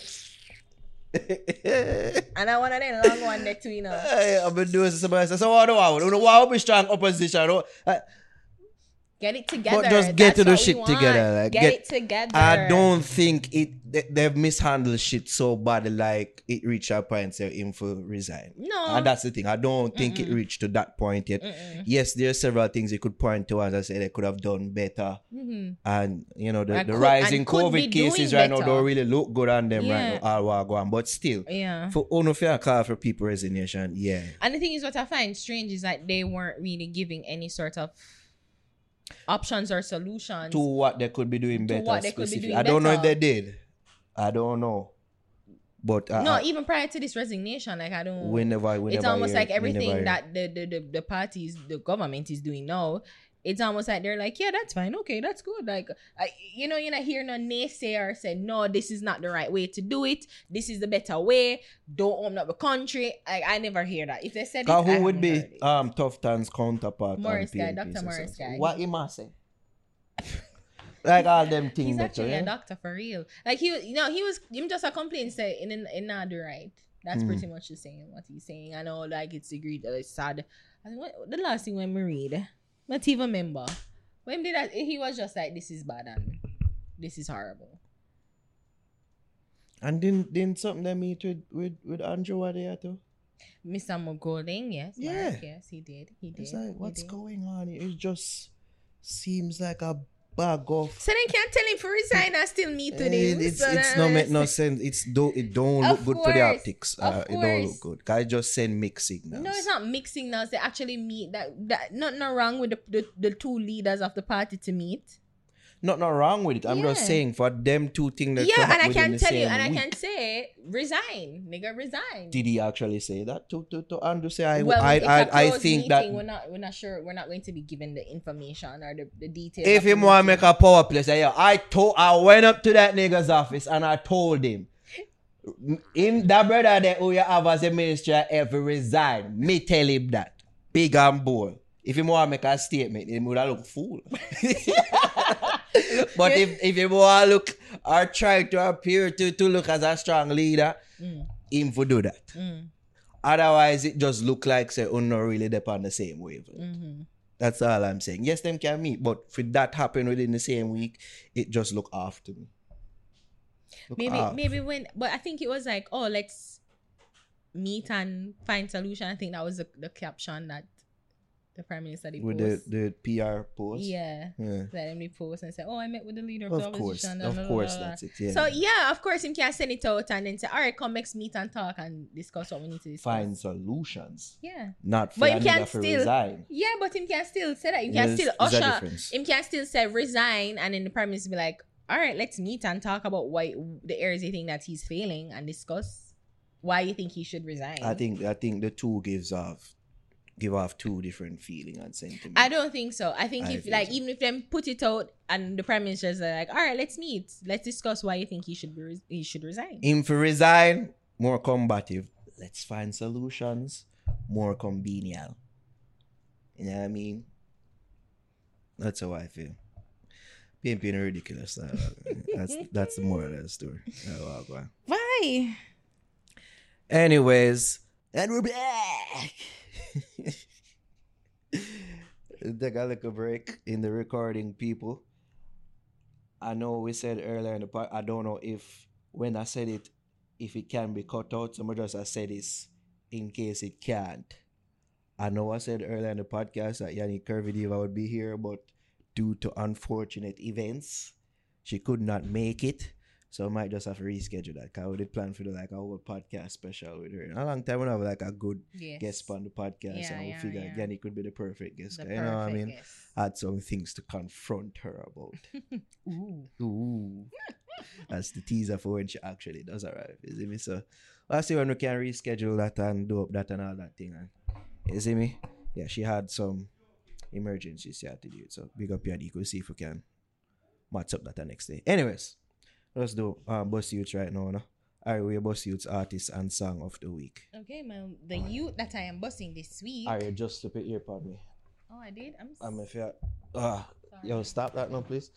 [2.36, 3.98] And I want to long one there too, you know.
[3.98, 6.04] Hey, I've been doing says, so what do I want?
[6.06, 7.48] You want to be strong opposition?
[7.48, 7.64] no?
[9.20, 9.82] Get it together.
[9.82, 10.90] But just get That's to the shit want.
[10.90, 12.32] together, like, get, get- it together.
[12.38, 17.34] I don't think it they, they've mishandled shit so bad like it reached a point
[17.34, 18.54] say him for resign.
[18.58, 18.86] No.
[18.90, 19.48] And that's the thing.
[19.48, 21.42] I don't think it reached to that point yet.
[21.42, 21.84] Mm-mm.
[21.86, 24.40] Yes, there are several things you could point to as I said they could have
[24.42, 25.18] done better.
[25.34, 25.78] Mhm.
[25.86, 28.84] And you know, the, the could- rising and could be COVID cases right now don't
[28.84, 30.12] really look good on them Yeah.
[30.14, 30.30] right now.
[30.38, 30.90] All while going.
[30.92, 31.90] But still, Yeah.
[31.90, 34.22] for only fair call for people resignation, yeah.
[34.42, 37.48] And the thing is, what I find strange is that they weren't really giving any
[37.50, 37.90] sort of
[39.28, 40.52] options or solutions.
[40.52, 41.84] To what they could be doing better.
[41.84, 43.56] what they could be doing I don't know if they did.
[44.16, 44.92] I don't know.
[45.84, 48.32] But uh, no, uh, even prior to this resignation, like I don't.
[48.32, 52.30] we never, we it's almost like everything that the, the the the parties, the government
[52.32, 53.04] is doing now.
[53.50, 55.66] It's almost like they're like, yeah, that's fine, okay, that's good.
[55.66, 55.88] Like,
[56.20, 59.50] I, you know, you're not hearing a naysayer say, no, this is not the right
[59.50, 60.26] way to do it.
[60.50, 61.62] This is the better way.
[62.02, 63.14] Don't open up the country.
[63.26, 64.26] Like, I never hear that.
[64.26, 67.20] If they said it, Cause I who would be um Tufton's counterpart?
[67.20, 68.02] Morais Guy, Dr.
[68.04, 68.56] Morais Guy.
[68.58, 69.30] What he must say?
[71.04, 71.92] like all them things.
[71.96, 73.24] He's actually you- a doctor for real.
[73.46, 76.08] Like he, was- you know, he was him just a complaint say in in, in
[76.08, 76.72] not the right.
[77.04, 77.28] That's Hmm.
[77.28, 78.76] pretty much the same what he's saying.
[78.76, 80.44] I know, like it's agreed that it's sad.
[80.84, 82.48] I think what, the last thing when we read,
[82.88, 83.66] not even remember
[84.24, 86.38] when did that he was just like, this is bad and
[87.00, 87.80] this is horrible.
[89.82, 92.98] And didn't didn't something that meet with with with Andrew what there too?
[93.66, 94.20] Mr.
[94.20, 94.96] Golding, yes.
[94.98, 95.30] Yeah.
[95.30, 96.10] Mark, yes, he did.
[96.20, 96.42] He did.
[96.42, 97.10] It's like what's did.
[97.10, 97.70] going on?
[97.70, 98.50] It just
[99.02, 100.00] seems like a
[100.38, 100.92] bag of.
[101.00, 103.42] So they can't tell him to resign and still meet with Eh, him.
[103.42, 104.80] it's so it's that- no make no sense.
[104.82, 107.00] It's do it don't look good for the course, optics.
[107.00, 108.06] Uh, it don't look good.
[108.06, 109.44] Guy just send mixed signals.
[109.44, 110.46] No, it's not mixing now.
[110.46, 111.32] They actually meet.
[111.34, 115.04] That that nothing wrong with the, the the two leaders of the party to meet.
[115.80, 116.66] Not not wrong with it.
[116.66, 119.62] I'm just saying for them two things that yeah, and I can tell you, and
[119.62, 119.78] I week.
[119.78, 122.32] can say, resign, nigga, resign.
[122.32, 124.32] Did he actually say that to to to Andrew?
[124.32, 125.90] Say I well, I I, I think meeting.
[125.90, 128.96] that we're not we're not sure we're not going to be given the information or
[128.96, 129.68] the, the details.
[129.68, 132.64] if him want to make a power play, say yeah, I told I went up
[132.64, 134.68] to that nigga's office and I told him.
[135.94, 139.40] Him that brother that who you have as a minister ever resign.
[139.40, 140.34] Me tell him that.
[140.74, 141.60] Big and bold.
[141.84, 144.02] If him want to make a statement, he would have look fool.
[146.18, 149.84] but if if he want to look or try to appear to, to look as
[149.84, 152.26] a strong leader, Mm, him for do that.
[152.34, 152.68] mm,
[153.24, 156.62] Otherwise, it just look like say, oh, not really dep on the same wavelength.
[156.62, 157.06] mhm.
[157.38, 158.24] That's all I'm saying.
[158.24, 160.98] Yes, them can meet, but for that happen within the same week,
[161.36, 162.48] it just look off to me.
[163.90, 164.34] Look Maybe off.
[164.34, 166.62] maybe when, but I think it was like, oh, let's
[167.54, 169.08] meet and find solution.
[169.08, 170.66] I think that was the, the caption that
[171.58, 172.72] the prime minister did with the, post.
[172.72, 173.84] the PR post.
[173.84, 174.30] yeah.
[174.38, 174.64] Yeah.
[174.72, 177.04] That him post and say, "Oh, I met with the leader of, Of the course,
[177.04, 177.90] opposition." of blah, course, blah, blah.
[177.90, 178.12] that's it.
[178.20, 178.32] Yeah.
[178.32, 180.94] So yeah, of course, him can send it out and then say, "All right, come,
[180.94, 185.14] let's meet and talk and discuss what we need to discuss." find solutions, Yeah, not
[185.14, 186.46] for But him can still- resign.
[186.50, 187.84] yeah, but him can still say that.
[187.84, 188.90] Him can still usher.
[189.12, 192.40] Him can still say resign, and then the prime minister be like, "All right, let's
[192.40, 193.54] meet and talk about why
[193.84, 196.14] the areas you think that he's failing and discuss
[196.62, 199.74] why you think he should resign." I think I think the two gives off
[200.40, 202.34] give off two different feeling and sentiment.
[202.38, 203.14] I don't think so.
[203.18, 203.94] I think I if think like so.
[203.94, 206.98] even if them put it out and the prime ministers are like, all right, let's
[206.98, 209.80] meet, let's discuss why you think he should be res- he should resign.
[209.82, 210.90] him for resign,
[211.20, 212.08] more combative.
[212.40, 213.86] Let's find solutions,
[214.30, 215.36] more convenient.
[216.58, 217.24] You know what I mean?
[218.78, 219.56] That's how I feel.
[220.64, 221.58] Pimping ridiculous.
[221.58, 221.76] uh,
[222.36, 223.80] that's that's the moral of the story.
[224.20, 224.66] Wow.
[224.86, 225.56] Why?
[226.90, 227.80] Anyways,
[228.14, 229.34] and we're back.
[232.60, 235.02] Take a little break in the recording, people.
[236.42, 237.90] I know we said earlier in the part.
[237.92, 239.90] I don't know if when I said it,
[240.40, 241.56] if it can be cut out.
[241.56, 242.68] So I just I said this
[243.12, 244.32] in case it can't.
[245.18, 248.38] I know I said earlier in the podcast that Yanique Curvy Diva would be here,
[248.38, 248.60] but
[249.16, 251.14] due to unfortunate events,
[251.64, 252.94] she could not make it.
[253.30, 254.74] So I might just have to reschedule that.
[254.74, 257.30] Cause we did plan for the, like a whole podcast special with her.
[257.36, 259.02] A long time we have like a good Yes.
[259.02, 260.84] guest on the podcast, Yeah, and we yeah, figure yeah.
[260.86, 261.98] it could be the perfect guest.
[261.98, 262.76] The guy, you know what I perfect mean?
[262.76, 262.92] guest.
[263.18, 265.82] Had some things to confront her about.
[266.08, 266.48] Ooh.
[266.62, 267.26] Ooh.
[268.10, 270.18] That's the teaser for when she actually does arrive.
[270.24, 270.58] You see me?
[270.58, 270.82] So
[271.30, 274.16] I'll see when we can reschedule that and do up that and all that thing.
[274.18, 274.30] And
[274.94, 275.38] you see me?
[275.76, 276.70] Yeah, she had some
[277.34, 278.46] emergencies she had to do.
[278.50, 280.02] So big up your We'll see if we can
[280.92, 281.84] match up that the next day.
[281.86, 282.38] Anyways,
[282.98, 284.50] let's do um Buss Di Utes right now.
[284.50, 284.62] No?
[285.06, 287.48] Alright, we're Buss Di Utes artist and song of the week.
[287.56, 288.18] Okay, man.
[288.28, 290.08] The youth that I am bossing this week.
[290.10, 291.38] Alright, just to put earpod me.
[291.92, 292.34] Oh, I did.
[292.40, 292.50] I'm.
[292.60, 293.10] Um, if you
[293.56, 294.28] ah, sorry.
[294.28, 295.32] yo, stop that now, please.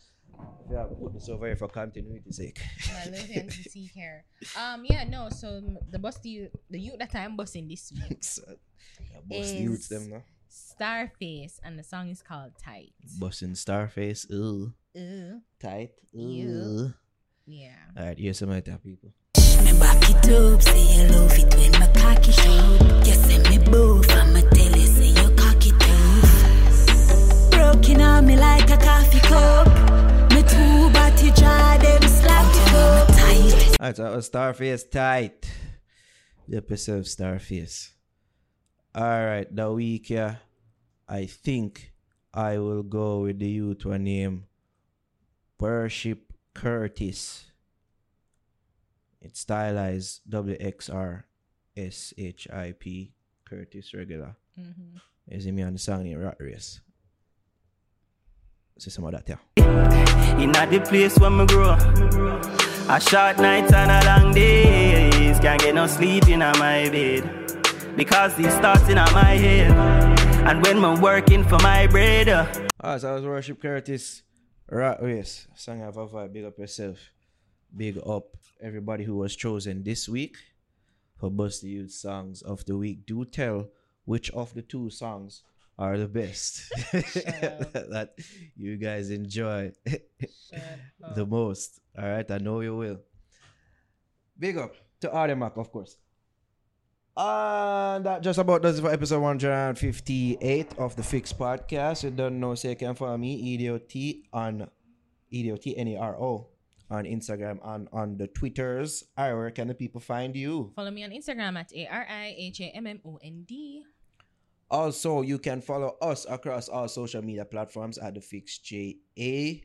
[0.67, 2.61] If you put this over here for continuity sake.
[2.89, 4.25] My little NCT here.
[4.59, 5.29] Um, yeah, no.
[5.29, 8.43] So m- the boss, the the youth that I'm bossing this week, so,
[8.99, 10.23] yeah, boss Is- youths them now.
[10.51, 12.91] Starface, and the song is called Tight.
[13.21, 16.19] Busting Starface, ooh, Ooh, tight, ooh.
[16.19, 16.89] Yeah.
[17.47, 17.75] Yeah.
[17.97, 19.13] All right, here's some of that, people.
[19.65, 22.79] Me back it up, say you love it when my cocky show.
[23.05, 27.51] You say me boof, I'ma tell you say you cocky too.
[27.51, 29.67] Broken on me like a coffee cup.
[30.33, 33.09] Me two body jar them slap it up.
[33.09, 33.77] Tight.
[33.81, 35.51] All right, so that was Starface tight.
[36.49, 37.91] The episode of Starface.
[38.95, 40.41] All right, the week here,
[41.09, 41.93] I think
[42.33, 44.47] I will go with the youth one name
[45.61, 46.19] Wxrship
[46.55, 47.47] Curtis.
[49.21, 51.27] It's stylized W X R
[51.77, 53.13] S H I P
[53.45, 54.37] Curtis regular.
[54.59, 54.97] Mm-hmm.
[55.29, 56.81] You see me on the song in Rat Race.
[58.79, 60.41] See some of that, yeah.
[60.41, 61.77] In the place where me grow.
[62.89, 65.39] A short nights and a long days.
[65.39, 67.93] Can't get no sleep in my bed.
[67.95, 69.71] Because these thoughts in a my head.
[70.49, 72.31] And when me working for my bread.
[72.31, 72.47] uh,
[72.83, 74.23] Ah, so I was Wxrship Curtis
[74.71, 75.49] Rat Race.
[75.51, 76.33] Oh Song of a vibe.
[76.33, 76.99] Big up yourself.
[77.77, 80.37] Big up everybody who was chosen this week
[81.19, 83.05] for Buss Di Utes Songs of the Week.
[83.05, 83.69] Do tell
[84.05, 85.43] which of the two songs
[85.77, 88.15] are the best that
[88.57, 89.73] you guys enjoy
[91.17, 91.81] the most.
[91.99, 93.01] All right, I know you will.
[94.39, 95.97] Big up to Ardemak, of course.
[97.21, 102.03] And that just about does it for episode 158 of the Fix Podcast.
[102.03, 104.67] You don't know, say you can follow me, EDOT on
[105.31, 106.47] EDOT N-E-R-O
[106.91, 109.05] on Instagram and on the Twitters.
[109.19, 110.73] Alright, where can the people find you?
[110.75, 113.85] Follow me on Instagram at A R I H A M M O N D.
[114.71, 119.61] Also, you can follow us across all social media platforms at the Fix JA,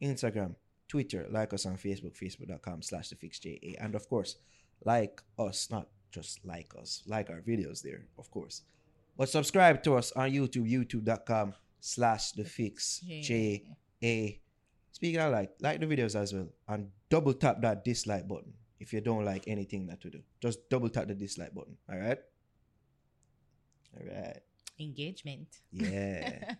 [0.00, 0.54] Instagram,
[0.88, 3.76] Twitter, like us on Facebook, facebook.com slash the Fix JA.
[3.78, 4.36] And of course,
[4.82, 8.62] like us, not just like us, like our videos there, of course.
[9.16, 14.38] But subscribe to us on YouTube, youtube.com slash the Fix JA.
[14.92, 16.48] Speaking of like, like the videos as well.
[16.68, 20.20] And double tap that dislike button if you don't like anything that we do.
[20.40, 21.76] Just double tap the dislike button.
[21.90, 22.18] All right?
[23.98, 24.40] All right.
[24.78, 25.48] Engagement.
[25.72, 26.54] Yeah.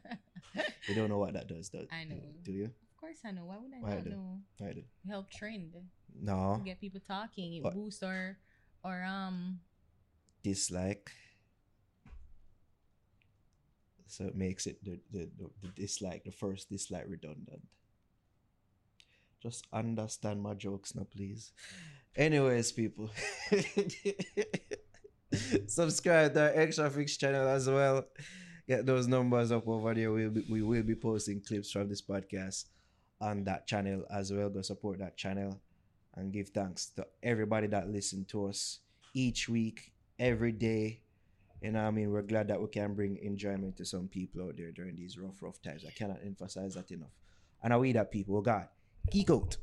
[0.88, 2.16] you don't know what that does, does I know.
[2.42, 2.64] Do you?
[2.64, 3.44] Of course I know.
[3.44, 4.10] Why would I Why not do?
[4.10, 4.38] know?
[4.66, 4.82] I do.
[5.08, 5.72] Help trend.
[6.18, 6.60] No.
[6.64, 7.54] Get people talking.
[7.54, 7.74] It What?
[7.74, 8.38] boosts or
[8.86, 9.58] or um
[10.42, 11.10] Dislike.
[14.06, 17.66] So it makes it the, the, the, dislike, the first dislike redundant.
[19.42, 21.52] Just understand my jokes now, please.
[22.14, 23.10] Anyways, people.
[25.66, 28.06] Subscribe to our Extra Fix channel as well.
[28.68, 30.12] Get those numbers up over there.
[30.12, 32.66] We'll be, we will be posting clips from this podcast
[33.20, 34.48] on that channel as well.
[34.48, 35.60] Go support that channel
[36.16, 38.80] and give thanks to everybody that listened to us
[39.14, 41.00] each week, every day.
[41.62, 42.10] You know I mean?
[42.10, 45.42] We're glad that we can bring enjoyment to some people out there during these rough,
[45.42, 45.84] rough times.
[45.86, 47.14] I cannot emphasize that enough.
[47.62, 48.68] And I we that people, oh God,
[49.10, 49.56] geek out.